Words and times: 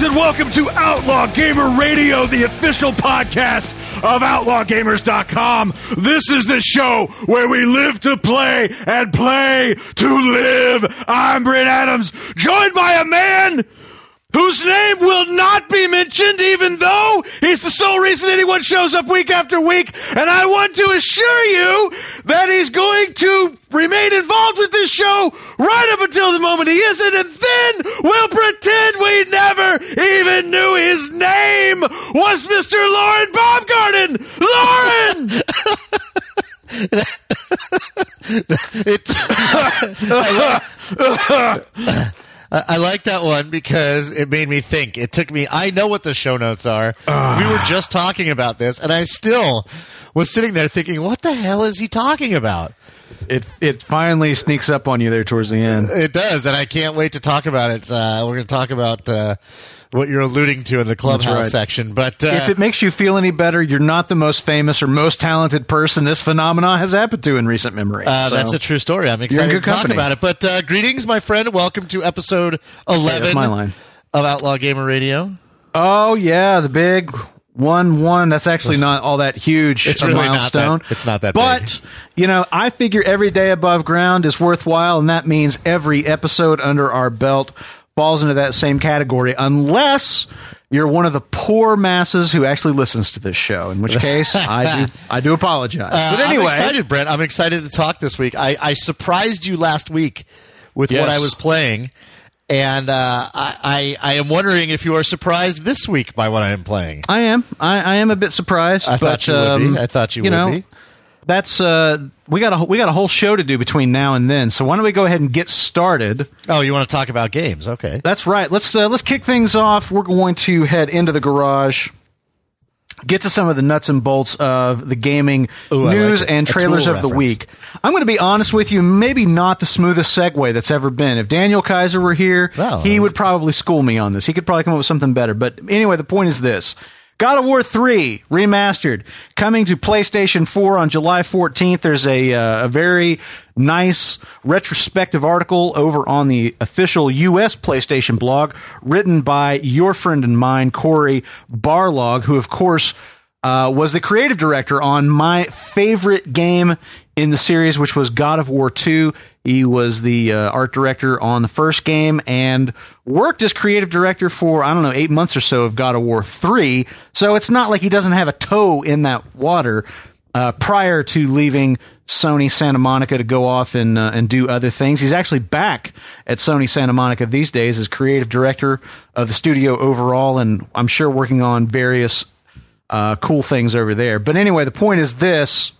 Greetings 0.00 0.16
and 0.16 0.24
welcome 0.24 0.50
to 0.52 0.70
Outlaw 0.70 1.26
Gamer 1.26 1.78
Radio, 1.78 2.24
the 2.24 2.44
official 2.44 2.90
podcast 2.90 3.70
of 4.02 4.22
OutlawGamers.com. 4.22 5.74
This 5.98 6.30
is 6.30 6.46
the 6.46 6.58
show 6.60 7.08
where 7.26 7.50
we 7.50 7.66
live 7.66 8.00
to 8.00 8.16
play 8.16 8.74
and 8.86 9.12
play 9.12 9.76
to 9.96 10.32
live. 10.32 10.86
I'm 11.06 11.44
Brent 11.44 11.68
Adams, 11.68 12.12
joined 12.34 12.72
by 12.72 12.94
a 12.94 13.04
man 13.04 13.66
whose 14.32 14.64
name 14.64 14.98
will 15.00 15.26
not 15.26 15.68
be 15.68 15.86
mentioned, 15.86 16.40
even 16.40 16.76
though 16.76 17.24
he's 17.40 17.62
the 17.62 17.70
sole 17.70 17.98
reason 17.98 18.30
anyone 18.30 18.62
shows 18.62 18.94
up 18.94 19.06
week 19.06 19.30
after 19.30 19.60
week. 19.60 19.92
And 20.10 20.30
I 20.30 20.46
want 20.46 20.76
to 20.76 20.90
assure 20.90 21.44
you 21.46 21.92
that 22.26 22.48
he's 22.48 22.70
going 22.70 23.14
to 23.14 23.58
remain 23.70 24.12
involved 24.12 24.58
with 24.58 24.70
this 24.72 24.90
show 24.90 25.32
right 25.58 25.90
up 25.92 26.00
until 26.00 26.32
the 26.32 26.40
moment 26.40 26.68
he 26.68 26.76
isn't, 26.76 27.14
and 27.14 27.30
then 27.30 27.74
we'll 28.02 28.28
pretend 28.28 28.96
we 28.98 29.24
never 29.24 29.82
even 30.00 30.50
knew 30.50 30.76
his 30.76 31.10
name 31.10 31.80
was 31.80 32.46
Mr. 32.46 32.78
Lauren 32.92 33.32
Baumgarten. 33.32 34.26
Lauren! 34.40 35.30
I, 42.50 42.64
I 42.68 42.76
like 42.78 43.04
that 43.04 43.22
one 43.22 43.50
because 43.50 44.10
it 44.10 44.28
made 44.28 44.48
me 44.48 44.60
think. 44.60 44.98
It 44.98 45.12
took 45.12 45.30
me. 45.30 45.46
I 45.50 45.70
know 45.70 45.86
what 45.86 46.02
the 46.02 46.14
show 46.14 46.36
notes 46.36 46.66
are. 46.66 46.94
we 47.06 47.44
were 47.46 47.60
just 47.64 47.90
talking 47.90 48.30
about 48.30 48.58
this, 48.58 48.78
and 48.78 48.92
I 48.92 49.04
still 49.04 49.66
was 50.14 50.30
sitting 50.30 50.54
there 50.54 50.68
thinking, 50.68 51.02
"What 51.02 51.22
the 51.22 51.32
hell 51.32 51.62
is 51.64 51.78
he 51.78 51.88
talking 51.88 52.34
about?" 52.34 52.72
It 53.28 53.44
it 53.60 53.82
finally 53.82 54.34
sneaks 54.34 54.68
up 54.68 54.88
on 54.88 55.00
you 55.00 55.10
there 55.10 55.24
towards 55.24 55.50
the 55.50 55.58
end. 55.58 55.90
It 55.90 56.12
does, 56.12 56.46
and 56.46 56.56
I 56.56 56.64
can't 56.64 56.96
wait 56.96 57.12
to 57.12 57.20
talk 57.20 57.46
about 57.46 57.70
it. 57.70 57.90
Uh, 57.90 58.24
we're 58.26 58.34
going 58.34 58.46
to 58.46 58.54
talk 58.54 58.70
about 58.70 59.08
uh, 59.08 59.36
what 59.92 60.08
you're 60.08 60.20
alluding 60.20 60.62
to 60.64 60.78
in 60.80 60.86
the 60.86 60.94
clubhouse 60.96 61.34
right. 61.34 61.44
section. 61.50 61.94
But 61.94 62.22
uh, 62.22 62.28
If 62.28 62.48
it 62.48 62.58
makes 62.58 62.80
you 62.80 62.90
feel 62.90 63.16
any 63.16 63.30
better, 63.32 63.60
you're 63.62 63.80
not 63.80 64.08
the 64.08 64.14
most 64.14 64.46
famous 64.46 64.82
or 64.82 64.86
most 64.86 65.18
talented 65.20 65.66
person 65.66 66.04
this 66.04 66.22
phenomenon 66.22 66.78
has 66.78 66.92
happened 66.92 67.24
to 67.24 67.36
in 67.36 67.46
recent 67.46 67.74
memory. 67.74 68.06
Uh, 68.06 68.28
So, 68.28 68.36
That's 68.36 68.52
a 68.52 68.58
true 68.58 68.78
story. 68.78 69.10
I'm 69.10 69.22
excited 69.22 69.52
to 69.52 69.60
talk 69.70 69.88
about 69.88 70.12
it. 70.12 70.20
But 70.20 70.44
uh, 70.44 70.62
greetings, 70.62 71.06
my 71.06 71.18
friend. 71.20 71.52
Welcome 71.52 71.86
to 71.88 72.04
episode 72.04 72.60
11 72.88 73.34
my 73.34 73.46
line. 73.46 73.72
of 74.14 74.24
Outlaw 74.24 74.56
Gamer 74.58 74.84
Radio. 74.86 75.32
Oh 75.74 76.14
yeah, 76.14 76.60
the 76.60 76.68
big 76.68 77.14
one 77.54 78.00
one. 78.00 78.28
That's 78.28 78.46
actually 78.46 78.76
not 78.76 79.02
all 79.02 79.16
that 79.18 79.36
huge. 79.36 79.86
It's 79.88 80.02
a 80.02 80.06
really 80.06 80.18
not 80.26 80.36
milestone. 80.36 80.78
that- 80.80 80.90
it's 80.92 81.06
not 81.06 81.20
that 81.22 81.34
But 81.34 81.60
big. 81.64 81.90
you 82.16 82.26
know, 82.26 82.44
I 82.52 82.70
figure 82.70 83.02
every 83.04 83.30
day 83.30 83.50
above 83.50 83.84
ground 83.84 84.24
is 84.26 84.38
worthwhile, 84.40 84.98
and 84.98 85.10
that 85.10 85.26
means 85.26 85.58
every 85.64 86.06
episode 86.06 86.60
under 86.60 86.90
our 86.90 87.10
belt 87.10 87.52
falls 87.96 88.22
into 88.22 88.34
that 88.34 88.54
same 88.54 88.78
category, 88.78 89.34
unless. 89.36 90.26
You're 90.72 90.86
one 90.86 91.04
of 91.04 91.12
the 91.12 91.20
poor 91.20 91.76
masses 91.76 92.30
who 92.30 92.44
actually 92.44 92.74
listens 92.74 93.10
to 93.14 93.18
this 93.18 93.36
show. 93.36 93.70
In 93.70 93.82
which 93.82 93.98
case, 93.98 94.36
I 94.36 94.86
do 94.86 94.92
I 95.10 95.18
do 95.18 95.32
apologize. 95.34 95.90
Uh, 95.92 96.16
but 96.16 96.26
anyway, 96.26 96.44
I'm 96.44 96.60
excited, 96.60 96.86
Brent. 96.86 97.08
I'm 97.08 97.20
excited 97.20 97.64
to 97.64 97.70
talk 97.70 97.98
this 97.98 98.20
week. 98.20 98.36
I, 98.36 98.56
I 98.60 98.74
surprised 98.74 99.44
you 99.44 99.56
last 99.56 99.90
week 99.90 100.26
with 100.76 100.92
what 100.92 101.08
I 101.08 101.18
was 101.18 101.34
playing, 101.34 101.90
and 102.48 102.88
uh, 102.88 103.28
I, 103.34 103.96
I 104.00 104.12
I 104.12 104.14
am 104.14 104.28
wondering 104.28 104.70
if 104.70 104.84
you 104.84 104.94
are 104.94 105.02
surprised 105.02 105.62
this 105.62 105.88
week 105.88 106.14
by 106.14 106.28
what 106.28 106.44
I 106.44 106.50
am 106.50 106.62
playing. 106.62 107.02
I 107.08 107.20
am. 107.20 107.44
I, 107.58 107.80
I 107.80 107.94
am 107.96 108.12
a 108.12 108.16
bit 108.16 108.32
surprised. 108.32 108.88
I 108.88 108.96
but, 108.96 109.22
thought 109.22 109.26
you 109.26 109.34
would 109.34 109.48
um, 109.48 109.74
be. 109.74 109.80
I 109.80 109.86
thought 109.86 110.16
you, 110.16 110.22
would 110.22 110.30
know, 110.30 110.50
be. 110.50 110.64
That's 111.26 111.60
uh, 111.60 111.98
we 112.28 112.40
got 112.40 112.58
a 112.58 112.64
we 112.64 112.78
got 112.78 112.88
a 112.88 112.92
whole 112.92 113.08
show 113.08 113.36
to 113.36 113.44
do 113.44 113.58
between 113.58 113.92
now 113.92 114.14
and 114.14 114.30
then. 114.30 114.50
So 114.50 114.64
why 114.64 114.76
don't 114.76 114.84
we 114.84 114.92
go 114.92 115.04
ahead 115.04 115.20
and 115.20 115.32
get 115.32 115.48
started? 115.48 116.26
Oh, 116.48 116.60
you 116.60 116.72
want 116.72 116.88
to 116.88 116.94
talk 116.94 117.08
about 117.08 117.30
games? 117.30 117.68
Okay. 117.68 118.00
That's 118.02 118.26
right. 118.26 118.50
Let's 118.50 118.74
uh, 118.74 118.88
let's 118.88 119.02
kick 119.02 119.24
things 119.24 119.54
off. 119.54 119.90
We're 119.90 120.02
going 120.02 120.34
to 120.36 120.64
head 120.64 120.88
into 120.88 121.12
the 121.12 121.20
garage. 121.20 121.90
Get 123.06 123.22
to 123.22 123.30
some 123.30 123.48
of 123.48 123.56
the 123.56 123.62
nuts 123.62 123.88
and 123.88 124.04
bolts 124.04 124.34
of 124.34 124.86
the 124.86 124.94
gaming 124.94 125.48
Ooh, 125.72 125.88
news 125.88 126.20
like 126.20 126.30
and 126.30 126.46
trailers 126.46 126.86
of 126.86 127.00
the 127.00 127.08
week. 127.08 127.46
I'm 127.82 127.92
going 127.92 128.02
to 128.02 128.06
be 128.06 128.18
honest 128.18 128.52
with 128.52 128.72
you, 128.72 128.82
maybe 128.82 129.24
not 129.24 129.58
the 129.58 129.64
smoothest 129.64 130.14
segue 130.14 130.52
that's 130.52 130.70
ever 130.70 130.90
been. 130.90 131.16
If 131.16 131.26
Daniel 131.26 131.62
Kaiser 131.62 131.98
were 131.98 132.12
here, 132.12 132.52
he 132.82 133.00
would 133.00 133.14
probably 133.14 133.54
school 133.54 133.82
me 133.82 133.96
on 133.96 134.12
this. 134.12 134.26
He 134.26 134.34
could 134.34 134.44
probably 134.44 134.64
come 134.64 134.74
up 134.74 134.78
with 134.78 134.86
something 134.86 135.14
better. 135.14 135.32
But 135.32 135.60
anyway, 135.70 135.96
the 135.96 136.04
point 136.04 136.28
is 136.28 136.42
this. 136.42 136.74
God 137.20 137.38
of 137.38 137.44
War 137.44 137.62
3 137.62 138.24
remastered 138.30 139.02
coming 139.36 139.66
to 139.66 139.76
PlayStation 139.76 140.48
4 140.48 140.78
on 140.78 140.88
July 140.88 141.20
14th. 141.20 141.82
There's 141.82 142.06
a, 142.06 142.32
uh, 142.32 142.64
a 142.64 142.68
very 142.68 143.20
nice 143.54 144.18
retrospective 144.42 145.22
article 145.22 145.74
over 145.76 146.08
on 146.08 146.28
the 146.28 146.56
official 146.62 147.10
US 147.10 147.54
PlayStation 147.54 148.18
blog 148.18 148.54
written 148.80 149.20
by 149.20 149.56
your 149.56 149.92
friend 149.92 150.24
and 150.24 150.38
mine, 150.38 150.70
Cory 150.70 151.22
Barlog, 151.52 152.22
who, 152.22 152.36
of 152.36 152.48
course, 152.48 152.94
uh, 153.42 153.70
was 153.74 153.92
the 153.92 154.00
creative 154.00 154.38
director 154.38 154.80
on 154.80 155.10
my 155.10 155.44
favorite 155.44 156.32
game 156.32 156.78
in 157.20 157.30
the 157.30 157.38
series, 157.38 157.78
which 157.78 157.94
was 157.94 158.10
God 158.10 158.38
of 158.38 158.48
War 158.48 158.70
2. 158.70 159.12
He 159.44 159.64
was 159.64 160.02
the 160.02 160.32
uh, 160.32 160.50
art 160.50 160.72
director 160.72 161.20
on 161.20 161.42
the 161.42 161.48
first 161.48 161.84
game 161.84 162.20
and 162.26 162.72
worked 163.04 163.42
as 163.42 163.52
creative 163.52 163.90
director 163.90 164.30
for, 164.30 164.64
I 164.64 164.72
don't 164.72 164.82
know, 164.82 164.92
eight 164.92 165.10
months 165.10 165.36
or 165.36 165.40
so 165.40 165.64
of 165.64 165.74
God 165.74 165.94
of 165.94 166.02
War 166.02 166.22
3. 166.22 166.86
So 167.12 167.34
it's 167.34 167.50
not 167.50 167.70
like 167.70 167.82
he 167.82 167.88
doesn't 167.88 168.12
have 168.12 168.28
a 168.28 168.32
toe 168.32 168.82
in 168.82 169.02
that 169.02 169.34
water 169.34 169.84
uh, 170.34 170.52
prior 170.52 171.02
to 171.02 171.26
leaving 171.26 171.78
Sony 172.06 172.50
Santa 172.50 172.78
Monica 172.78 173.18
to 173.18 173.24
go 173.24 173.44
off 173.44 173.74
and, 173.74 173.98
uh, 173.98 174.10
and 174.14 174.28
do 174.28 174.48
other 174.48 174.70
things. 174.70 175.00
He's 175.00 175.12
actually 175.12 175.40
back 175.40 175.92
at 176.26 176.38
Sony 176.38 176.68
Santa 176.68 176.92
Monica 176.92 177.26
these 177.26 177.50
days 177.50 177.78
as 177.78 177.86
creative 177.86 178.28
director 178.28 178.80
of 179.14 179.28
the 179.28 179.34
studio 179.34 179.78
overall, 179.78 180.38
and 180.38 180.66
I'm 180.74 180.86
sure 180.86 181.08
working 181.08 181.42
on 181.42 181.66
various 181.66 182.24
uh, 182.88 183.16
cool 183.16 183.42
things 183.42 183.74
over 183.74 183.94
there. 183.94 184.18
But 184.18 184.36
anyway, 184.36 184.64
the 184.64 184.70
point 184.70 185.00
is 185.00 185.16
this 185.16 185.72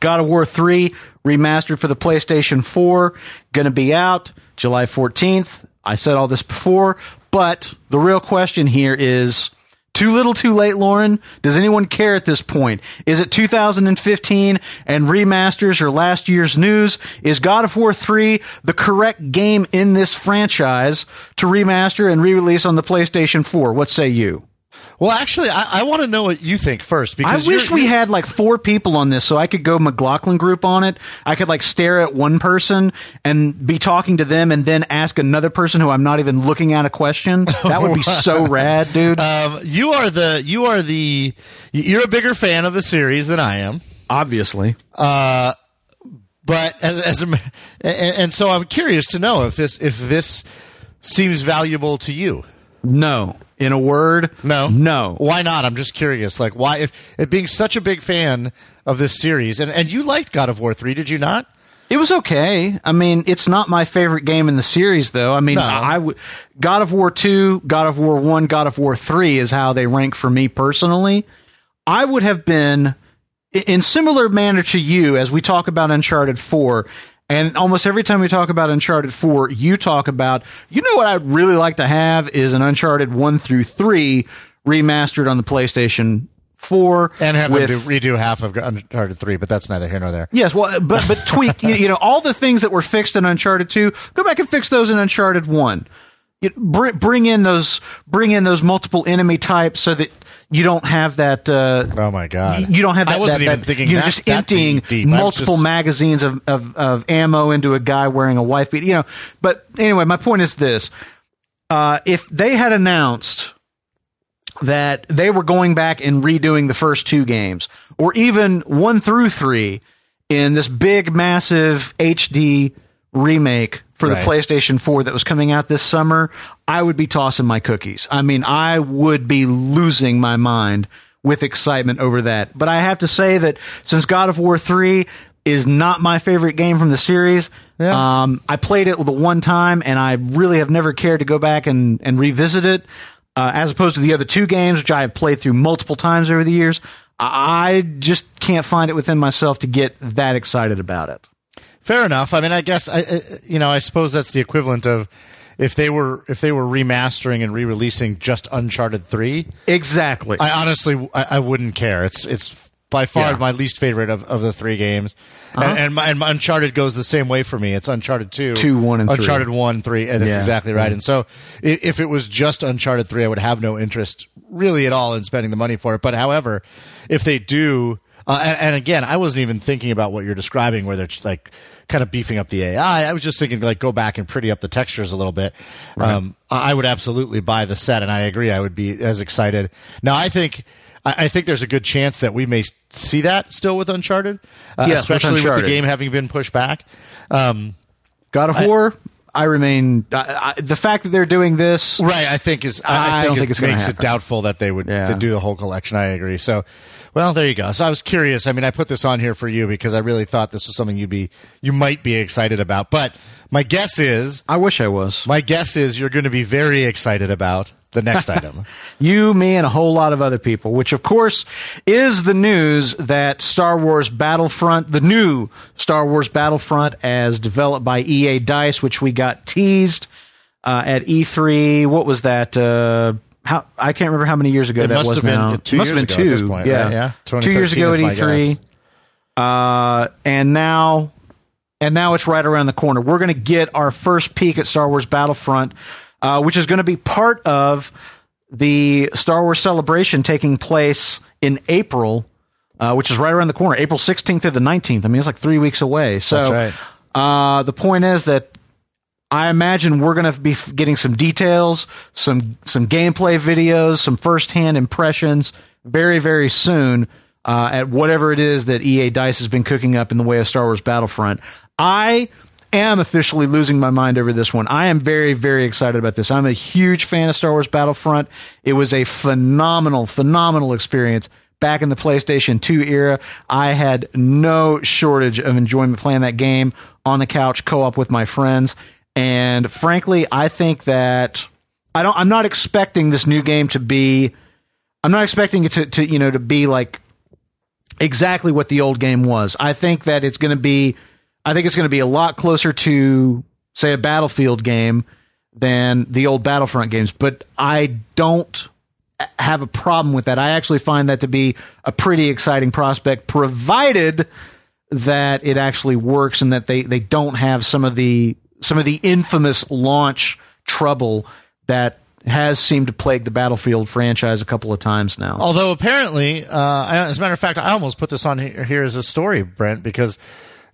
God 0.00 0.20
of 0.20 0.28
War 0.28 0.44
3 0.44 0.94
remastered 1.24 1.78
for 1.78 1.88
the 1.88 1.96
PlayStation 1.96 2.64
4, 2.64 3.14
going 3.52 3.64
to 3.64 3.70
be 3.70 3.94
out 3.94 4.32
July 4.56 4.86
14th. 4.86 5.64
I 5.84 5.96
said 5.96 6.16
all 6.16 6.28
this 6.28 6.42
before, 6.42 6.96
but 7.30 7.74
the 7.90 7.98
real 7.98 8.20
question 8.20 8.66
here 8.66 8.94
is 8.94 9.50
too 9.94 10.12
little 10.12 10.32
too 10.32 10.54
late, 10.54 10.76
Lauren? 10.76 11.20
Does 11.42 11.56
anyone 11.56 11.84
care 11.84 12.14
at 12.14 12.24
this 12.24 12.40
point? 12.40 12.80
Is 13.04 13.20
it 13.20 13.30
2015 13.30 14.60
and 14.86 15.04
remasters 15.04 15.82
or 15.82 15.90
last 15.90 16.28
year's 16.28 16.56
news? 16.56 16.98
Is 17.22 17.40
God 17.40 17.64
of 17.64 17.76
War 17.76 17.92
3 17.92 18.40
the 18.64 18.72
correct 18.72 19.32
game 19.32 19.66
in 19.72 19.92
this 19.92 20.14
franchise 20.14 21.04
to 21.36 21.46
remaster 21.46 22.10
and 22.10 22.22
re 22.22 22.32
release 22.32 22.64
on 22.64 22.76
the 22.76 22.82
PlayStation 22.82 23.44
4? 23.44 23.72
What 23.72 23.90
say 23.90 24.08
you? 24.08 24.46
Well, 24.98 25.10
actually, 25.10 25.48
I, 25.50 25.80
I 25.80 25.82
want 25.84 26.02
to 26.02 26.06
know 26.06 26.22
what 26.24 26.42
you 26.42 26.56
think 26.58 26.82
first. 26.82 27.16
Because 27.16 27.30
I 27.32 27.36
Because 27.36 27.46
wish 27.48 27.70
you're- 27.70 27.82
we 27.82 27.86
had 27.88 28.08
like 28.10 28.26
four 28.26 28.56
people 28.58 28.96
on 28.96 29.08
this 29.08 29.24
so 29.24 29.36
I 29.36 29.46
could 29.46 29.62
go 29.64 29.78
McLaughlin 29.78 30.36
group 30.36 30.64
on 30.64 30.84
it. 30.84 30.98
I 31.26 31.34
could 31.34 31.48
like 31.48 31.62
stare 31.62 32.00
at 32.00 32.14
one 32.14 32.38
person 32.38 32.92
and 33.24 33.66
be 33.66 33.78
talking 33.78 34.18
to 34.18 34.24
them 34.24 34.52
and 34.52 34.64
then 34.64 34.84
ask 34.90 35.18
another 35.18 35.50
person 35.50 35.80
who 35.80 35.90
I'm 35.90 36.02
not 36.04 36.20
even 36.20 36.46
looking 36.46 36.72
at 36.72 36.84
a 36.86 36.90
question. 36.90 37.46
That 37.64 37.80
would 37.80 37.94
be 37.94 38.02
so 38.02 38.46
rad, 38.48 38.92
dude. 38.92 39.18
Um, 39.18 39.60
you 39.64 39.92
are 39.92 40.10
the 40.10 40.42
you 40.44 40.66
are 40.66 40.82
the 40.82 41.32
you're 41.72 42.04
a 42.04 42.08
bigger 42.08 42.34
fan 42.34 42.64
of 42.66 42.72
the 42.74 42.82
series 42.82 43.28
than 43.28 43.40
I 43.40 43.56
am. 43.58 43.80
Obviously. 44.10 44.76
but 44.96 46.82
as, 46.82 47.00
as 47.02 47.22
a, 47.22 47.26
and, 47.80 48.16
and 48.16 48.34
so 48.34 48.48
I'm 48.50 48.64
curious 48.64 49.06
to 49.08 49.18
know 49.18 49.46
if 49.46 49.56
this 49.56 49.78
if 49.78 49.98
this 50.08 50.44
seems 51.00 51.40
valuable 51.42 51.98
to 51.98 52.12
you. 52.12 52.44
No. 52.82 53.36
In 53.62 53.72
a 53.72 53.78
word, 53.78 54.30
No, 54.42 54.68
No. 54.68 55.14
Why 55.18 55.42
not? 55.42 55.64
I'm 55.64 55.76
just 55.76 55.94
curious. 55.94 56.40
Like, 56.40 56.54
why 56.56 56.78
if, 56.78 56.92
if 57.18 57.30
being 57.30 57.46
such 57.46 57.76
a 57.76 57.80
big 57.80 58.02
fan 58.02 58.52
of 58.84 58.98
this 58.98 59.18
series, 59.18 59.60
and 59.60 59.70
and 59.70 59.90
you 59.92 60.02
liked 60.02 60.32
God 60.32 60.48
of 60.48 60.58
War 60.60 60.74
three, 60.74 60.94
did 60.94 61.08
you 61.08 61.18
not? 61.18 61.46
It 61.90 61.98
was 61.98 62.10
okay. 62.10 62.80
I 62.82 62.92
mean, 62.92 63.24
it's 63.26 63.46
not 63.46 63.68
my 63.68 63.84
favorite 63.84 64.24
game 64.24 64.48
in 64.48 64.56
the 64.56 64.62
series, 64.62 65.10
though. 65.10 65.34
I 65.34 65.40
mean, 65.40 65.56
No. 65.56 65.62
I 65.62 65.98
would 65.98 66.16
God 66.58 66.80
of 66.82 66.90
War 66.92 67.10
two, 67.10 67.60
God 67.66 67.86
of 67.86 67.98
War 67.98 68.16
one, 68.16 68.46
God 68.46 68.66
of 68.66 68.78
War 68.78 68.96
three 68.96 69.38
is 69.38 69.50
how 69.50 69.72
they 69.74 69.86
rank 69.86 70.14
for 70.14 70.30
me 70.30 70.48
personally. 70.48 71.26
I 71.86 72.04
would 72.04 72.22
have 72.22 72.44
been 72.44 72.94
in 73.52 73.82
similar 73.82 74.28
manner 74.30 74.62
to 74.62 74.78
you 74.78 75.18
as 75.18 75.30
we 75.30 75.40
talk 75.42 75.68
about 75.68 75.90
Uncharted 75.90 76.38
four. 76.38 76.86
And 77.32 77.56
almost 77.56 77.86
every 77.86 78.02
time 78.02 78.20
we 78.20 78.28
talk 78.28 78.50
about 78.50 78.68
Uncharted 78.68 79.10
4, 79.10 79.52
you 79.52 79.78
talk 79.78 80.06
about, 80.06 80.42
you 80.68 80.82
know 80.82 80.96
what 80.96 81.06
I'd 81.06 81.22
really 81.22 81.56
like 81.56 81.78
to 81.78 81.86
have 81.86 82.28
is 82.28 82.52
an 82.52 82.60
Uncharted 82.60 83.14
1 83.14 83.38
through 83.38 83.64
3 83.64 84.26
remastered 84.66 85.30
on 85.30 85.38
the 85.38 85.42
PlayStation 85.42 86.26
4. 86.58 87.10
And 87.20 87.34
have 87.38 87.50
with, 87.50 87.70
them 87.70 87.80
do, 87.80 87.86
redo 87.86 88.18
half 88.18 88.42
of 88.42 88.54
Uncharted 88.54 89.18
three, 89.18 89.36
but 89.36 89.48
that's 89.48 89.70
neither 89.70 89.88
here 89.88 89.98
nor 89.98 90.12
there. 90.12 90.28
Yes, 90.30 90.54
well, 90.54 90.78
but 90.78 91.08
but 91.08 91.18
tweak. 91.26 91.62
you, 91.62 91.74
you 91.74 91.88
know, 91.88 91.96
all 92.00 92.20
the 92.20 92.34
things 92.34 92.60
that 92.60 92.70
were 92.70 92.82
fixed 92.82 93.16
in 93.16 93.24
Uncharted 93.24 93.68
Two, 93.68 93.92
go 94.14 94.22
back 94.22 94.38
and 94.38 94.48
fix 94.48 94.68
those 94.68 94.88
in 94.88 94.98
Uncharted 94.98 95.46
One. 95.46 95.88
You, 96.40 96.50
bring, 96.56 96.98
bring 96.98 97.26
in 97.26 97.42
those 97.42 97.80
bring 98.06 98.30
in 98.30 98.44
those 98.44 98.62
multiple 98.62 99.02
enemy 99.08 99.38
types 99.38 99.80
so 99.80 99.94
that 99.96 100.12
you 100.52 100.62
don't 100.64 100.84
have 100.84 101.16
that. 101.16 101.48
Uh, 101.48 101.86
Oh 101.96 102.10
my 102.10 102.28
god! 102.28 102.68
you 102.74 102.82
don't 102.82 102.94
have 102.94 103.08
that. 103.08 103.16
I 103.16 103.20
wasn't 103.20 103.40
that- 103.40 103.44
even 103.44 103.58
that- 103.60 103.66
thinking 103.66 103.90
You're 103.90 104.00
that, 104.00 104.06
just 104.06 104.28
emptying 104.28 104.76
deep, 104.76 104.86
deep. 104.88 105.08
Multiple 105.08 105.54
just- 105.56 105.62
magazines 105.62 106.22
of, 106.22 106.40
of, 106.46 106.76
of 106.76 107.04
ammo 107.08 107.50
into 107.50 107.74
a 107.74 107.80
guy 107.80 108.08
wearing 108.08 108.36
a 108.38 108.42
wife 108.42 108.70
beat. 108.70 108.82
You 108.84 108.94
know, 108.94 109.04
but 109.40 109.66
anyway, 109.78 110.04
my 110.04 110.16
point 110.16 110.42
is 110.42 110.54
this: 110.54 110.90
uh, 111.70 112.00
if 112.04 112.28
they 112.28 112.56
had 112.56 112.72
announced 112.72 113.52
that 114.60 115.06
they 115.08 115.30
were 115.30 115.42
going 115.42 115.74
back 115.74 116.04
and 116.04 116.22
redoing 116.22 116.68
the 116.68 116.74
first 116.74 117.06
two 117.06 117.24
games, 117.24 117.68
or 117.98 118.12
even 118.14 118.60
one 118.60 119.00
through 119.00 119.30
three, 119.30 119.80
in 120.28 120.54
this 120.54 120.68
big, 120.68 121.12
massive 121.12 121.94
HD 121.98 122.72
remake 123.12 123.82
for 123.94 124.08
the 124.08 124.16
PlayStation 124.16 124.80
4 124.80 125.04
that 125.04 125.12
was 125.12 125.22
coming 125.24 125.52
out 125.52 125.68
this 125.68 125.82
summer, 125.82 126.30
I 126.66 126.82
would 126.82 126.96
be 126.96 127.06
tossing 127.06 127.46
my 127.46 127.60
cookies. 127.60 128.08
I 128.10 128.22
mean, 128.22 128.42
I 128.42 128.78
would 128.78 129.28
be 129.28 129.46
losing 129.46 130.18
my 130.20 130.36
mind 130.36 130.88
with 131.22 131.42
excitement 131.44 132.00
over 132.00 132.22
that. 132.22 132.56
But 132.56 132.68
I 132.68 132.80
have 132.80 132.98
to 132.98 133.08
say 133.08 133.38
that 133.38 133.58
since 133.82 134.06
God 134.06 134.28
of 134.28 134.38
War 134.38 134.58
3 134.58 135.06
is 135.44 135.66
not 135.66 136.00
my 136.00 136.18
favorite 136.18 136.54
game 136.56 136.78
from 136.78 136.90
the 136.90 136.96
series, 136.96 137.48
Yeah. 137.78 138.22
um, 138.22 138.40
I 138.48 138.56
played 138.56 138.88
it 138.88 138.96
the 138.98 139.12
one 139.12 139.40
time 139.40 139.82
and 139.84 139.98
I 139.98 140.14
really 140.14 140.58
have 140.58 140.70
never 140.70 140.92
cared 140.92 141.20
to 141.20 141.24
go 141.26 141.38
back 141.38 141.66
and, 141.68 142.00
and 142.02 142.18
revisit 142.18 142.64
it. 142.66 142.84
Uh, 143.34 143.50
as 143.54 143.70
opposed 143.70 143.94
to 143.94 144.00
the 144.02 144.12
other 144.14 144.24
two 144.24 144.46
games, 144.46 144.78
which 144.80 144.90
I 144.90 145.00
have 145.02 145.14
played 145.14 145.38
through 145.40 145.54
multiple 145.54 145.96
times 145.96 146.30
over 146.30 146.44
the 146.44 146.52
years, 146.52 146.80
I 147.18 147.82
just 147.98 148.24
can't 148.40 148.66
find 148.66 148.90
it 148.90 148.94
within 148.94 149.16
myself 149.16 149.60
to 149.60 149.66
get 149.66 149.96
that 150.00 150.36
excited 150.36 150.80
about 150.80 151.08
it. 151.08 151.26
Fair 151.82 152.04
enough. 152.04 152.32
I 152.34 152.40
mean, 152.40 152.52
I 152.52 152.60
guess 152.60 152.88
I, 152.88 153.04
you 153.44 153.58
know, 153.58 153.68
I 153.68 153.78
suppose 153.80 154.12
that's 154.12 154.32
the 154.32 154.40
equivalent 154.40 154.86
of 154.86 155.08
if 155.58 155.74
they 155.74 155.90
were 155.90 156.24
if 156.28 156.40
they 156.40 156.52
were 156.52 156.64
remastering 156.64 157.42
and 157.42 157.52
re-releasing 157.52 158.18
just 158.18 158.48
Uncharted 158.52 159.04
Three. 159.04 159.46
Exactly. 159.66 160.38
I 160.40 160.50
honestly, 160.62 161.08
I, 161.14 161.26
I 161.30 161.38
wouldn't 161.40 161.74
care. 161.74 162.04
It's 162.04 162.24
it's 162.24 162.54
by 162.88 163.06
far 163.06 163.22
Yeah. 163.22 163.28
Uh-huh. 163.30 163.38
my 163.38 163.50
least 163.52 163.78
favorite 163.78 164.10
of, 164.10 164.22
of 164.24 164.42
the 164.42 164.52
three 164.52 164.76
games, 164.76 165.16
and 165.54 165.78
and, 165.78 165.94
my, 165.94 166.10
and 166.10 166.18
my 166.18 166.30
Uncharted 166.30 166.74
goes 166.74 166.94
the 166.94 167.02
same 167.04 167.26
way 167.26 167.42
for 167.42 167.58
me. 167.58 167.72
It's 167.74 167.88
Uncharted 167.88 168.30
two, 168.32 168.54
Two, 168.54 168.78
one, 168.78 169.00
and 169.00 169.08
three. 169.08 169.16
Uncharted 169.24 169.48
one, 169.48 169.82
three, 169.82 170.08
and 170.08 170.20
that's 170.20 170.28
Yeah. 170.30 170.36
exactly 170.36 170.72
right. 170.74 170.92
And 170.92 171.02
so, 171.02 171.26
if 171.62 172.00
it 172.00 172.06
was 172.06 172.28
just 172.28 172.62
Uncharted 172.62 173.08
three, 173.08 173.24
I 173.24 173.28
would 173.28 173.38
have 173.38 173.60
no 173.60 173.78
interest 173.78 174.28
really 174.50 174.86
at 174.86 174.92
all 174.92 175.14
in 175.14 175.24
spending 175.24 175.50
the 175.50 175.56
money 175.56 175.76
for 175.76 175.94
it. 175.94 176.02
But 176.02 176.12
however, 176.14 176.62
if 177.08 177.24
they 177.24 177.38
do, 177.38 177.98
uh, 178.26 178.42
and, 178.44 178.58
and 178.58 178.74
again, 178.76 179.04
I 179.04 179.16
wasn't 179.16 179.40
even 179.42 179.58
thinking 179.58 179.90
about 179.90 180.12
what 180.12 180.24
you're 180.26 180.34
describing, 180.34 180.84
where 180.84 180.96
they're 180.96 181.08
like 181.24 181.50
kind 181.88 182.02
of 182.02 182.10
beefing 182.10 182.38
up 182.38 182.48
the 182.48 182.62
AI. 182.62 183.04
I 183.08 183.12
was 183.12 183.22
just 183.22 183.38
thinking 183.38 183.60
like 183.60 183.78
go 183.78 183.92
back 183.92 184.18
and 184.18 184.26
pretty 184.28 184.50
up 184.50 184.60
the 184.60 184.68
textures 184.68 185.12
a 185.12 185.16
little 185.16 185.32
bit. 185.32 185.54
Um, 185.96 186.34
I 186.50 186.72
would 186.74 186.86
absolutely 186.86 187.40
buy 187.40 187.64
the 187.64 187.76
set, 187.76 188.02
and 188.02 188.10
I 188.10 188.20
agree. 188.20 188.50
I 188.50 188.60
would 188.60 188.74
be 188.74 189.00
as 189.02 189.20
excited. 189.20 189.70
Now, 190.02 190.16
I 190.16 190.28
think. 190.28 190.64
I 191.04 191.26
think 191.26 191.46
there's 191.46 191.62
a 191.62 191.66
good 191.66 191.82
chance 191.82 192.20
that 192.20 192.32
we 192.32 192.46
may 192.46 192.62
see 192.90 193.22
that 193.22 193.52
still 193.52 193.76
with 193.76 193.88
Uncharted, 193.88 194.38
uh, 194.78 194.86
Yes, 194.88 195.00
especially 195.00 195.32
with, 195.32 195.40
Uncharted. 195.40 195.64
the 195.64 195.68
game 195.68 195.82
having 195.82 196.12
been 196.12 196.28
pushed 196.28 196.52
back. 196.52 196.84
Um, 197.28 197.74
God 198.30 198.50
of 198.50 198.64
War, 198.64 198.94
I 199.34 199.44
remain. 199.44 200.04
I, 200.12 200.54
I, 200.56 200.60
the 200.60 200.76
fact 200.76 201.04
that 201.04 201.08
they're 201.08 201.24
doing 201.26 201.56
this, 201.56 202.00
right, 202.00 202.26
I 202.26 202.36
think 202.38 202.64
is 202.64 202.82
I, 202.84 203.20
I 203.20 203.22
think, 203.22 203.36
don't 203.36 203.48
it 203.50 203.54
think 203.56 203.70
makes 203.72 203.88
it 203.88 203.96
doubtful 203.98 204.42
that 204.42 204.58
they 204.58 204.70
would 204.70 204.88
Yeah. 204.88 205.14
do 205.14 205.30
the 205.30 205.40
whole 205.40 205.56
collection. 205.56 205.96
I 205.96 206.06
agree. 206.06 206.36
So, 206.38 206.64
well, 207.14 207.32
there 207.32 207.46
you 207.46 207.54
go. 207.54 207.72
So 207.72 207.84
I 207.84 207.90
was 207.90 208.02
curious. 208.02 208.46
I 208.46 208.52
mean, 208.52 208.64
I 208.64 208.70
put 208.70 208.88
this 208.88 209.04
on 209.06 209.20
here 209.20 209.34
for 209.34 209.48
you 209.48 209.66
because 209.66 209.94
I 209.94 209.98
really 210.00 210.26
thought 210.26 210.50
this 210.50 210.66
was 210.66 210.76
something 210.76 210.96
you'd 210.98 211.08
be 211.10 211.30
you 211.62 211.72
might 211.72 212.02
be 212.02 212.14
excited 212.16 212.60
about. 212.60 212.90
But 212.90 213.14
my 213.50 213.62
guess 213.62 213.98
is 213.98 214.42
I 214.48 214.58
wish 214.58 214.80
I 214.80 214.88
was. 214.88 215.26
my 215.26 215.40
guess 215.40 215.76
is 215.76 215.98
you're 215.98 216.10
going 216.10 216.24
to 216.24 216.30
be 216.30 216.42
very 216.44 216.82
excited 216.84 217.30
about 217.30 217.72
the 217.92 218.02
next 218.02 218.28
item. 218.36 218.64
You, 218.98 219.32
me, 219.34 219.56
and 219.56 219.64
a 219.64 219.68
whole 219.70 219.92
lot 219.94 220.12
of 220.12 220.20
other 220.20 220.38
people, 220.38 220.72
which 220.72 220.92
of 220.92 221.02
course 221.02 221.44
is 221.86 222.24
the 222.24 222.34
news 222.34 222.94
that 222.96 223.40
Star 223.40 223.78
Wars 223.78 224.08
Battlefront, 224.08 224.90
the 224.90 225.00
new 225.00 225.48
Star 225.76 226.04
Wars 226.06 226.28
Battlefront, 226.28 226.94
as 227.02 227.38
developed 227.38 227.84
by 227.84 228.00
EA 228.00 228.38
Dice, 228.38 228.82
which 228.82 229.00
we 229.00 229.12
got 229.12 229.46
teased 229.46 230.06
uh, 230.64 230.82
at 230.84 231.04
E3. 231.06 231.86
What 231.86 232.06
was 232.06 232.22
that? 232.22 232.56
Uh, 232.56 233.14
how 233.44 233.66
I 233.76 233.92
can't 233.92 234.08
remember 234.10 234.26
how 234.26 234.36
many 234.36 234.50
years 234.50 234.70
ago 234.70 234.84
It 234.84 234.86
that 234.88 234.94
must 234.94 235.08
was 235.08 235.16
have 235.18 235.24
been 235.24 235.34
now. 235.34 235.56
two 235.56 235.76
must 235.78 235.88
years 235.90 236.00
have 236.00 236.08
been 236.08 236.14
ago 236.16 236.24
two. 236.24 236.34
at 236.34 236.38
this 236.40 236.48
point, 236.48 236.66
yeah, 236.66 236.82
right? 236.84 236.92
Yeah. 236.92 237.40
two 237.40 237.50
years 237.52 237.72
ago 237.72 237.92
at 237.92 237.98
E3. 237.98 238.58
Uh, 239.36 240.08
and 240.24 240.52
now 240.52 241.10
and 241.80 241.94
now 241.94 242.14
it's 242.14 242.26
right 242.28 242.44
around 242.46 242.66
the 242.66 242.72
corner. 242.72 243.00
We're 243.00 243.18
going 243.18 243.28
to 243.28 243.34
get 243.34 243.70
our 243.74 243.90
first 243.90 244.34
peek 244.36 244.58
at 244.58 244.66
Star 244.68 244.88
Wars 244.88 245.06
Battlefront, 245.06 245.74
uh, 246.22 246.40
which 246.40 246.56
is 246.56 246.66
going 246.66 246.78
to 246.78 246.84
be 246.84 246.96
part 246.96 247.42
of 247.44 247.92
the 248.50 249.10
Star 249.14 249.42
Wars 249.42 249.60
celebration 249.60 250.22
taking 250.22 250.56
place 250.56 251.20
in 251.40 251.60
April, 251.68 252.24
uh, 252.80 252.94
which 252.94 253.10
is 253.10 253.18
right 253.18 253.32
around 253.32 253.48
the 253.48 253.54
corner, 253.54 253.76
April 253.76 253.98
16th 253.98 254.42
through 254.42 254.50
the 254.52 254.60
19th. 254.60 255.04
I 255.04 255.08
mean, 255.08 255.18
it's 255.18 255.26
like 255.26 255.38
three 255.38 255.58
weeks 255.58 255.80
away. 255.80 256.18
So 256.18 256.36
That's 256.36 256.48
uh, 257.14 257.62
the 257.64 257.72
point 257.72 258.04
is 258.04 258.24
that 258.24 258.56
I 259.30 259.48
imagine 259.48 260.00
we're 260.00 260.14
going 260.14 260.32
to 260.32 260.38
be 260.38 260.54
getting 260.74 260.96
some 260.96 261.16
details, 261.16 261.86
some 262.12 262.58
some 262.64 262.86
gameplay 262.86 263.38
videos, 263.38 263.98
some 263.98 264.16
firsthand 264.16 264.76
impressions 264.76 265.52
very 265.84 266.20
very 266.20 266.48
soon 266.48 267.08
uh, 267.44 267.70
at 267.72 267.88
whatever 267.88 268.32
it 268.32 268.38
is 268.38 268.66
that 268.66 268.82
EA 268.82 269.10
Dice 269.10 269.38
has 269.38 269.48
been 269.48 269.64
cooking 269.64 269.96
up 269.96 270.12
in 270.12 270.18
the 270.18 270.24
way 270.24 270.38
of 270.38 270.46
Star 270.46 270.64
Wars 270.64 270.80
Battlefront. 270.80 271.40
I 271.78 272.28
am 272.72 273.00
officially 273.00 273.46
losing 273.46 273.78
my 273.78 273.90
mind 273.90 274.18
over 274.18 274.32
this 274.32 274.52
one. 274.52 274.66
I 274.68 274.86
am 274.86 275.00
very 275.00 275.32
very 275.34 275.64
excited 275.64 275.98
about 275.98 276.14
this. 276.14 276.30
I'm 276.30 276.46
a 276.46 276.52
huge 276.52 277.04
fan 277.04 277.28
of 277.28 277.36
Star 277.36 277.52
Wars 277.52 277.66
Battlefront. 277.66 278.28
It 278.64 278.72
was 278.74 278.92
a 278.92 279.04
phenomenal 279.04 280.06
phenomenal 280.06 280.72
experience 280.72 281.28
back 281.62 281.80
in 281.80 281.88
the 281.88 281.96
PlayStation 281.96 282.60
2 282.60 282.82
era, 282.82 283.20
I 283.48 283.72
had 283.72 284.08
no 284.14 284.82
shortage 284.82 285.38
of 285.38 285.56
enjoyment 285.56 285.98
playing 285.98 286.22
that 286.22 286.36
game 286.36 286.72
on 287.06 287.20
the 287.20 287.26
couch 287.26 287.64
co-op 287.64 287.96
with 287.96 288.10
my 288.10 288.24
friends. 288.24 288.74
And 289.14 289.70
frankly, 289.70 290.26
I 290.30 290.48
think 290.48 290.84
that 290.84 291.46
I 291.94 292.02
don't 292.02 292.16
I'm 292.16 292.28
not 292.28 292.44
expecting 292.44 293.10
this 293.10 293.26
new 293.26 293.42
game 293.42 293.68
to 293.68 293.78
be 293.78 294.34
I'm 295.04 295.12
not 295.12 295.22
expecting 295.22 295.64
it 295.64 295.72
to, 295.72 295.86
to 295.86 296.04
you 296.04 296.18
know 296.18 296.30
to 296.30 296.38
be 296.38 296.66
like 296.66 297.00
exactly 298.00 298.50
what 298.50 298.68
the 298.68 298.80
old 298.80 298.98
game 298.98 299.22
was. 299.22 299.56
I 299.60 299.72
think 299.72 300.04
that 300.04 300.24
it's 300.24 300.38
going 300.38 300.56
to 300.56 300.60
be 300.60 300.96
I 301.44 301.54
think 301.54 301.66
it's 301.66 301.76
going 301.76 301.86
to 301.86 301.90
be 301.90 302.00
a 302.00 302.06
lot 302.06 302.36
closer 302.36 302.72
to 302.72 303.42
say 303.74 303.92
a 303.92 303.98
Battlefield 303.98 304.62
game 304.62 305.04
than 305.54 306.06
the 306.08 306.26
old 306.26 306.42
Battlefront 306.42 306.90
games, 306.90 307.12
but 307.12 307.44
I 307.58 307.98
don't 308.14 308.68
have 309.38 309.62
a 309.62 309.66
problem 309.66 310.14
with 310.14 310.26
that. 310.26 310.38
I 310.38 310.50
actually 310.50 310.78
find 310.78 311.08
that 311.08 311.20
to 311.20 311.28
be 311.28 311.56
a 311.84 311.92
pretty 311.92 312.28
exciting 312.28 312.70
prospect, 312.70 313.26
provided 313.26 314.26
that 314.90 315.44
it 315.44 315.56
actually 315.56 315.96
works 315.96 316.42
and 316.42 316.52
that 316.52 316.66
they, 316.66 316.82
they 316.82 317.00
don't 317.00 317.34
have 317.34 317.64
some 317.64 317.84
of 317.84 317.94
the 317.94 318.36
some 318.60 318.78
of 318.78 318.84
the 318.84 319.00
infamous 319.02 319.68
launch 319.70 320.38
trouble 320.64 321.26
that 321.66 321.98
has 322.24 322.60
seemed 322.60 322.86
to 322.86 322.92
plague 322.92 323.24
the 323.24 323.30
Battlefield 323.32 323.88
franchise 323.88 324.40
a 324.40 324.44
couple 324.44 324.72
of 324.72 324.78
times 324.78 325.18
now. 325.18 325.36
Although 325.40 325.72
apparently, 325.72 326.46
uh, 326.46 326.86
as 327.08 327.18
a 327.18 327.20
matter 327.20 327.34
of 327.34 327.40
fact, 327.40 327.58
I 327.58 327.72
almost 327.72 327.98
put 327.98 328.10
this 328.10 328.24
on 328.24 328.38
here, 328.38 328.62
here 328.62 328.84
as 328.84 328.94
a 328.94 329.02
story, 329.02 329.42
Brent, 329.42 329.82
because 329.82 330.18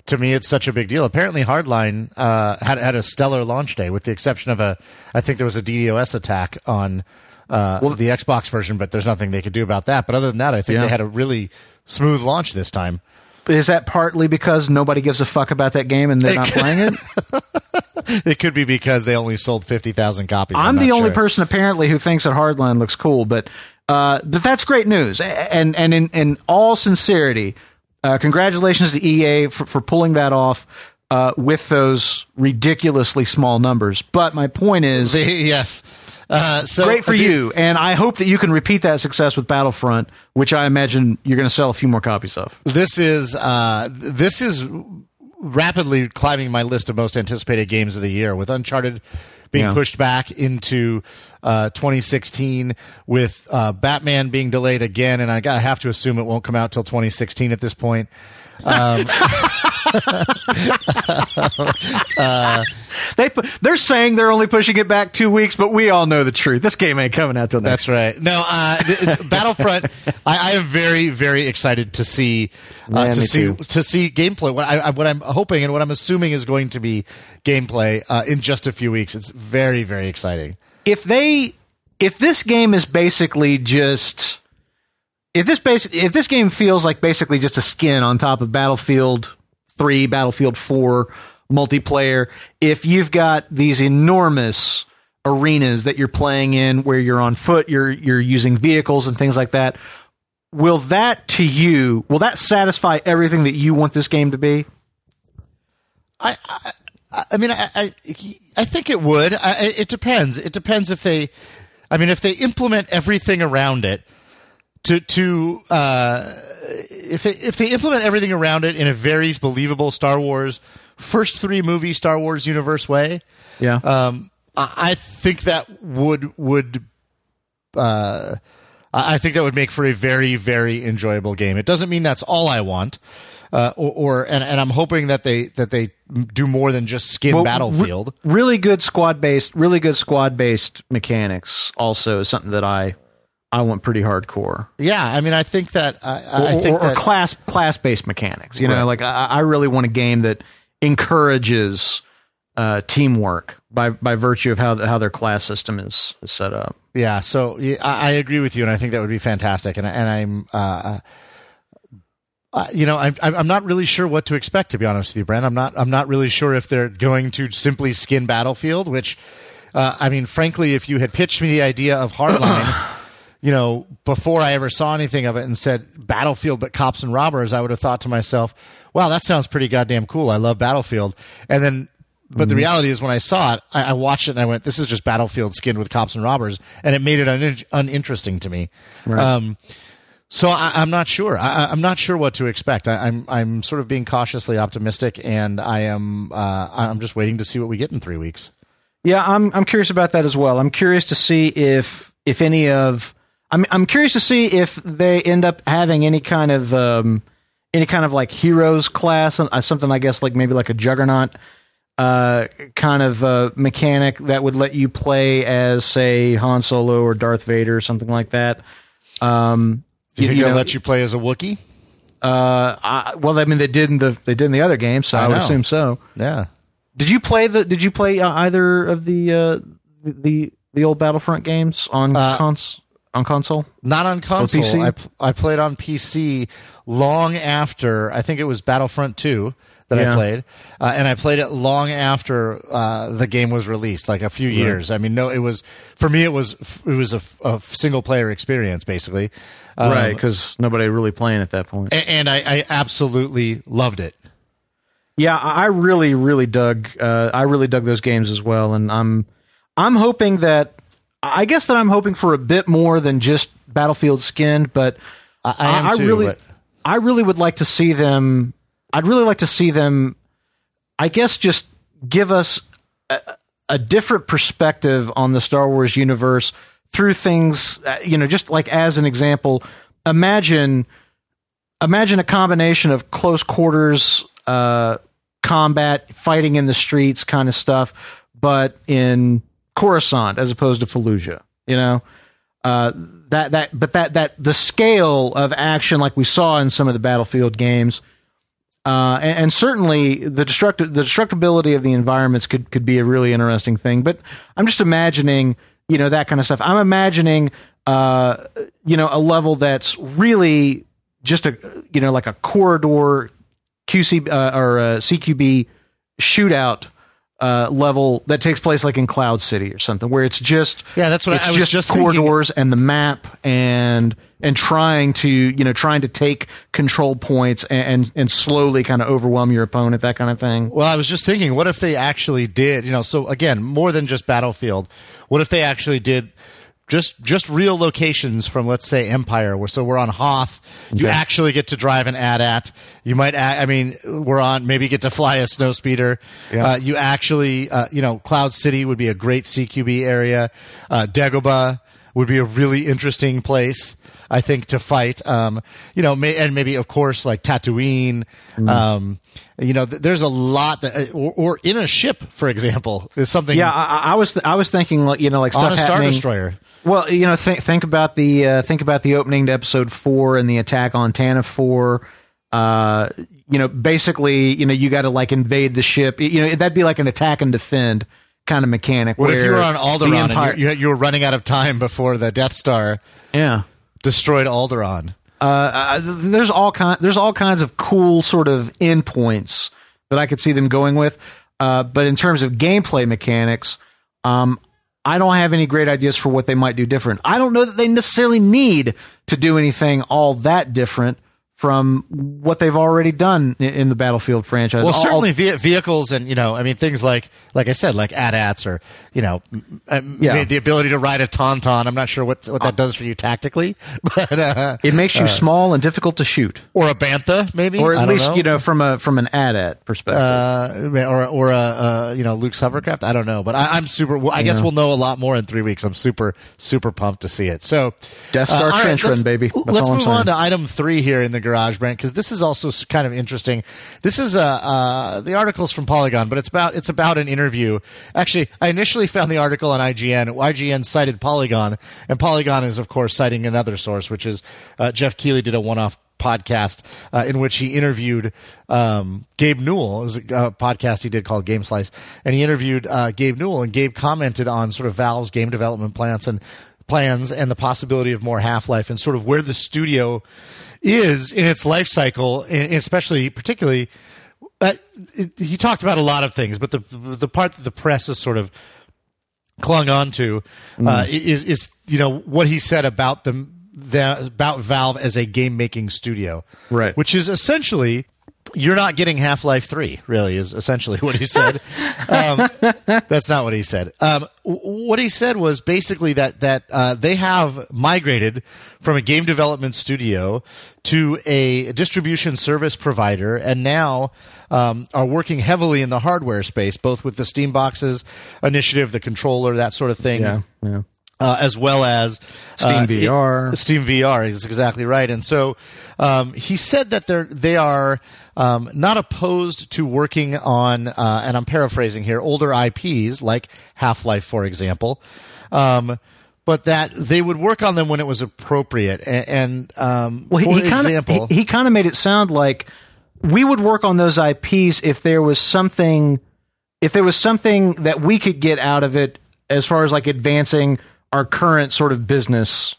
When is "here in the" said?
431.02-431.47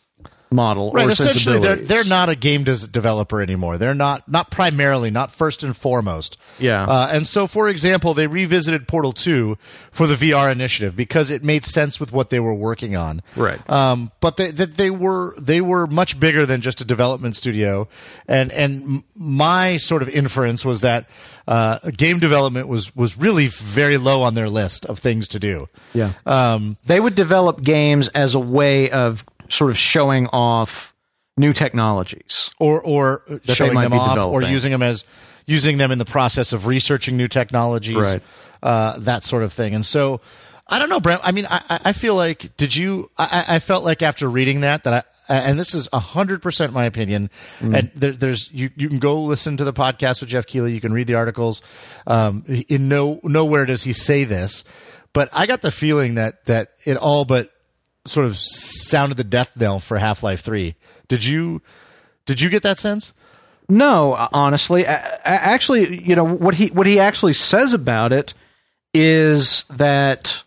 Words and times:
model 0.52 0.92
Right, 0.92 1.08
or 1.08 1.12
essentially, 1.12 1.60
they're 1.60 1.76
they're 1.76 2.04
not 2.04 2.30
a 2.30 2.36
game 2.36 2.64
developer 2.64 3.42
anymore. 3.42 3.78
They're 3.78 3.94
not 3.94 4.28
not 4.28 4.50
primarily, 4.50 5.12
not 5.12 5.32
first 5.32 5.64
and 5.64 5.76
foremost. 5.76 6.38
Yeah. 6.58 6.84
Uh, 6.84 7.10
and 7.12 7.28
so, 7.28 7.48
for 7.48 7.70
example, 7.70 8.14
they 8.14 8.28
revisited 8.28 8.88
Portal 8.88 9.14
Two 9.14 9.58
for 9.92 10.08
the 10.08 10.16
VR 10.16 10.52
initiative 10.52 10.96
because 10.96 11.30
it 11.30 11.44
made 11.44 11.66
sense 11.66 12.00
with 12.00 12.12
what 12.12 12.30
they 12.30 12.40
were 12.40 12.54
working 12.54 12.96
on. 12.96 13.22
Right. 13.36 13.68
Um, 13.70 14.12
but 14.20 14.38
they, 14.38 14.52
that 14.52 14.76
they 14.76 14.90
were 14.90 15.36
they 15.40 15.62
were 15.62 15.88
much 15.88 16.20
bigger 16.20 16.46
than 16.46 16.62
just 16.62 16.82
a 16.82 16.86
development 16.86 17.36
studio, 17.36 17.88
and 18.28 18.52
and 18.52 19.04
my 19.16 19.78
sort 19.78 20.02
of 20.02 20.10
inference 20.10 20.66
was 20.66 20.82
that 20.82 21.08
uh, 21.48 21.80
game 21.92 22.20
development 22.20 22.68
was 22.68 22.96
was 22.96 23.18
really 23.18 23.48
very 23.48 23.98
low 23.98 24.22
on 24.22 24.36
their 24.36 24.50
list 24.50 24.86
of 24.86 25.00
things 25.00 25.28
to 25.30 25.40
do. 25.40 25.68
yeah. 25.94 26.14
Um, 26.26 26.78
they 26.86 27.00
would 27.00 27.16
develop 27.16 27.62
games 27.62 28.08
as 28.10 28.34
a 28.36 28.40
way 28.40 28.90
of 28.92 29.26
sort 29.50 29.72
of 29.72 29.78
showing 29.78 30.28
off 30.28 30.94
new 31.38 31.54
technologies. 31.54 32.50
or 32.60 32.82
or 32.82 33.24
showing 33.46 33.80
them 33.80 33.94
off, 33.94 34.18
or 34.18 34.42
using 34.42 34.72
them 34.72 34.82
as 34.84 35.06
using 35.46 35.78
them 35.78 35.92
in 35.92 35.98
the 35.98 36.06
process 36.06 36.54
of 36.54 36.68
researching 36.68 37.18
new 37.18 37.28
technologies, 37.28 37.96
Right. 37.98 38.22
uh, 38.62 39.00
that 39.00 39.24
sort 39.24 39.42
of 39.44 39.52
thing. 39.52 39.74
And 39.74 39.84
so, 39.86 40.22
I 40.68 40.78
don't 40.78 40.90
know, 40.90 41.00
Brent. 41.00 41.22
I 41.24 41.32
mean, 41.32 41.48
I, 41.50 41.80
I- 41.86 41.94
feel 41.94 42.14
like 42.16 42.56
did 42.58 42.76
you? 42.76 43.10
I, 43.18 43.46
I 43.48 43.60
felt 43.60 43.84
like 43.84 44.02
after 44.04 44.30
reading 44.30 44.62
that 44.62 44.84
that 44.84 44.94
I. 44.94 45.04
And 45.32 45.60
this 45.60 45.76
is 45.76 45.88
hundred 45.94 46.42
percent 46.42 46.74
my 46.74 46.86
opinion. 46.86 47.30
Mm. 47.60 47.78
And 47.78 47.92
there, 47.94 48.12
there's 48.14 48.52
you, 48.52 48.72
you 48.76 48.90
can 48.90 48.98
go 48.98 49.22
listen 49.22 49.58
to 49.58 49.64
the 49.64 49.72
podcast 49.74 50.22
with 50.22 50.30
Geoff 50.30 50.48
Keighley. 50.48 50.74
You 50.74 50.82
can 50.82 50.92
read 50.92 51.06
the 51.06 51.14
articles. 51.14 51.62
Um, 52.08 52.44
in 52.68 52.90
no 52.90 53.20
nowhere 53.24 53.68
does 53.68 53.84
he 53.84 53.94
say 53.94 54.24
this, 54.24 54.64
but 55.14 55.30
I 55.32 55.46
got 55.46 55.62
the 55.62 55.70
feeling 55.70 56.16
that 56.16 56.46
that 56.46 56.70
it 56.84 56.98
all 56.98 57.26
but 57.26 57.52
sort 58.10 58.26
of 58.26 58.38
sounded 58.38 59.16
the 59.18 59.24
death 59.24 59.56
knell 59.56 59.80
for 59.80 59.98
Half 59.98 60.24
Life 60.24 60.42
Three. 60.42 60.76
Did 61.08 61.24
you 61.24 61.62
did 62.26 62.42
you 62.42 62.50
get 62.50 62.64
that 62.64 62.80
sense? 62.80 63.14
No, 63.68 64.14
uh, 64.14 64.28
honestly, 64.34 64.84
A- 64.84 65.20
a- 65.24 65.28
actually, 65.28 66.02
you 66.04 66.16
know 66.16 66.24
what 66.26 66.56
he 66.56 66.68
what 66.68 66.88
he 66.88 67.00
actually 67.00 67.34
says 67.34 67.74
about 67.74 68.12
it 68.12 68.34
is 68.94 69.66
that 69.70 70.44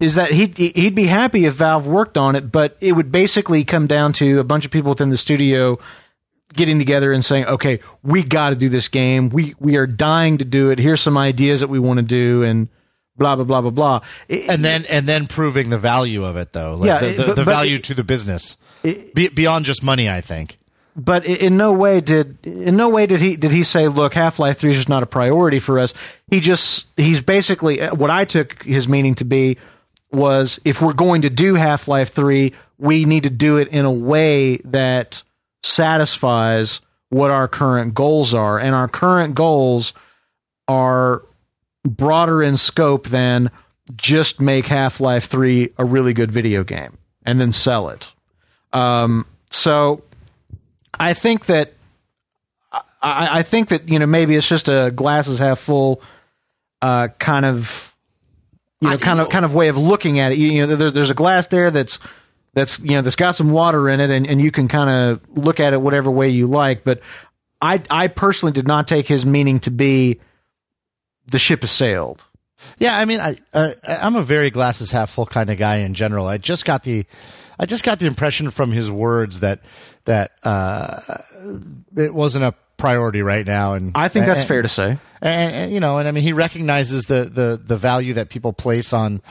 is 0.00 0.14
that 0.16 0.32
he'd 0.32 0.56
he'd 0.56 0.94
be 0.94 1.04
happy 1.04 1.44
if 1.44 1.54
Valve 1.54 1.86
worked 1.86 2.16
on 2.18 2.34
it, 2.34 2.50
but 2.50 2.76
it 2.80 2.92
would 2.92 3.12
basically 3.12 3.62
come 3.64 3.86
down 3.86 4.12
to 4.14 4.38
a 4.40 4.44
bunch 4.44 4.64
of 4.64 4.70
people 4.70 4.90
within 4.90 5.10
the 5.10 5.16
studio 5.16 5.78
getting 6.54 6.78
together 6.78 7.12
and 7.12 7.24
saying, 7.24 7.46
"Okay, 7.46 7.80
we 8.02 8.22
got 8.22 8.50
to 8.50 8.56
do 8.56 8.68
this 8.68 8.88
game. 8.88 9.28
We 9.28 9.54
we 9.60 9.76
are 9.76 9.86
dying 9.86 10.38
to 10.38 10.44
do 10.44 10.70
it. 10.70 10.78
Here's 10.78 11.00
some 11.00 11.16
ideas 11.18 11.60
that 11.60 11.68
we 11.68 11.78
want 11.78 11.98
to 11.98 12.02
do," 12.02 12.42
and 12.42 12.68
blah 13.16 13.36
blah 13.36 13.44
blah 13.44 13.60
blah 13.60 13.70
blah. 13.70 14.00
It- 14.28 14.48
and 14.48 14.64
then 14.64 14.84
and 14.88 15.06
then 15.08 15.26
proving 15.26 15.70
the 15.70 15.78
value 15.78 16.24
of 16.24 16.36
it 16.36 16.52
though. 16.52 16.74
Like 16.76 16.86
Yeah, 16.86 16.98
the, 17.00 17.06
the, 17.12 17.24
but- 17.28 17.36
the 17.36 17.44
value 17.44 17.76
it- 17.76 17.84
to 17.84 17.94
the 17.94 18.04
business. 18.04 18.56
Be, 18.82 19.28
beyond 19.28 19.64
just 19.64 19.82
money 19.84 20.10
i 20.10 20.20
think. 20.20 20.58
But 20.96 21.24
in 21.24 21.56
no 21.56 21.72
way 21.72 22.00
did 22.00 22.36
in 22.44 22.76
no 22.76 22.88
way 22.88 23.06
did 23.06 23.20
he 23.20 23.36
did 23.36 23.52
he 23.52 23.62
say 23.62 23.88
look 23.88 24.12
half-life 24.12 24.58
3 24.58 24.70
is 24.70 24.76
just 24.76 24.88
not 24.88 25.02
a 25.02 25.06
priority 25.06 25.58
for 25.60 25.78
us. 25.78 25.94
He 26.28 26.40
just 26.40 26.86
he's 26.96 27.20
basically 27.20 27.80
uh, 27.80 27.94
what 27.94 28.10
i 28.10 28.24
took 28.24 28.62
his 28.64 28.88
meaning 28.88 29.14
to 29.16 29.24
be 29.24 29.56
was 30.10 30.60
if 30.64 30.82
we're 30.82 30.92
going 30.92 31.22
to 31.22 31.30
do 31.30 31.54
half-life 31.54 32.12
3 32.12 32.52
we 32.78 33.04
need 33.04 33.22
to 33.22 33.30
do 33.30 33.56
it 33.58 33.68
in 33.68 33.84
a 33.84 33.92
way 33.92 34.56
that 34.64 35.22
satisfies 35.62 36.80
what 37.10 37.30
our 37.30 37.46
current 37.46 37.94
goals 37.94 38.34
are. 38.34 38.58
And 38.58 38.74
our 38.74 38.88
current 38.88 39.34
goals 39.34 39.92
are 40.66 41.22
broader 41.84 42.42
in 42.42 42.56
scope 42.56 43.08
than 43.08 43.50
just 43.96 44.40
make 44.40 44.66
half-life 44.66 45.26
3 45.26 45.72
a 45.78 45.84
really 45.84 46.12
good 46.12 46.30
video 46.30 46.64
game 46.64 46.98
and 47.24 47.40
then 47.40 47.52
sell 47.52 47.88
it 47.88 48.12
um, 48.72 49.26
so 49.50 50.02
I 50.98 51.14
think 51.14 51.46
that 51.46 51.74
I, 53.02 53.38
I 53.38 53.42
think 53.42 53.68
that 53.68 53.88
you 53.88 53.98
know 53.98 54.06
maybe 54.06 54.36
it's 54.36 54.48
just 54.48 54.68
a 54.68 54.92
glasses 54.94 55.38
half 55.38 55.58
full 55.58 56.02
uh, 56.80 57.08
kind 57.18 57.44
of 57.44 57.94
you 58.80 58.88
know 58.88 58.96
kind 58.98 59.20
of 59.20 59.28
kind 59.28 59.44
of 59.44 59.54
way 59.54 59.68
of 59.68 59.76
looking 59.76 60.18
at 60.20 60.32
it. 60.32 60.38
You, 60.38 60.50
you 60.52 60.66
know, 60.66 60.76
there, 60.76 60.90
there's 60.90 61.10
a 61.10 61.14
glass 61.14 61.48
there 61.48 61.70
that's 61.70 61.98
that's 62.54 62.78
you 62.80 62.92
know 62.92 63.02
that's 63.02 63.16
got 63.16 63.32
some 63.36 63.50
water 63.50 63.88
in 63.88 64.00
it, 64.00 64.10
and, 64.10 64.26
and 64.26 64.40
you 64.40 64.50
can 64.50 64.68
kind 64.68 64.90
of 64.90 65.20
look 65.36 65.60
at 65.60 65.72
it 65.72 65.80
whatever 65.80 66.10
way 66.10 66.28
you 66.28 66.46
like. 66.46 66.84
But 66.84 67.00
I 67.60 67.82
I 67.90 68.08
personally 68.08 68.52
did 68.52 68.66
not 68.66 68.88
take 68.88 69.06
his 69.06 69.26
meaning 69.26 69.60
to 69.60 69.70
be 69.70 70.20
the 71.26 71.38
ship 71.38 71.62
has 71.62 71.70
sailed. 71.70 72.24
Yeah, 72.78 72.96
I 72.96 73.04
mean, 73.04 73.20
I 73.20 73.36
uh, 73.52 73.72
I'm 73.86 74.16
a 74.16 74.22
very 74.22 74.50
glasses 74.50 74.90
half 74.90 75.10
full 75.10 75.26
kind 75.26 75.50
of 75.50 75.58
guy 75.58 75.76
in 75.78 75.94
general. 75.94 76.26
I 76.26 76.38
just 76.38 76.64
got 76.64 76.84
the, 76.84 77.04
I 77.58 77.66
just 77.66 77.84
got 77.84 77.98
the 77.98 78.06
impression 78.06 78.50
from 78.50 78.70
his 78.70 78.90
words 78.90 79.40
that 79.40 79.60
that 80.04 80.32
uh, 80.44 81.00
it 81.96 82.14
wasn't 82.14 82.44
a 82.44 82.54
priority 82.76 83.22
right 83.22 83.46
now, 83.46 83.74
and 83.74 83.92
I 83.96 84.08
think 84.08 84.26
that's 84.26 84.40
and, 84.40 84.48
fair 84.48 84.62
to 84.62 84.68
say. 84.68 84.98
And, 85.20 85.54
and, 85.54 85.72
you 85.72 85.80
know, 85.80 85.98
and 85.98 86.08
I 86.08 86.10
mean, 86.10 86.22
he 86.22 86.32
recognizes 86.32 87.06
the 87.06 87.24
the 87.24 87.60
the 87.62 87.76
value 87.76 88.14
that 88.14 88.28
people 88.28 88.52
place 88.52 88.92
on 88.92 89.22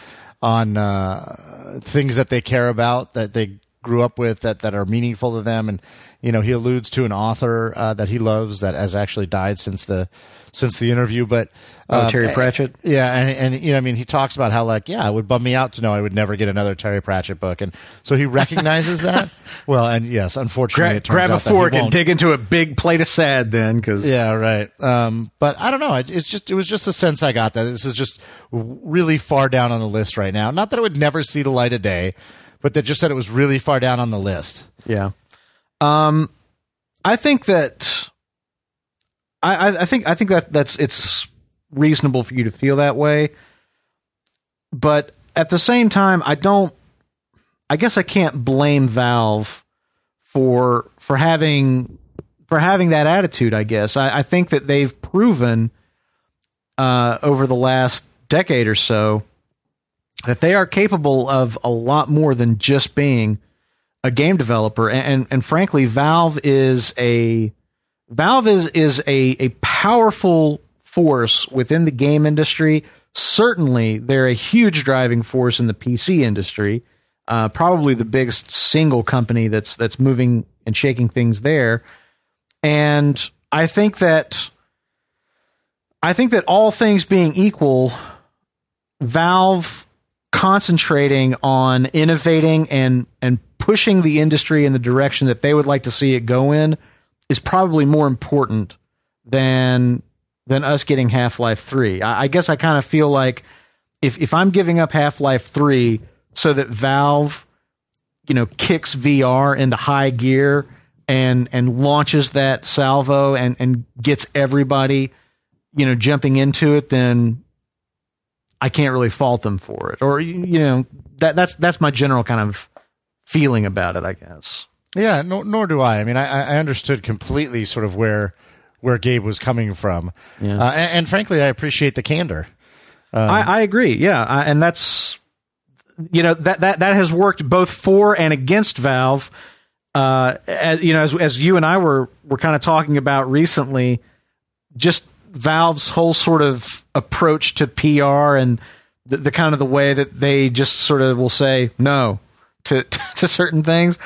on 0.41 0.75
uh, 0.75 1.79
things 1.83 2.15
that 2.15 2.29
they 2.29 2.41
care 2.41 2.69
about, 2.69 3.13
that 3.13 3.33
they 3.33 3.59
grew 3.83 4.01
up 4.01 4.19
with, 4.19 4.41
that 4.41 4.59
that 4.61 4.75
are 4.75 4.85
meaningful 4.85 5.35
to 5.35 5.41
them, 5.41 5.69
and 5.69 5.81
you 6.21 6.31
know, 6.31 6.41
he 6.41 6.51
alludes 6.51 6.89
to 6.91 7.05
an 7.05 7.11
author 7.11 7.73
uh, 7.75 7.93
that 7.93 8.09
he 8.09 8.19
loves 8.19 8.59
that 8.59 8.75
has 8.75 8.95
actually 8.95 9.25
died 9.25 9.59
since 9.59 9.85
the 9.85 10.07
since 10.51 10.79
the 10.79 10.91
interview. 10.91 11.25
But 11.25 11.49
oh, 11.89 12.09
Terry 12.09 12.27
um, 12.27 12.33
Pratchett, 12.33 12.75
yeah, 12.83 13.13
and, 13.13 13.53
and 13.53 13.63
you 13.63 13.71
know, 13.71 13.77
I 13.77 13.81
mean, 13.81 13.95
he 13.95 14.05
talks 14.05 14.35
about 14.35 14.51
how 14.51 14.65
like, 14.65 14.89
yeah, 14.89 15.07
it 15.07 15.13
would 15.13 15.27
bum 15.27 15.43
me 15.43 15.55
out 15.55 15.73
to 15.73 15.81
know 15.81 15.93
I 15.93 16.01
would 16.01 16.13
never 16.13 16.35
get 16.35 16.47
another 16.47 16.75
Terry 16.75 17.01
Pratchett 17.01 17.39
book, 17.39 17.61
and 17.61 17.73
so 18.03 18.15
he 18.15 18.25
recognizes 18.25 19.01
that. 19.03 19.29
Well, 19.67 19.87
and 19.87 20.05
yes, 20.05 20.37
unfortunately, 20.37 20.99
Gra- 21.01 21.13
grab 21.13 21.31
a 21.31 21.39
fork 21.39 21.73
and 21.73 21.91
dig 21.91 22.09
into 22.09 22.33
a 22.33 22.37
big 22.37 22.77
plate 22.77 23.01
of 23.01 23.07
sad, 23.07 23.51
then, 23.51 23.77
because 23.77 24.07
yeah, 24.07 24.31
right. 24.31 24.69
Um, 24.81 25.31
but 25.39 25.59
I 25.59 25.71
don't 25.71 25.79
know. 25.79 25.95
It's 25.95 26.27
just 26.27 26.51
it 26.51 26.55
was 26.55 26.67
just 26.67 26.87
a 26.87 26.93
sense 26.93 27.23
I 27.23 27.31
got 27.31 27.53
that 27.53 27.63
this 27.63 27.85
is 27.85 27.93
just 27.93 28.19
really 28.51 29.17
far 29.17 29.49
down 29.49 29.71
on 29.71 29.79
the 29.79 29.87
list 29.87 30.17
right 30.17 30.33
now. 30.33 30.51
Not 30.51 30.69
that 30.69 30.79
it 30.79 30.81
would 30.81 30.97
never 30.97 31.23
see 31.23 31.43
the 31.43 31.51
light 31.51 31.73
of 31.73 31.81
day, 31.81 32.15
but 32.61 32.73
that 32.73 32.83
just 32.83 32.99
said 32.99 33.11
it 33.11 33.15
was 33.15 33.29
really 33.29 33.59
far 33.59 33.79
down 33.79 33.99
on 33.99 34.09
the 34.09 34.19
list. 34.19 34.63
Yeah. 34.85 35.11
Um, 35.79 36.29
I 37.03 37.15
think 37.15 37.45
that 37.45 38.09
I, 39.43 39.81
I 39.81 39.85
think 39.85 40.07
I 40.07 40.15
think 40.15 40.29
that 40.29 40.51
that's 40.53 40.77
it's 40.77 41.27
reasonable 41.71 42.23
for 42.23 42.33
you 42.33 42.43
to 42.43 42.51
feel 42.51 42.75
that 42.75 42.95
way, 42.95 43.29
but 44.71 45.13
at 45.35 45.49
the 45.49 45.59
same 45.59 45.89
time, 45.89 46.21
I 46.25 46.35
don't. 46.35 46.73
I 47.69 47.77
guess 47.77 47.97
I 47.97 48.03
can't 48.03 48.43
blame 48.43 48.87
Valve 48.87 49.63
for 50.23 50.91
for 50.99 51.15
having 51.17 51.97
for 52.47 52.59
having 52.59 52.89
that 52.89 53.07
attitude. 53.07 53.53
I 53.53 53.63
guess 53.63 53.95
I, 53.97 54.19
I 54.19 54.23
think 54.23 54.49
that 54.49 54.67
they've 54.67 55.01
proven 55.01 55.71
uh, 56.77 57.17
over 57.23 57.47
the 57.47 57.55
last 57.55 58.03
decade 58.27 58.67
or 58.67 58.75
so 58.75 59.23
that 60.25 60.41
they 60.41 60.53
are 60.53 60.65
capable 60.65 61.29
of 61.29 61.57
a 61.63 61.69
lot 61.69 62.09
more 62.09 62.35
than 62.35 62.57
just 62.57 62.93
being 62.93 63.39
a 64.03 64.11
game 64.11 64.37
developer. 64.37 64.89
And, 64.89 65.05
and, 65.05 65.27
and 65.31 65.45
frankly, 65.45 65.85
Valve 65.85 66.39
is 66.43 66.93
a 66.97 67.51
Valve 68.11 68.47
is 68.47 68.67
is 68.67 69.01
a, 69.07 69.35
a 69.39 69.49
powerful 69.61 70.61
force 70.83 71.47
within 71.47 71.85
the 71.85 71.91
game 71.91 72.25
industry. 72.25 72.83
Certainly, 73.13 73.99
they're 73.99 74.27
a 74.27 74.33
huge 74.33 74.83
driving 74.83 75.23
force 75.23 75.59
in 75.59 75.67
the 75.67 75.73
PC 75.73 76.19
industry. 76.19 76.83
Uh, 77.27 77.47
probably 77.47 77.93
the 77.93 78.05
biggest 78.05 78.51
single 78.51 79.03
company 79.03 79.47
that's 79.47 79.77
that's 79.77 79.97
moving 79.97 80.45
and 80.65 80.75
shaking 80.75 81.07
things 81.07 81.41
there. 81.41 81.83
And 82.61 83.31
I 83.51 83.67
think 83.67 83.99
that 83.99 84.49
I 86.03 86.11
think 86.13 86.31
that 86.31 86.43
all 86.45 86.71
things 86.71 87.05
being 87.05 87.33
equal, 87.35 87.93
Valve 88.99 89.87
concentrating 90.33 91.35
on 91.43 91.85
innovating 91.87 92.69
and 92.69 93.05
and 93.21 93.39
pushing 93.57 94.01
the 94.01 94.19
industry 94.19 94.65
in 94.65 94.73
the 94.73 94.79
direction 94.79 95.27
that 95.27 95.41
they 95.41 95.53
would 95.53 95.65
like 95.65 95.83
to 95.83 95.91
see 95.91 96.15
it 96.15 96.21
go 96.21 96.51
in 96.51 96.77
is 97.31 97.39
probably 97.39 97.85
more 97.85 98.07
important 98.07 98.75
than 99.23 100.03
than 100.47 100.65
us 100.65 100.83
getting 100.83 101.07
Half 101.07 101.39
Life 101.39 101.63
Three. 101.63 102.01
I, 102.01 102.23
I 102.23 102.27
guess 102.27 102.49
I 102.49 102.57
kind 102.57 102.77
of 102.77 102.83
feel 102.83 103.09
like 103.09 103.43
if 104.01 104.21
if 104.21 104.33
I'm 104.33 104.49
giving 104.49 104.79
up 104.79 104.91
Half 104.91 105.21
Life 105.21 105.47
Three 105.47 106.01
so 106.33 106.51
that 106.51 106.67
Valve, 106.67 107.47
you 108.27 108.35
know, 108.35 108.47
kicks 108.57 108.93
VR 108.93 109.57
into 109.57 109.77
high 109.77 110.09
gear 110.09 110.67
and 111.07 111.47
and 111.53 111.79
launches 111.79 112.31
that 112.31 112.65
salvo 112.65 113.33
and 113.33 113.55
and 113.59 113.85
gets 114.01 114.27
everybody, 114.35 115.13
you 115.73 115.85
know, 115.85 115.95
jumping 115.95 116.35
into 116.35 116.75
it, 116.75 116.89
then 116.89 117.45
I 118.59 118.67
can't 118.67 118.91
really 118.91 119.09
fault 119.09 119.41
them 119.41 119.57
for 119.57 119.93
it. 119.93 120.01
Or 120.01 120.19
you 120.19 120.59
know, 120.59 120.85
that 121.19 121.37
that's 121.37 121.55
that's 121.55 121.79
my 121.79 121.91
general 121.91 122.25
kind 122.25 122.41
of 122.41 122.67
feeling 123.25 123.65
about 123.65 123.95
it, 123.95 124.03
I 124.03 124.13
guess. 124.13 124.67
Yeah, 124.95 125.21
no, 125.21 125.43
nor 125.43 125.67
do 125.67 125.81
I. 125.81 125.99
I 125.99 126.03
mean, 126.03 126.17
I, 126.17 126.55
I 126.55 126.57
understood 126.57 127.01
completely 127.03 127.65
sort 127.65 127.85
of 127.85 127.95
where 127.95 128.35
where 128.81 128.97
Gabe 128.97 129.23
was 129.23 129.39
coming 129.39 129.73
from, 129.75 130.11
yeah. 130.41 130.57
uh, 130.57 130.71
and, 130.71 130.91
and, 130.91 131.09
frankly, 131.09 131.41
I 131.41 131.47
appreciate 131.47 131.93
the 131.93 132.01
candor. 132.01 132.47
Um, 133.13 133.29
I, 133.29 133.41
I, 133.41 133.61
agree. 133.61 133.93
Yeah, 133.93 134.23
I, 134.23 134.45
and 134.45 134.61
that's 134.61 135.19
you 136.11 136.23
know 136.23 136.33
that 136.33 136.61
that 136.61 136.79
that 136.79 136.95
has 136.95 137.13
worked 137.13 137.47
both 137.47 137.69
for 137.69 138.19
and 138.19 138.33
against 138.33 138.77
Valve. 138.77 139.29
Uh, 139.93 140.37
as 140.47 140.81
you 140.81 140.93
know, 140.93 141.01
as 141.01 141.15
as 141.15 141.39
you 141.39 141.57
and 141.57 141.65
I 141.65 141.77
were 141.77 142.09
were 142.23 142.37
kind 142.37 142.55
of 142.55 142.61
talking 142.61 142.97
about 142.97 143.29
recently, 143.29 144.01
just 144.75 145.03
Valve's 145.31 145.89
whole 145.89 146.13
sort 146.13 146.41
of 146.41 146.83
approach 146.95 147.55
to 147.55 147.67
PR 147.67 148.35
and 148.35 148.59
the, 149.05 149.17
the 149.17 149.31
kind 149.31 149.53
of 149.53 149.59
the 149.59 149.65
way 149.65 149.93
that 149.93 150.19
they 150.19 150.49
just 150.49 150.73
sort 150.73 151.01
of 151.01 151.17
will 151.17 151.29
say 151.29 151.71
no 151.77 152.19
to 152.65 152.83
to 153.15 153.27
certain 153.27 153.63
things 153.63 153.97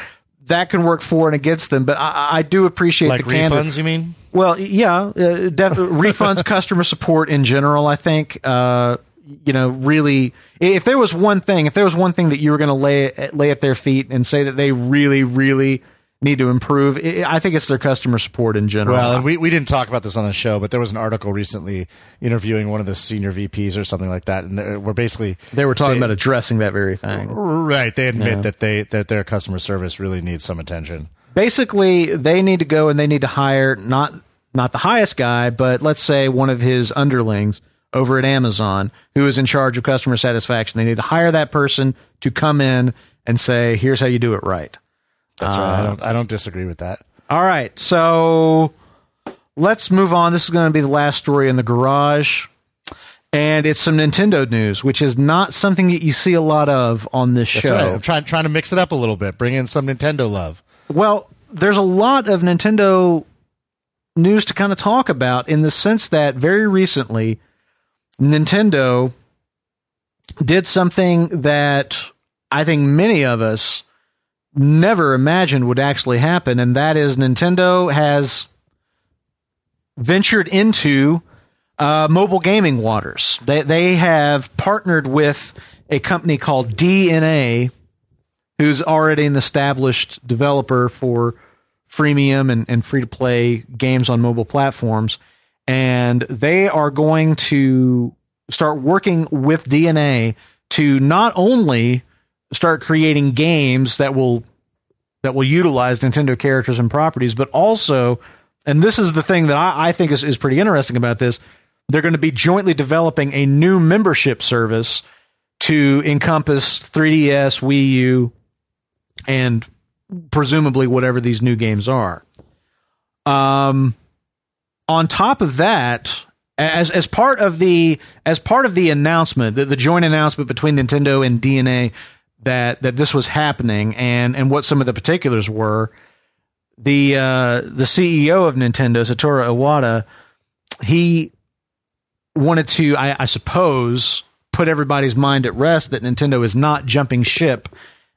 that 0.48 0.70
can 0.70 0.84
work 0.84 1.02
for 1.02 1.28
and 1.28 1.36
against 1.36 1.70
them. 1.70 1.86
But 1.86 1.98
I, 1.98 2.30
I 2.32 2.42
do 2.42 2.66
appreciate 2.66 3.10
like 3.10 3.26
the 3.26 3.32
candor. 3.32 3.58
refunds. 3.58 3.78
You 3.78 3.84
mean? 3.84 4.16
Well, 4.32 4.60
yeah, 4.60 4.94
uh, 4.96 5.12
def- 5.50 5.74
refunds, 5.74 6.44
customer 6.44 6.84
support 6.84 7.30
in 7.30 7.44
general. 7.44 7.88
I 7.88 7.96
think 7.96 8.40
uh, 8.44 8.98
you 9.46 9.54
know 9.54 9.70
really. 9.70 10.34
If 10.60 10.84
there 10.86 10.98
was 10.98 11.14
one 11.14 11.42
thing, 11.42 11.66
if 11.66 11.74
there 11.74 11.84
was 11.84 11.96
one 11.96 12.14
thing 12.14 12.30
that 12.30 12.40
you 12.40 12.52
were 12.52 12.58
going 12.58 12.70
to 12.70 12.74
lay 12.74 13.30
lay 13.34 13.52
at 13.52 13.62
their 13.62 13.76
feet 13.76 14.08
and 14.10 14.26
say 14.26 14.44
that 14.44 14.58
they 14.58 14.72
really, 14.72 15.24
really 15.24 15.84
need 16.26 16.40
to 16.40 16.50
improve. 16.50 16.98
I 16.98 17.40
think 17.40 17.56
it's 17.56 17.68
their 17.68 17.78
customer 17.78 18.20
support 18.20 18.58
in 18.58 18.68
general. 18.68 18.98
Well, 18.98 19.16
and 19.16 19.24
we, 19.24 19.38
we 19.38 19.50
didn't 19.50 19.70
talk 19.70 19.88
about 19.88 20.04
this 20.04 20.18
on 20.18 20.26
the 20.26 20.34
show, 20.34 20.60
but 20.60 20.72
there 20.72 20.80
was 20.80 20.92
an 20.92 20.98
article 20.98 21.32
recently 21.32 21.88
interviewing 22.20 22.70
one 22.70 22.82
of 22.82 22.88
the 22.88 22.96
senior 22.96 23.32
VPs 23.32 23.78
or 23.78 23.86
something 23.86 24.10
like 24.10 24.26
that, 24.26 24.44
and 24.44 24.84
we're 24.84 24.94
basically 24.94 25.38
they 25.54 25.64
were 25.66 25.76
talking 25.76 25.94
they, 25.94 26.00
about 26.00 26.12
addressing 26.12 26.58
that 26.58 26.74
very 26.74 26.98
thing. 26.98 27.30
Right, 27.30 27.96
they 27.96 28.08
admit 28.10 28.28
yeah. 28.28 28.42
that 28.42 28.60
they 28.60 28.84
that 28.84 29.08
their 29.08 29.24
customer 29.24 29.60
service 29.60 30.00
really 30.00 30.20
needs 30.20 30.44
some 30.44 30.60
attention. 30.60 31.10
Basically, 31.36 32.16
they 32.16 32.42
need 32.42 32.60
to 32.60 32.66
go 32.66 32.90
and 32.90 33.00
they 33.00 33.08
need 33.08 33.22
to 33.22 33.28
hire 33.28 33.76
not 33.76 34.14
not 34.54 34.72
the 34.72 34.80
highest 34.80 35.16
guy, 35.16 35.52
but 35.52 35.82
let's 35.82 36.02
say 36.02 36.28
one 36.28 36.50
of 36.50 36.60
his 36.60 36.92
underlings 36.96 37.62
over 37.94 38.18
at 38.18 38.26
Amazon 38.26 38.92
who 39.14 39.28
is 39.28 39.38
in 39.38 39.46
charge 39.46 39.78
of 39.78 39.84
customer 39.84 40.18
satisfaction. 40.18 40.80
They 40.80 40.86
need 40.86 40.98
to 40.98 41.04
hire 41.04 41.32
that 41.32 41.52
person 41.52 41.96
to 42.22 42.32
come 42.32 42.62
in 42.62 42.94
and 43.28 43.40
say, 43.40 43.78
"Here's 43.78 44.00
how 44.00 44.08
you 44.08 44.20
do 44.20 44.34
it 44.34 44.42
right." 44.44 44.76
That's 45.38 45.56
uh, 45.56 45.60
right. 45.60 45.80
I 45.80 45.84
don't. 45.84 46.02
I 46.02 46.14
don't 46.14 46.30
disagree 46.30 46.66
with 46.66 46.80
that. 46.80 47.00
All 47.30 47.42
right, 47.42 47.78
so 47.78 48.74
let's 49.56 49.90
move 49.90 50.14
on. 50.14 50.32
This 50.32 50.44
is 50.44 50.50
going 50.50 50.68
to 50.68 50.74
be 50.74 50.82
the 50.82 50.88
last 50.88 51.18
story 51.18 51.50
in 51.50 51.56
the 51.56 51.64
garage, 51.64 52.48
and 53.34 53.66
it's 53.66 53.80
some 53.80 53.98
Nintendo 53.98 54.50
news, 54.50 54.84
which 54.84 55.02
is 55.02 55.18
not 55.18 55.54
something 55.54 55.88
that 55.88 56.04
you 56.04 56.14
see 56.14 56.34
a 56.34 56.42
lot 56.42 56.70
of 56.70 57.08
on 57.12 57.34
this 57.34 57.52
That's 57.52 57.66
show. 57.66 57.74
Right. 57.74 57.94
I'm 57.94 58.02
trying 58.02 58.24
trying 58.26 58.44
to 58.44 58.50
mix 58.50 58.72
it 58.72 58.80
up 58.80 58.92
a 58.92 58.96
little 58.96 59.18
bit, 59.18 59.38
bring 59.38 59.54
in 59.54 59.68
some 59.68 59.88
Nintendo 59.88 60.30
love. 60.30 60.64
Well, 60.88 61.30
there's 61.52 61.78
a 61.78 61.82
lot 61.82 62.30
of 62.30 62.42
Nintendo 62.42 63.26
news 64.16 64.46
to 64.46 64.54
kind 64.54 64.72
of 64.72 64.78
talk 64.78 65.10
about 65.10 65.50
in 65.50 65.62
the 65.62 65.72
sense 65.72 66.08
that 66.10 66.36
very 66.36 66.68
recently, 66.68 67.40
Nintendo 68.20 69.12
did 70.44 70.68
something 70.68 71.28
that 71.42 71.98
I 72.52 72.64
think 72.64 72.84
many 72.84 73.26
of 73.26 73.42
us 73.42 73.84
never 74.56 75.14
imagined 75.14 75.68
would 75.68 75.80
actually 75.80 76.20
happen, 76.20 76.60
and 76.60 76.76
that 76.76 76.98
is 76.98 77.18
Nintendo 77.18 77.92
has 77.92 78.48
ventured 79.98 80.48
into 80.48 81.22
uh, 81.78 82.08
mobile 82.10 82.40
gaming 82.40 82.78
waters. 82.78 83.40
They 83.46 83.62
they 83.62 83.96
have 83.96 84.56
partnered 84.58 85.08
with 85.08 85.54
a 85.90 86.00
company 86.00 86.38
called 86.38 86.76
DeNA, 86.76 87.72
who's 88.60 88.82
already 88.82 89.26
an 89.26 89.36
established 89.36 90.26
developer 90.26 90.90
for 90.90 91.36
freemium 91.90 92.52
and, 92.52 92.66
and 92.68 92.84
free 92.84 93.02
to 93.02 93.08
play 93.08 93.64
games 93.78 94.10
on 94.10 94.22
mobile 94.22 94.46
platforms, 94.46 95.18
and 95.68 96.22
they 96.24 96.68
are 96.68 96.92
going 96.92 97.36
to 97.36 98.16
start 98.50 98.82
working 98.82 99.28
with 99.32 99.66
DeNA 99.66 100.36
to 100.70 101.00
not 101.00 101.34
only 101.36 102.04
start 102.54 102.82
creating 102.82 103.32
games 103.32 103.98
that 103.98 104.16
will 104.16 104.44
that 105.24 105.34
will 105.34 105.44
utilize 105.44 106.02
Nintendo 106.02 106.38
characters 106.38 106.78
and 106.78 106.90
properties, 106.90 107.34
but 107.34 107.50
also, 107.50 108.20
and 108.66 108.84
this 108.84 109.00
is 109.00 109.14
the 109.14 109.24
thing 109.24 109.48
that 109.48 109.58
I, 109.58 109.90
I 109.90 109.92
think 109.92 110.12
is, 110.12 110.24
is 110.24 110.38
pretty 110.38 110.60
interesting 110.60 110.98
about 110.98 111.18
this, 111.18 111.40
they're 111.90 112.04
going 112.04 112.14
to 112.14 112.20
be 112.20 112.32
jointly 112.32 112.76
developing 112.76 113.34
a 113.34 113.48
new 113.48 113.80
membership 113.80 114.44
service 114.44 115.02
to 115.62 116.04
encompass 116.06 116.80
3DS, 116.80 117.62
Wii 117.62 117.90
U, 117.92 118.34
and 119.28 119.66
presumably 120.30 120.86
whatever 120.86 121.20
these 121.20 121.42
new 121.42 121.56
games 121.56 121.90
are. 121.90 122.24
Um, 123.26 123.96
on 124.88 125.08
top 125.08 125.42
of 125.42 125.58
that, 125.58 126.24
as 126.58 126.92
as 126.92 127.08
part 127.08 127.40
of 127.40 127.60
the 127.60 128.00
as 128.26 128.40
part 128.40 128.66
of 128.66 128.76
the 128.76 128.90
announcement, 128.90 129.56
the, 129.56 129.66
the 129.66 129.76
joint 129.76 130.06
announcement 130.06 130.48
between 130.48 130.78
Nintendo 130.78 131.26
and 131.26 131.42
DeNA 131.42 131.92
that 132.46 132.82
that 132.82 132.96
this 132.96 133.14
was 133.14 133.28
happening 133.28 133.96
and 133.96 134.36
and 134.36 134.50
what 134.50 134.66
some 134.66 134.80
of 134.80 134.86
the 134.86 134.94
particulars 134.94 135.50
were. 135.50 135.92
The 136.78 137.16
uh, 137.18 137.62
the 137.62 137.84
CEO 137.84 138.48
of 138.48 138.56
Nintendo, 138.56 138.98
Satoru 138.98 139.46
Iwata, 139.48 140.06
he 140.84 141.32
wanted 142.36 142.68
to, 142.68 142.98
I, 142.98 143.16
I 143.20 143.26
suppose, 143.26 144.24
put 144.52 144.68
everybody's 144.68 145.16
mind 145.16 145.46
at 145.46 145.56
rest 145.56 145.92
that 145.92 146.04
Nintendo 146.04 146.44
is 146.44 146.56
not 146.56 146.86
jumping 146.86 147.24
ship 147.24 147.70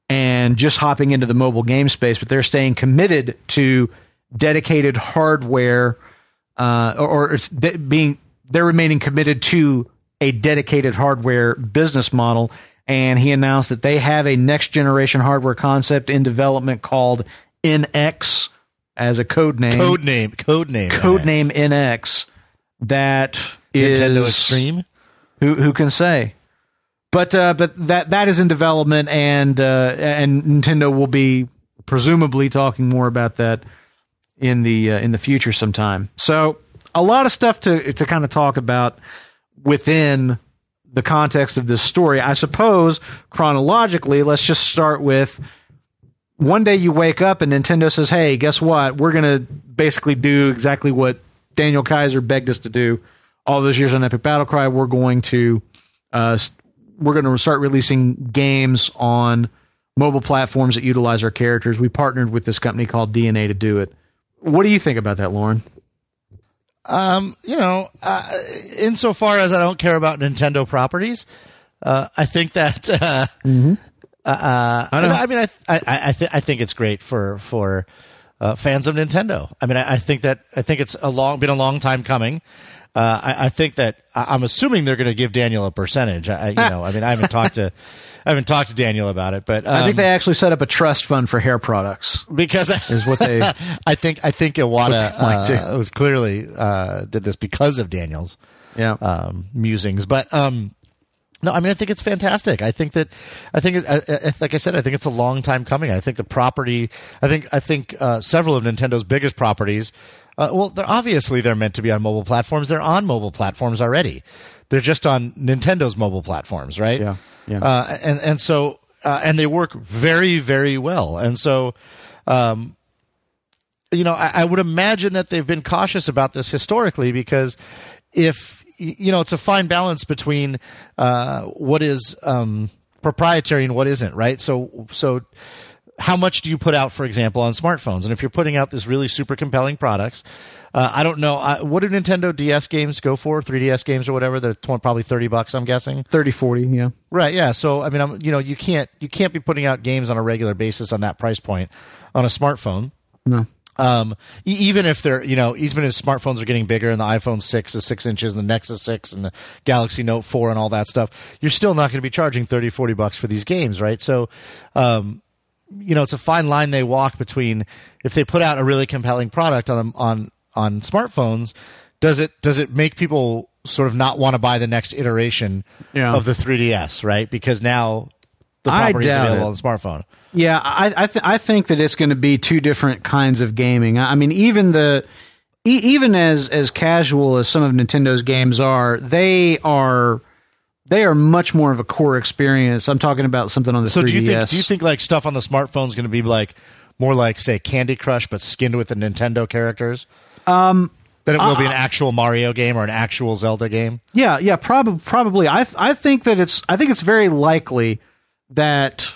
and 0.09 0.57
just 0.57 0.79
hopping 0.79 1.11
into 1.11 1.27
the 1.27 1.35
mobile 1.35 1.63
game 1.63 1.89
space, 1.89 2.19
but 2.19 2.29
they're 2.29 2.43
staying 2.43 2.75
committed 2.75 3.37
to 3.49 3.91
dedicated 4.37 4.97
hardware 4.97 5.99
uh, 6.57 6.95
or, 6.99 7.33
or 7.33 7.37
de- 7.57 7.77
being 7.77 8.19
they're 8.51 8.65
remaining 8.65 8.99
committed 8.99 9.43
to 9.43 9.89
a 10.21 10.33
dedicated 10.33 10.95
hardware 10.95 11.55
business 11.55 12.13
model. 12.13 12.51
And 12.89 13.19
he 13.19 13.33
announced 13.33 13.69
that 13.69 13.83
they 13.83 13.99
have 13.99 14.27
a 14.27 14.35
next 14.35 14.69
generation 14.69 15.21
hardware 15.21 15.55
concept 15.55 16.09
in 16.09 16.23
development 16.23 16.81
called 16.81 17.25
NX 17.63 18.49
as 18.97 19.19
a 19.19 19.25
code 19.25 19.61
name. 19.61 19.79
Code 19.79 20.03
name. 20.03 20.33
Code 20.33 20.71
name. 20.71 20.91
Code 20.91 21.25
name 21.25 21.51
NX. 21.51 22.25
That 22.81 23.39
is 23.75 23.99
Nintendo 24.01 24.27
Extreme. 24.27 24.85
Who 25.41 25.55
who 25.55 25.73
can 25.73 25.91
say? 25.91 26.35
But 27.11 27.35
uh, 27.35 27.55
but 27.55 27.75
that 27.89 28.11
that 28.11 28.29
is 28.29 28.39
in 28.39 28.49
development, 28.49 29.09
and 29.09 29.59
uh, 29.61 29.95
and 29.99 30.43
Nintendo 30.43 30.95
will 30.95 31.07
be 31.07 31.49
presumably 31.87 32.49
talking 32.51 32.89
more 32.89 33.07
about 33.07 33.37
that 33.37 33.65
in 34.37 34.63
the 34.63 34.93
uh, 34.93 34.99
in 34.99 35.13
the 35.13 35.19
future 35.19 35.53
sometime. 35.53 36.11
So 36.17 36.59
a 36.95 37.03
lot 37.03 37.27
of 37.27 37.33
stuff 37.33 37.61
to 37.61 37.93
to 37.93 38.07
kind 38.07 38.25
of 38.25 38.31
talk 38.31 38.57
about 38.57 38.99
within 39.63 40.39
the 40.93 41.03
context 41.03 41.57
of 41.57 41.67
this 41.67 41.83
story. 41.83 42.21
I 42.21 42.35
suppose 42.35 43.01
chronologically, 43.31 44.23
let's 44.23 44.45
just 44.45 44.67
start 44.67 45.01
with 45.01 45.41
one 46.37 46.65
day 46.65 46.77
you 46.77 46.93
wake 46.93 47.21
up 47.21 47.43
and 47.43 47.53
Nintendo 47.53 47.93
says, 47.93 48.11
"Hey, 48.11 48.37
guess 48.37 48.61
what? 48.61 48.97
We're 48.97 49.13
going 49.13 49.25
to 49.25 49.41
basically 49.41 50.15
do 50.15 50.51
exactly 50.51 50.93
what 50.93 51.19
Daniel 51.55 51.83
Kaiser 51.83 52.21
begged 52.21 52.49
us 52.49 52.59
to 52.59 52.69
do 52.69 53.01
all 53.47 53.63
those 53.63 53.79
years 53.79 53.95
on 53.95 54.05
Epic 54.05 54.23
Battle 54.23 54.47
Cry. 54.47 54.69
We're 54.69 54.87
going 54.87 55.23
to 55.23 55.61
uh, 56.13 56.39
we're 56.99 57.21
going 57.21 57.25
to 57.25 57.39
start 57.39 57.61
releasing 57.61 58.15
games 58.15 58.91
on 58.95 59.49
mobile 59.97 60.21
platforms 60.21 60.77
that 60.77 60.85
utilize 60.85 61.25
our 61.25 61.31
characters. 61.31 61.81
We 61.81 61.89
partnered 61.89 62.31
with 62.31 62.45
this 62.45 62.59
company 62.59 62.87
called 62.87 63.13
DeNA 63.13 63.49
to 63.49 63.55
do 63.55 63.79
it. 63.79 63.93
What 64.41 64.63
do 64.63 64.69
you 64.69 64.79
think 64.79 64.99
about 64.99 65.17
that, 65.17 65.33
Lauren? 65.33 65.63
Um, 66.89 67.37
you 67.45 67.57
know, 67.57 67.91
uh, 68.03 68.33
insofar 68.79 69.39
as 69.39 69.53
I 69.53 69.59
don't 69.59 69.79
care 69.79 69.95
about 69.95 70.19
Nintendo 70.19 70.67
properties, 70.67 71.27
uh, 71.83 72.09
I 72.17 72.25
think 72.25 72.55
that. 72.55 72.89
Uh, 72.91 73.27
mm-hmm. 73.45 73.75
uh, 74.25 74.89
I, 74.91 75.23
I, 75.23 75.27
mean, 75.27 75.39
I 75.39 75.49
I 75.69 75.81
I, 75.87 76.13
th- 76.13 76.31
I 76.35 76.41
think 76.41 76.61
it's 76.61 76.73
great 76.73 77.03
for 77.03 77.39
for 77.39 77.87
uh, 78.41 78.55
fans 78.55 78.87
of 78.87 78.97
Nintendo. 78.97 79.53
I 79.61 79.67
mean, 79.67 79.77
I, 79.77 79.95
I, 79.95 79.97
think 79.99 80.23
that 80.23 80.41
I 80.55 80.63
think 80.63 80.81
it's 80.81 80.97
a 81.01 81.11
long 81.11 81.39
been 81.39 81.51
a 81.51 81.55
long 81.55 81.81
time 81.81 82.05
coming. 82.05 82.43
Uh, 82.95 83.21
I, 83.23 83.47
I, 83.47 83.49
think 83.49 83.77
that 83.77 84.01
I'm 84.15 84.43
assuming 84.43 84.85
they're 84.85 84.97
going 84.97 85.11
to 85.11 85.15
give 85.15 85.33
Daniel 85.33 85.67
a 85.67 85.71
percentage. 85.71 86.29
I, 86.29 86.49
you 86.49 86.55
know, 86.55 86.83
I 86.83 86.91
mean, 86.91 87.05
I 87.05 87.11
haven't 87.11 87.31
talked 87.31 87.57
to 87.57 87.73
I 88.29 88.33
haven't 88.33 88.47
talked 88.47 88.69
to 88.69 88.75
Daniel 88.75 89.09
about 89.09 89.33
it, 89.33 89.47
but 89.47 89.67
um, 89.67 89.75
I 89.75 89.85
think 89.85 89.97
they 89.97 90.05
actually 90.05 90.35
set 90.35 90.53
up 90.53 90.61
a 90.61 90.67
trust 90.67 91.07
fund 91.07 91.31
for 91.31 91.41
hair 91.41 91.59
products 91.59 92.25
because 92.25 92.69
is 92.91 93.07
what 93.07 93.19
they. 93.21 93.41
I 93.87 93.95
think 93.95 94.21
I 94.23 94.33
think 94.33 94.57
Iwata 94.57 95.73
uh, 95.73 95.79
was 95.79 95.91
clearly 95.91 96.47
uh, 96.55 97.07
did 97.07 97.25
this 97.25 97.37
because 97.37 97.79
of 97.79 97.89
Daniel's 97.89 98.37
yeah 98.77 98.99
um, 99.01 99.47
musings, 99.55 100.05
but. 100.05 100.33
Um, 100.33 100.75
no, 101.41 101.53
I 101.53 101.61
mean 101.61 101.71
I 101.71 101.75
think 101.75 101.93
it's 101.93 102.03
fantastic. 102.03 102.63
I 102.63 102.73
think 102.73 102.95
that 102.95 103.11
I 103.55 103.61
think 103.61 103.89
like 104.41 104.55
I 104.55 104.57
said, 104.57 104.75
I 104.75 104.81
think 104.83 104.97
it's 104.97 105.05
a 105.05 105.11
long 105.11 105.41
time 105.41 105.65
coming. 105.65 105.93
I 105.93 106.01
think 106.01 106.17
the 106.17 106.25
property, 106.25 106.91
I 107.23 107.29
think 107.29 107.47
I 107.53 107.61
think 107.61 107.95
uh, 108.01 108.21
several 108.21 108.57
of 108.57 108.65
Nintendo's 108.65 109.05
biggest 109.05 109.37
properties 109.37 109.93
uh, 110.39 110.51
well, 110.53 110.69
they're 110.69 110.89
obviously 110.89 111.41
they're 111.41 111.57
meant 111.57 111.75
to 111.75 111.83
be 111.83 111.91
on 111.91 112.01
mobile 112.01 112.25
platforms. 112.25 112.69
They're 112.69 112.81
on 112.81 113.05
mobile 113.05 113.33
platforms 113.33 113.81
already. 113.81 114.23
They're 114.71 114.81
just 114.81 115.07
on 115.07 115.33
Nintendo's 115.33 115.97
mobile 115.97 116.23
platforms, 116.23 116.79
right? 116.79 117.01
Yeah, 117.01 117.17
yeah. 117.47 117.59
Uh, 117.59 117.99
and 118.03 118.21
and 118.21 118.41
so 118.41 118.81
uh, 119.05 119.21
and 119.25 119.39
they 119.39 119.47
work 119.47 119.73
very 119.73 120.39
very 120.39 120.79
well. 120.79 121.19
And 121.19 121.39
so, 121.39 121.75
um, 122.27 122.77
you 123.91 124.05
know, 124.05 124.13
I, 124.13 124.31
I 124.35 124.45
would 124.45 124.59
imagine 124.59 125.15
that 125.15 125.31
they've 125.31 125.47
been 125.47 125.63
cautious 125.63 126.09
about 126.09 126.33
this 126.33 126.51
historically 126.51 127.13
because 127.13 127.57
if 128.13 128.65
you 128.79 129.11
know, 129.11 129.21
it's 129.21 129.33
a 129.33 129.39
fine 129.39 129.67
balance 129.67 130.05
between 130.05 130.61
uh, 130.97 131.43
what 131.47 131.83
is 131.83 132.17
um, 132.23 132.71
proprietary 133.03 133.65
and 133.65 133.75
what 133.75 133.87
isn't, 133.87 134.15
right? 134.15 134.41
So 134.41 134.87
so 134.91 135.23
how 135.99 136.17
much 136.17 136.43
do 136.43 136.51
you 136.51 136.59
put 136.59 136.75
out, 136.75 136.93
for 136.93 137.05
example, 137.05 137.43
on 137.43 137.53
smartphones? 137.53 138.05
And 138.05 138.13
if 138.13 138.23
you're 138.23 138.31
putting 138.31 138.57
out 138.57 138.71
this 138.71 138.87
really 138.87 139.09
super 139.09 139.37
compelling 139.37 139.77
products, 139.77 140.23
uh, 140.73 140.91
I 140.95 141.03
don't 141.03 141.19
know 141.19 141.37
uh, 141.37 141.61
what 141.61 141.81
do 141.81 141.89
Nintendo 141.89 142.35
DS 142.35 142.67
games 142.69 143.01
go 143.01 143.17
for, 143.17 143.41
3DS 143.43 143.85
games 143.85 144.09
or 144.09 144.13
whatever. 144.13 144.39
They're 144.39 144.55
probably 144.55 145.03
thirty 145.03 145.29
bucks, 145.29 145.55
I'm 145.55 145.65
guessing. 145.65 146.05
30, 146.05 146.31
40, 146.31 146.63
yeah. 146.69 146.91
Right, 147.11 147.35
yeah. 147.35 147.53
So 147.53 147.83
I 147.83 147.91
mean, 147.91 148.01
I'm, 148.01 148.23
you 148.23 148.31
know, 148.31 148.39
you 148.39 148.57
can't 148.57 148.89
you 149.01 149.09
can't 149.09 149.33
be 149.33 149.41
putting 149.41 149.65
out 149.65 149.83
games 149.83 150.11
on 150.11 150.17
a 150.17 150.23
regular 150.23 150.55
basis 150.55 150.93
on 150.93 151.01
that 151.01 151.19
price 151.19 151.41
point 151.41 151.71
on 152.15 152.25
a 152.25 152.29
smartphone. 152.29 152.93
No. 153.27 153.47
Um, 153.79 154.17
even 154.45 154.87
if 154.87 155.03
they're, 155.03 155.23
you 155.23 155.37
know, 155.37 155.57
even 155.57 155.85
as 155.85 156.01
smartphones 156.01 156.43
are 156.43 156.45
getting 156.45 156.67
bigger 156.67 156.91
and 156.91 157.01
the 157.01 157.05
iPhone 157.05 157.41
6 157.41 157.77
is 157.77 157.87
6 157.87 158.07
inches 158.07 158.35
and 158.35 158.43
the 158.43 158.47
Nexus 158.47 158.83
6 158.83 159.13
and 159.13 159.25
the 159.25 159.33
Galaxy 159.65 160.03
Note 160.03 160.23
4 160.23 160.51
and 160.51 160.59
all 160.59 160.69
that 160.71 160.89
stuff, 160.89 161.11
you're 161.41 161.53
still 161.53 161.75
not 161.75 161.93
going 161.93 161.99
to 161.99 162.03
be 162.03 162.11
charging 162.11 162.45
30, 162.45 162.71
40 162.71 162.95
bucks 162.95 163.17
for 163.17 163.29
these 163.29 163.45
games, 163.45 163.81
right? 163.81 164.01
So, 164.01 164.31
um, 164.75 165.23
you 165.77 165.95
know, 165.95 166.03
it's 166.03 166.13
a 166.13 166.19
fine 166.19 166.49
line 166.49 166.71
they 166.71 166.83
walk 166.83 167.19
between 167.19 167.67
if 168.05 168.15
they 168.15 168.25
put 168.25 168.43
out 168.43 168.59
a 168.59 168.65
really 168.65 168.87
compelling 168.87 169.31
product 169.31 169.71
on 169.71 169.93
on 169.95 170.31
on 170.55 170.81
smartphones, 170.81 171.55
does 172.01 172.19
it 172.19 172.33
does 172.43 172.59
it 172.59 172.71
make 172.71 172.97
people 172.97 173.51
sort 173.65 173.89
of 173.89 173.95
not 173.95 174.19
want 174.19 174.35
to 174.35 174.39
buy 174.39 174.59
the 174.59 174.67
next 174.67 174.93
iteration 174.95 175.65
yeah. 175.93 176.15
of 176.15 176.25
the 176.25 176.33
3DS, 176.33 177.05
right? 177.05 177.31
Because 177.31 177.61
now 177.61 178.09
the 178.63 178.71
property 178.71 179.09
is 179.09 179.15
available 179.15 179.43
it. 179.43 179.47
on 179.47 179.53
the 179.53 179.59
smartphone. 179.59 180.05
Yeah, 180.33 180.59
I 180.63 180.93
I, 180.97 181.07
th- 181.07 181.25
I 181.25 181.39
think 181.39 181.69
that 181.69 181.81
it's 181.81 181.95
going 181.95 182.11
to 182.11 182.17
be 182.17 182.39
two 182.39 182.61
different 182.61 183.05
kinds 183.05 183.41
of 183.41 183.55
gaming. 183.55 183.99
I 183.99 184.15
mean, 184.15 184.33
even 184.33 184.73
the 184.73 185.05
even 185.65 186.15
as 186.15 186.49
as 186.49 186.71
casual 186.71 187.37
as 187.37 187.49
some 187.49 187.63
of 187.63 187.73
Nintendo's 187.73 188.23
games 188.23 188.61
are, 188.61 188.99
they 188.99 189.59
are 189.59 190.21
they 190.89 191.05
are 191.05 191.15
much 191.15 191.55
more 191.55 191.71
of 191.71 191.81
a 191.81 191.85
core 191.85 192.17
experience. 192.17 192.89
I'm 192.89 192.99
talking 192.99 193.25
about 193.25 193.51
something 193.51 193.75
on 193.75 193.85
the 193.85 193.91
so 193.91 194.03
3DS. 194.03 194.07
do 194.07 194.13
you 194.19 194.27
think 194.27 194.49
do 194.49 194.57
you 194.57 194.63
think 194.63 194.83
like 194.83 195.01
stuff 195.01 195.27
on 195.27 195.35
the 195.35 195.41
smartphone 195.41 195.87
is 195.87 195.95
going 195.95 196.05
to 196.05 196.11
be 196.11 196.23
like 196.23 196.55
more 196.99 197.15
like 197.15 197.39
say 197.39 197.59
Candy 197.59 197.97
Crush 197.97 198.27
but 198.27 198.41
skinned 198.41 198.77
with 198.77 198.89
the 198.89 198.95
Nintendo 198.95 199.49
characters? 199.49 200.07
Um, 200.47 200.91
that 201.25 201.35
it 201.35 201.39
will 201.39 201.49
uh, 201.49 201.59
be 201.59 201.67
an 201.67 201.73
actual 201.73 202.13
Mario 202.13 202.55
game 202.55 202.79
or 202.79 202.85
an 202.85 202.91
actual 202.91 203.37
Zelda 203.37 203.69
game. 203.69 204.01
Yeah, 204.15 204.39
yeah, 204.39 204.57
probably. 204.57 205.01
Probably. 205.05 205.47
I 205.47 205.67
I 205.77 205.93
think 205.93 206.25
that 206.25 206.41
it's 206.41 206.63
I 206.69 206.77
think 206.77 206.91
it's 206.91 207.03
very 207.03 207.29
likely 207.29 208.01
that 208.51 209.13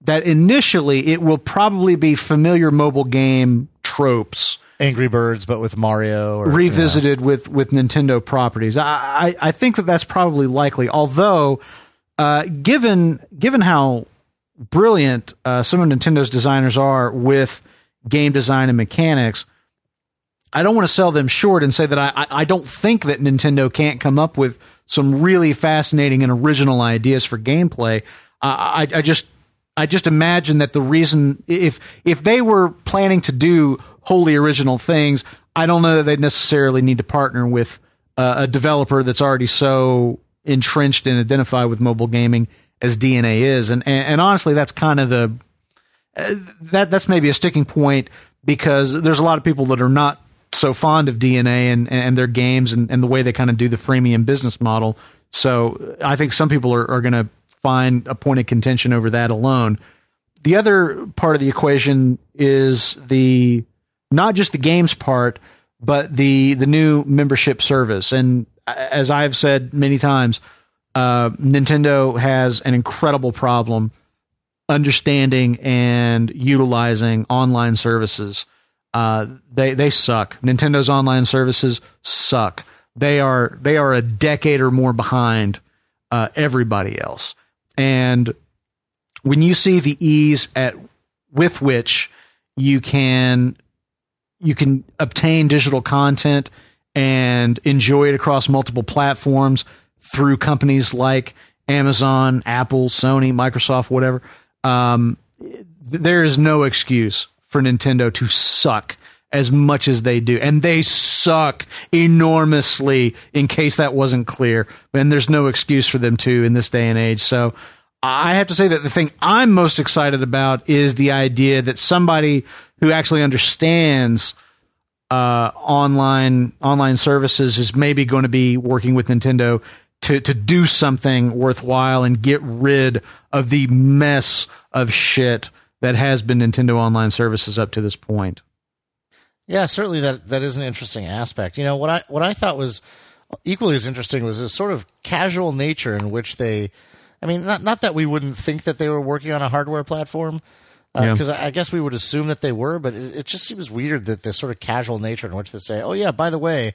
that 0.00 0.24
initially 0.24 1.06
it 1.06 1.22
will 1.22 1.38
probably 1.38 1.94
be 1.94 2.16
familiar 2.16 2.72
mobile 2.72 3.04
game 3.04 3.68
tropes 3.84 4.58
Angry 4.82 5.06
Birds, 5.06 5.46
but 5.46 5.60
with 5.60 5.76
Mario, 5.76 6.38
or, 6.38 6.50
revisited 6.50 7.20
with 7.20 7.48
with 7.48 7.70
Nintendo 7.70 8.22
properties. 8.22 8.76
I, 8.76 8.84
I, 8.84 9.34
I 9.40 9.52
think 9.52 9.76
that 9.76 9.86
that's 9.86 10.04
probably 10.04 10.48
likely. 10.48 10.88
Although, 10.88 11.60
uh, 12.18 12.44
given 12.44 13.24
given 13.38 13.60
how 13.60 14.06
brilliant 14.58 15.34
uh, 15.44 15.62
some 15.62 15.80
of 15.80 15.88
Nintendo's 15.88 16.30
designers 16.30 16.76
are 16.76 17.12
with 17.12 17.62
game 18.08 18.32
design 18.32 18.68
and 18.68 18.76
mechanics, 18.76 19.46
I 20.52 20.64
don't 20.64 20.74
want 20.74 20.86
to 20.86 20.92
sell 20.92 21.12
them 21.12 21.28
short 21.28 21.62
and 21.62 21.72
say 21.72 21.86
that 21.86 21.98
I, 21.98 22.26
I 22.30 22.44
don't 22.44 22.66
think 22.66 23.04
that 23.04 23.20
Nintendo 23.20 23.72
can't 23.72 24.00
come 24.00 24.18
up 24.18 24.36
with 24.36 24.58
some 24.86 25.22
really 25.22 25.52
fascinating 25.52 26.24
and 26.24 26.32
original 26.32 26.80
ideas 26.80 27.24
for 27.24 27.38
gameplay. 27.38 28.02
I, 28.42 28.88
I 28.92 29.02
just 29.02 29.26
I 29.76 29.86
just 29.86 30.06
imagine 30.06 30.58
that 30.58 30.72
the 30.72 30.82
reason 30.82 31.42
if 31.46 31.80
if 32.04 32.22
they 32.22 32.42
were 32.42 32.70
planning 32.70 33.20
to 33.22 33.32
do 33.32 33.78
wholly 34.02 34.36
original 34.36 34.78
things, 34.78 35.24
I 35.54 35.66
don't 35.66 35.82
know 35.82 35.96
that 35.96 36.04
they 36.04 36.16
necessarily 36.16 36.82
need 36.82 36.98
to 36.98 37.04
partner 37.04 37.46
with 37.46 37.80
uh, 38.16 38.34
a 38.38 38.46
developer 38.46 39.02
that's 39.02 39.22
already 39.22 39.46
so 39.46 40.20
entrenched 40.44 41.06
and 41.06 41.18
identified 41.18 41.66
with 41.66 41.80
mobile 41.80 42.06
gaming 42.06 42.48
as 42.80 42.98
DeNA 42.98 43.40
is. 43.40 43.70
And 43.70 43.82
and, 43.86 44.06
and 44.06 44.20
honestly, 44.20 44.54
that's 44.54 44.72
kind 44.72 45.00
of 45.00 45.08
the 45.08 45.32
uh, 46.16 46.34
that 46.60 46.90
that's 46.90 47.08
maybe 47.08 47.28
a 47.28 47.34
sticking 47.34 47.64
point 47.64 48.10
because 48.44 49.00
there's 49.00 49.18
a 49.18 49.22
lot 49.22 49.38
of 49.38 49.44
people 49.44 49.66
that 49.66 49.80
are 49.80 49.88
not 49.88 50.20
so 50.52 50.74
fond 50.74 51.08
of 51.08 51.16
DeNA 51.18 51.46
and 51.46 51.90
and 51.90 52.18
their 52.18 52.26
games 52.26 52.72
and, 52.72 52.90
and 52.90 53.02
the 53.02 53.06
way 53.06 53.22
they 53.22 53.32
kind 53.32 53.50
of 53.50 53.56
do 53.56 53.68
the 53.68 53.76
freemium 53.76 54.26
business 54.26 54.60
model. 54.60 54.98
So 55.30 55.96
I 56.02 56.16
think 56.16 56.32
some 56.34 56.48
people 56.48 56.74
are, 56.74 56.90
are 56.90 57.00
going 57.00 57.14
to 57.14 57.28
find 57.62 58.06
a 58.06 58.14
point 58.14 58.40
of 58.40 58.46
contention 58.46 58.92
over 58.92 59.08
that 59.10 59.30
alone. 59.30 59.78
The 60.42 60.56
other 60.56 61.06
part 61.16 61.36
of 61.36 61.40
the 61.40 61.48
equation 61.48 62.18
is 62.34 62.94
the 63.06 63.64
not 64.12 64.34
just 64.34 64.52
the 64.52 64.58
games 64.58 64.94
part, 64.94 65.38
but 65.80 66.14
the 66.14 66.54
the 66.54 66.66
new 66.66 67.04
membership 67.04 67.60
service. 67.60 68.12
And 68.12 68.46
as 68.66 69.10
I've 69.10 69.36
said 69.36 69.74
many 69.74 69.98
times, 69.98 70.40
uh, 70.94 71.30
Nintendo 71.30 72.18
has 72.18 72.60
an 72.60 72.74
incredible 72.74 73.32
problem 73.32 73.90
understanding 74.68 75.58
and 75.60 76.30
utilizing 76.34 77.26
online 77.28 77.76
services. 77.76 78.46
Uh, 78.94 79.26
they 79.52 79.74
they 79.74 79.90
suck. 79.90 80.40
Nintendo's 80.42 80.88
online 80.88 81.24
services 81.24 81.80
suck. 82.02 82.64
They 82.94 83.20
are 83.20 83.58
they 83.60 83.76
are 83.76 83.94
a 83.94 84.02
decade 84.02 84.60
or 84.60 84.70
more 84.70 84.92
behind 84.92 85.60
uh, 86.10 86.28
everybody 86.34 87.00
else. 87.00 87.34
And 87.78 88.34
when 89.22 89.40
you 89.40 89.54
see 89.54 89.80
the 89.80 89.96
ease 90.04 90.48
at 90.54 90.74
with 91.32 91.62
which 91.62 92.10
you 92.56 92.80
can 92.80 93.56
you 94.42 94.54
can 94.54 94.84
obtain 94.98 95.48
digital 95.48 95.80
content 95.80 96.50
and 96.94 97.58
enjoy 97.64 98.08
it 98.08 98.14
across 98.14 98.48
multiple 98.48 98.82
platforms 98.82 99.64
through 100.00 100.36
companies 100.36 100.92
like 100.92 101.34
Amazon, 101.68 102.42
Apple, 102.44 102.88
Sony, 102.88 103.32
Microsoft, 103.32 103.88
whatever. 103.88 104.20
Um, 104.64 105.16
there 105.80 106.24
is 106.24 106.38
no 106.38 106.64
excuse 106.64 107.28
for 107.46 107.62
Nintendo 107.62 108.12
to 108.14 108.26
suck 108.26 108.96
as 109.32 109.50
much 109.50 109.88
as 109.88 110.02
they 110.02 110.20
do. 110.20 110.38
And 110.38 110.60
they 110.60 110.82
suck 110.82 111.66
enormously, 111.90 113.14
in 113.32 113.48
case 113.48 113.76
that 113.76 113.94
wasn't 113.94 114.26
clear. 114.26 114.66
And 114.92 115.10
there's 115.10 115.30
no 115.30 115.46
excuse 115.46 115.86
for 115.86 115.98
them 115.98 116.16
to 116.18 116.44
in 116.44 116.52
this 116.52 116.68
day 116.68 116.88
and 116.88 116.98
age. 116.98 117.22
So 117.22 117.54
I 118.02 118.34
have 118.34 118.48
to 118.48 118.54
say 118.54 118.68
that 118.68 118.82
the 118.82 118.90
thing 118.90 119.10
I'm 119.20 119.52
most 119.52 119.78
excited 119.78 120.22
about 120.22 120.68
is 120.68 120.96
the 120.96 121.12
idea 121.12 121.62
that 121.62 121.78
somebody 121.78 122.44
who 122.82 122.92
actually 122.92 123.22
understands 123.22 124.34
uh, 125.10 125.52
online 125.54 126.52
online 126.60 126.98
services 126.98 127.56
is 127.56 127.74
maybe 127.74 128.04
going 128.04 128.24
to 128.24 128.28
be 128.28 128.56
working 128.58 128.94
with 128.94 129.06
Nintendo 129.08 129.62
to 130.02 130.20
to 130.20 130.34
do 130.34 130.66
something 130.66 131.32
worthwhile 131.32 132.02
and 132.02 132.20
get 132.20 132.42
rid 132.42 133.02
of 133.32 133.48
the 133.48 133.66
mess 133.68 134.46
of 134.72 134.92
shit 134.92 135.48
that 135.80 135.94
has 135.94 136.22
been 136.22 136.40
Nintendo 136.40 136.74
online 136.74 137.10
services 137.10 137.58
up 137.58 137.70
to 137.70 137.80
this 137.80 137.96
point. 137.96 138.42
Yeah, 139.46 139.66
certainly 139.66 140.00
that 140.00 140.28
that 140.28 140.42
is 140.42 140.56
an 140.56 140.62
interesting 140.62 141.06
aspect. 141.06 141.56
You 141.56 141.64
know 141.64 141.76
what 141.76 141.88
I 141.88 142.02
what 142.08 142.22
I 142.22 142.34
thought 142.34 142.58
was 142.58 142.82
equally 143.44 143.76
as 143.76 143.86
interesting 143.86 144.24
was 144.24 144.40
this 144.40 144.52
sort 144.52 144.72
of 144.72 144.86
casual 145.04 145.52
nature 145.52 145.96
in 145.96 146.10
which 146.10 146.36
they 146.36 146.70
I 147.22 147.26
mean, 147.26 147.44
not 147.44 147.62
not 147.62 147.82
that 147.82 147.94
we 147.94 148.06
wouldn't 148.06 148.36
think 148.36 148.64
that 148.64 148.78
they 148.78 148.88
were 148.88 149.00
working 149.00 149.32
on 149.32 149.40
a 149.40 149.48
hardware 149.48 149.84
platform, 149.84 150.40
because 150.94 151.28
uh, 151.28 151.32
yeah. 151.32 151.44
I, 151.44 151.46
I 151.46 151.50
guess 151.50 151.72
we 151.72 151.80
would 151.80 151.94
assume 151.94 152.26
that 152.26 152.40
they 152.42 152.52
were, 152.52 152.78
but 152.78 152.94
it, 152.94 153.16
it, 153.16 153.26
just 153.26 153.44
seems 153.44 153.70
weird 153.70 154.04
that 154.06 154.22
this 154.22 154.38
sort 154.38 154.52
of 154.52 154.60
casual 154.60 154.98
nature 154.98 155.26
in 155.26 155.34
which 155.34 155.50
they 155.50 155.58
say, 155.58 155.80
"Oh 155.80 155.92
yeah, 155.92 156.10
by 156.10 156.28
the 156.28 156.38
way, 156.38 156.74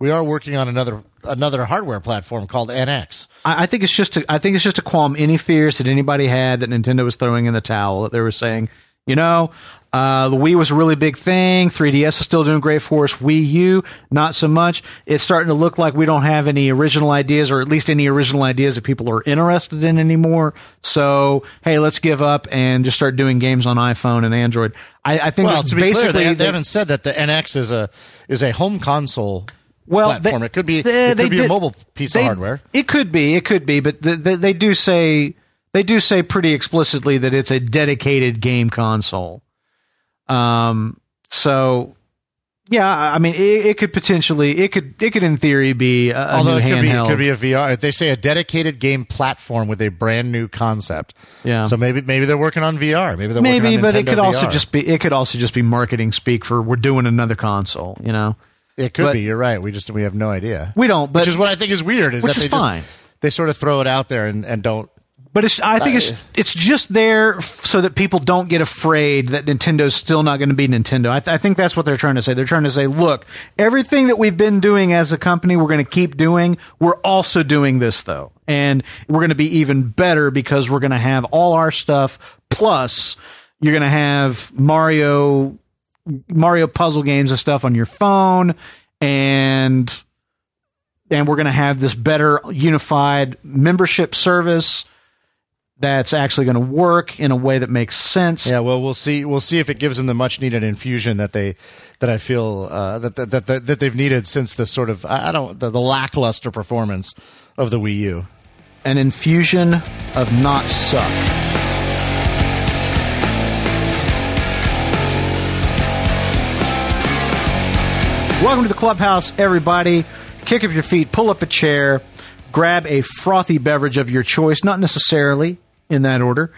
we 0.00 0.10
are 0.10 0.24
working 0.24 0.56
on 0.56 0.68
another 0.68 1.02
another 1.22 1.64
hardware 1.64 2.00
platform 2.00 2.48
called 2.48 2.70
NX." 2.70 3.28
I, 3.44 3.62
I 3.62 3.66
think 3.66 3.84
it's 3.84 3.94
just 3.94 4.14
to, 4.14 4.24
I 4.28 4.38
think 4.38 4.56
it's 4.56 4.64
just 4.64 4.76
to 4.76 4.82
qualm 4.82 5.14
any 5.16 5.36
fears 5.36 5.78
that 5.78 5.86
anybody 5.86 6.26
had 6.26 6.60
that 6.60 6.70
Nintendo 6.70 7.04
was 7.04 7.14
throwing 7.14 7.46
in 7.46 7.54
the 7.54 7.60
towel. 7.60 8.02
That 8.02 8.12
they 8.12 8.20
were 8.20 8.32
saying, 8.32 8.68
you 9.06 9.16
know, 9.16 9.50
uh, 9.92 10.30
the 10.30 10.36
Wii 10.36 10.54
was 10.54 10.70
a 10.70 10.74
really 10.74 10.94
big 10.94 11.18
thing. 11.18 11.68
3DS 11.68 12.08
is 12.08 12.24
still 12.24 12.44
doing 12.44 12.60
great 12.60 12.80
for 12.80 13.04
us. 13.04 13.14
Wii 13.14 13.46
U, 13.46 13.84
not 14.10 14.34
so 14.34 14.48
much. 14.48 14.82
It's 15.04 15.22
starting 15.22 15.48
to 15.48 15.54
look 15.54 15.76
like 15.76 15.92
we 15.92 16.06
don't 16.06 16.22
have 16.22 16.48
any 16.48 16.70
original 16.70 17.10
ideas, 17.10 17.50
or 17.50 17.60
at 17.60 17.68
least 17.68 17.90
any 17.90 18.08
original 18.08 18.42
ideas 18.42 18.76
that 18.76 18.82
people 18.82 19.10
are 19.10 19.22
interested 19.24 19.84
in 19.84 19.98
anymore. 19.98 20.54
So, 20.82 21.44
hey, 21.62 21.78
let's 21.78 21.98
give 21.98 22.22
up 22.22 22.48
and 22.50 22.86
just 22.86 22.96
start 22.96 23.16
doing 23.16 23.38
games 23.38 23.66
on 23.66 23.76
iPhone 23.76 24.24
and 24.24 24.34
Android. 24.34 24.72
I, 25.04 25.18
I 25.18 25.30
think 25.30 25.48
well, 25.48 25.62
to 25.62 25.74
be 25.74 25.92
clear, 25.92 26.10
they, 26.10 26.32
they, 26.32 26.46
haven't 26.46 26.64
said 26.64 26.88
that 26.88 27.02
the 27.02 27.12
NX 27.12 27.56
is 27.56 27.70
a 27.70 27.90
is 28.28 28.42
a 28.42 28.50
home 28.50 28.78
console. 28.78 29.46
Well, 29.86 30.06
platform. 30.06 30.40
They, 30.40 30.46
it 30.46 30.52
could 30.54 30.66
be 30.66 30.80
they, 30.80 31.10
it 31.10 31.18
could 31.18 31.30
be 31.30 31.36
did, 31.36 31.46
a 31.46 31.48
mobile 31.48 31.74
piece 31.92 32.14
of 32.14 32.22
hardware. 32.22 32.62
It 32.72 32.88
could 32.88 33.12
be, 33.12 33.34
it 33.34 33.44
could 33.44 33.66
be, 33.66 33.80
but 33.80 34.00
the, 34.00 34.16
the, 34.16 34.36
they 34.36 34.54
do 34.54 34.72
say 34.72 35.34
they 35.72 35.82
do 35.82 36.00
say 36.00 36.22
pretty 36.22 36.52
explicitly 36.52 37.18
that 37.18 37.34
it's 37.34 37.50
a 37.50 37.60
dedicated 37.60 38.40
game 38.40 38.70
console. 38.70 39.42
Um, 40.28 41.00
so 41.30 41.96
yeah, 42.68 42.88
I 42.88 43.18
mean, 43.18 43.34
it, 43.34 43.66
it, 43.66 43.78
could 43.78 43.92
potentially, 43.92 44.60
it 44.60 44.68
could, 44.68 44.94
it 45.02 45.10
could 45.10 45.22
in 45.22 45.36
theory 45.36 45.72
be 45.72 46.10
a, 46.10 46.18
a 46.18 46.36
although 46.36 46.56
it 46.56 46.62
could 46.62 46.78
handheld. 46.78 47.18
be, 47.18 47.24
it 47.24 47.36
could 47.36 47.42
be 47.42 47.52
a 47.52 47.54
VR. 47.54 47.78
They 47.78 47.90
say 47.90 48.10
a 48.10 48.16
dedicated 48.16 48.78
game 48.78 49.04
platform 49.04 49.68
with 49.68 49.82
a 49.82 49.88
brand 49.88 50.30
new 50.30 50.46
concept. 50.46 51.14
Yeah. 51.42 51.64
So 51.64 51.76
maybe, 51.76 52.02
maybe 52.02 52.24
they're 52.24 52.38
working 52.38 52.62
on 52.62 52.78
VR. 52.78 53.18
Maybe 53.18 53.32
they're 53.32 53.42
maybe, 53.42 53.76
but 53.78 53.96
it 53.96 54.06
could 54.06 54.18
VR. 54.18 54.24
also 54.24 54.48
just 54.50 54.72
be, 54.72 54.86
it 54.86 55.00
could 55.00 55.12
also 55.12 55.38
just 55.38 55.54
be 55.54 55.62
marketing 55.62 56.12
speak 56.12 56.44
for 56.44 56.62
we're 56.62 56.76
doing 56.76 57.06
another 57.06 57.34
console. 57.34 57.98
You 58.02 58.12
know, 58.12 58.36
it 58.76 58.94
could 58.94 59.04
but, 59.04 59.12
be. 59.14 59.22
You're 59.22 59.36
right. 59.36 59.60
We 59.60 59.72
just 59.72 59.90
we 59.90 60.04
have 60.04 60.14
no 60.14 60.30
idea. 60.30 60.72
We 60.76 60.86
don't. 60.86 61.12
But 61.12 61.20
which 61.20 61.28
is 61.28 61.36
what 61.36 61.48
I 61.48 61.56
think 61.56 61.72
is 61.72 61.82
weird. 61.82 62.14
Is 62.14 62.22
that 62.22 62.36
is 62.36 62.42
they 62.42 62.48
fine. 62.48 62.82
just 62.82 62.92
they 63.20 63.30
sort 63.30 63.48
of 63.48 63.56
throw 63.56 63.80
it 63.80 63.86
out 63.86 64.08
there 64.08 64.28
and, 64.28 64.44
and 64.44 64.62
don't 64.62 64.88
but 65.32 65.44
it's, 65.44 65.60
I 65.60 65.78
think 65.78 65.96
it's 65.96 66.12
it's 66.34 66.52
just 66.52 66.92
there 66.92 67.40
so 67.40 67.80
that 67.80 67.94
people 67.94 68.18
don't 68.18 68.50
get 68.50 68.60
afraid 68.60 69.30
that 69.30 69.46
Nintendo's 69.46 69.94
still 69.94 70.22
not 70.22 70.36
going 70.36 70.50
to 70.50 70.54
be 70.54 70.68
Nintendo. 70.68 71.08
I, 71.08 71.20
th- 71.20 71.34
I, 71.34 71.38
think 71.38 71.56
that's 71.56 71.74
what 71.74 71.86
they're 71.86 71.96
trying 71.96 72.16
to 72.16 72.22
say. 72.22 72.34
They're 72.34 72.44
trying 72.44 72.64
to 72.64 72.70
say, 72.70 72.86
look, 72.86 73.24
everything 73.58 74.08
that 74.08 74.18
we've 74.18 74.36
been 74.36 74.60
doing 74.60 74.92
as 74.92 75.10
a 75.10 75.16
company, 75.16 75.56
we're 75.56 75.68
going 75.68 75.82
to 75.82 75.90
keep 75.90 76.18
doing. 76.18 76.58
We're 76.78 76.96
also 76.96 77.42
doing 77.42 77.78
this 77.78 78.02
though, 78.02 78.30
and 78.46 78.82
we're 79.08 79.20
going 79.20 79.30
to 79.30 79.34
be 79.34 79.58
even 79.58 79.88
better 79.88 80.30
because 80.30 80.68
we're 80.68 80.80
going 80.80 80.90
to 80.90 80.98
have 80.98 81.24
all 81.26 81.54
our 81.54 81.70
stuff. 81.70 82.18
Plus, 82.50 83.16
you're 83.60 83.72
going 83.72 83.82
to 83.82 83.88
have 83.88 84.52
Mario 84.52 85.58
Mario 86.28 86.66
puzzle 86.66 87.04
games 87.04 87.30
and 87.30 87.40
stuff 87.40 87.64
on 87.64 87.74
your 87.74 87.86
phone, 87.86 88.54
and 89.00 90.02
and 91.10 91.26
we're 91.26 91.36
going 91.36 91.46
to 91.46 91.52
have 91.52 91.80
this 91.80 91.94
better 91.94 92.38
unified 92.50 93.38
membership 93.42 94.14
service 94.14 94.84
that's 95.82 96.12
actually 96.12 96.44
going 96.44 96.54
to 96.54 96.60
work 96.60 97.18
in 97.18 97.32
a 97.32 97.36
way 97.36 97.58
that 97.58 97.68
makes 97.68 97.96
sense. 97.96 98.48
Yeah, 98.48 98.60
well, 98.60 98.80
we'll 98.80 98.94
see. 98.94 99.24
We'll 99.24 99.40
see 99.40 99.58
if 99.58 99.68
it 99.68 99.78
gives 99.78 99.96
them 99.96 100.06
the 100.06 100.14
much 100.14 100.40
needed 100.40 100.62
infusion 100.62 101.16
that 101.16 101.32
they 101.32 101.56
that 101.98 102.08
I 102.08 102.18
feel 102.18 102.68
uh, 102.70 103.00
that, 103.00 103.16
that, 103.16 103.46
that 103.46 103.66
that 103.66 103.80
they've 103.80 103.94
needed 103.94 104.26
since 104.26 104.54
the 104.54 104.64
sort 104.64 104.88
of 104.88 105.04
I 105.04 105.32
don't 105.32 105.58
the, 105.58 105.70
the 105.70 105.80
lackluster 105.80 106.50
performance 106.50 107.14
of 107.58 107.70
the 107.70 107.80
Wii 107.80 107.96
U. 107.98 108.26
An 108.84 108.96
infusion 108.96 109.74
of 110.14 110.32
not 110.40 110.66
suck. 110.66 111.10
Welcome 118.42 118.64
to 118.64 118.68
the 118.68 118.74
clubhouse, 118.74 119.36
everybody. 119.38 120.04
Kick 120.44 120.64
up 120.64 120.72
your 120.72 120.82
feet, 120.82 121.12
pull 121.12 121.30
up 121.30 121.42
a 121.42 121.46
chair, 121.46 122.02
grab 122.50 122.86
a 122.86 123.00
frothy 123.02 123.58
beverage 123.58 123.98
of 123.98 124.10
your 124.10 124.24
choice, 124.24 124.64
not 124.64 124.80
necessarily 124.80 125.58
in 125.92 126.02
that 126.02 126.22
order. 126.22 126.52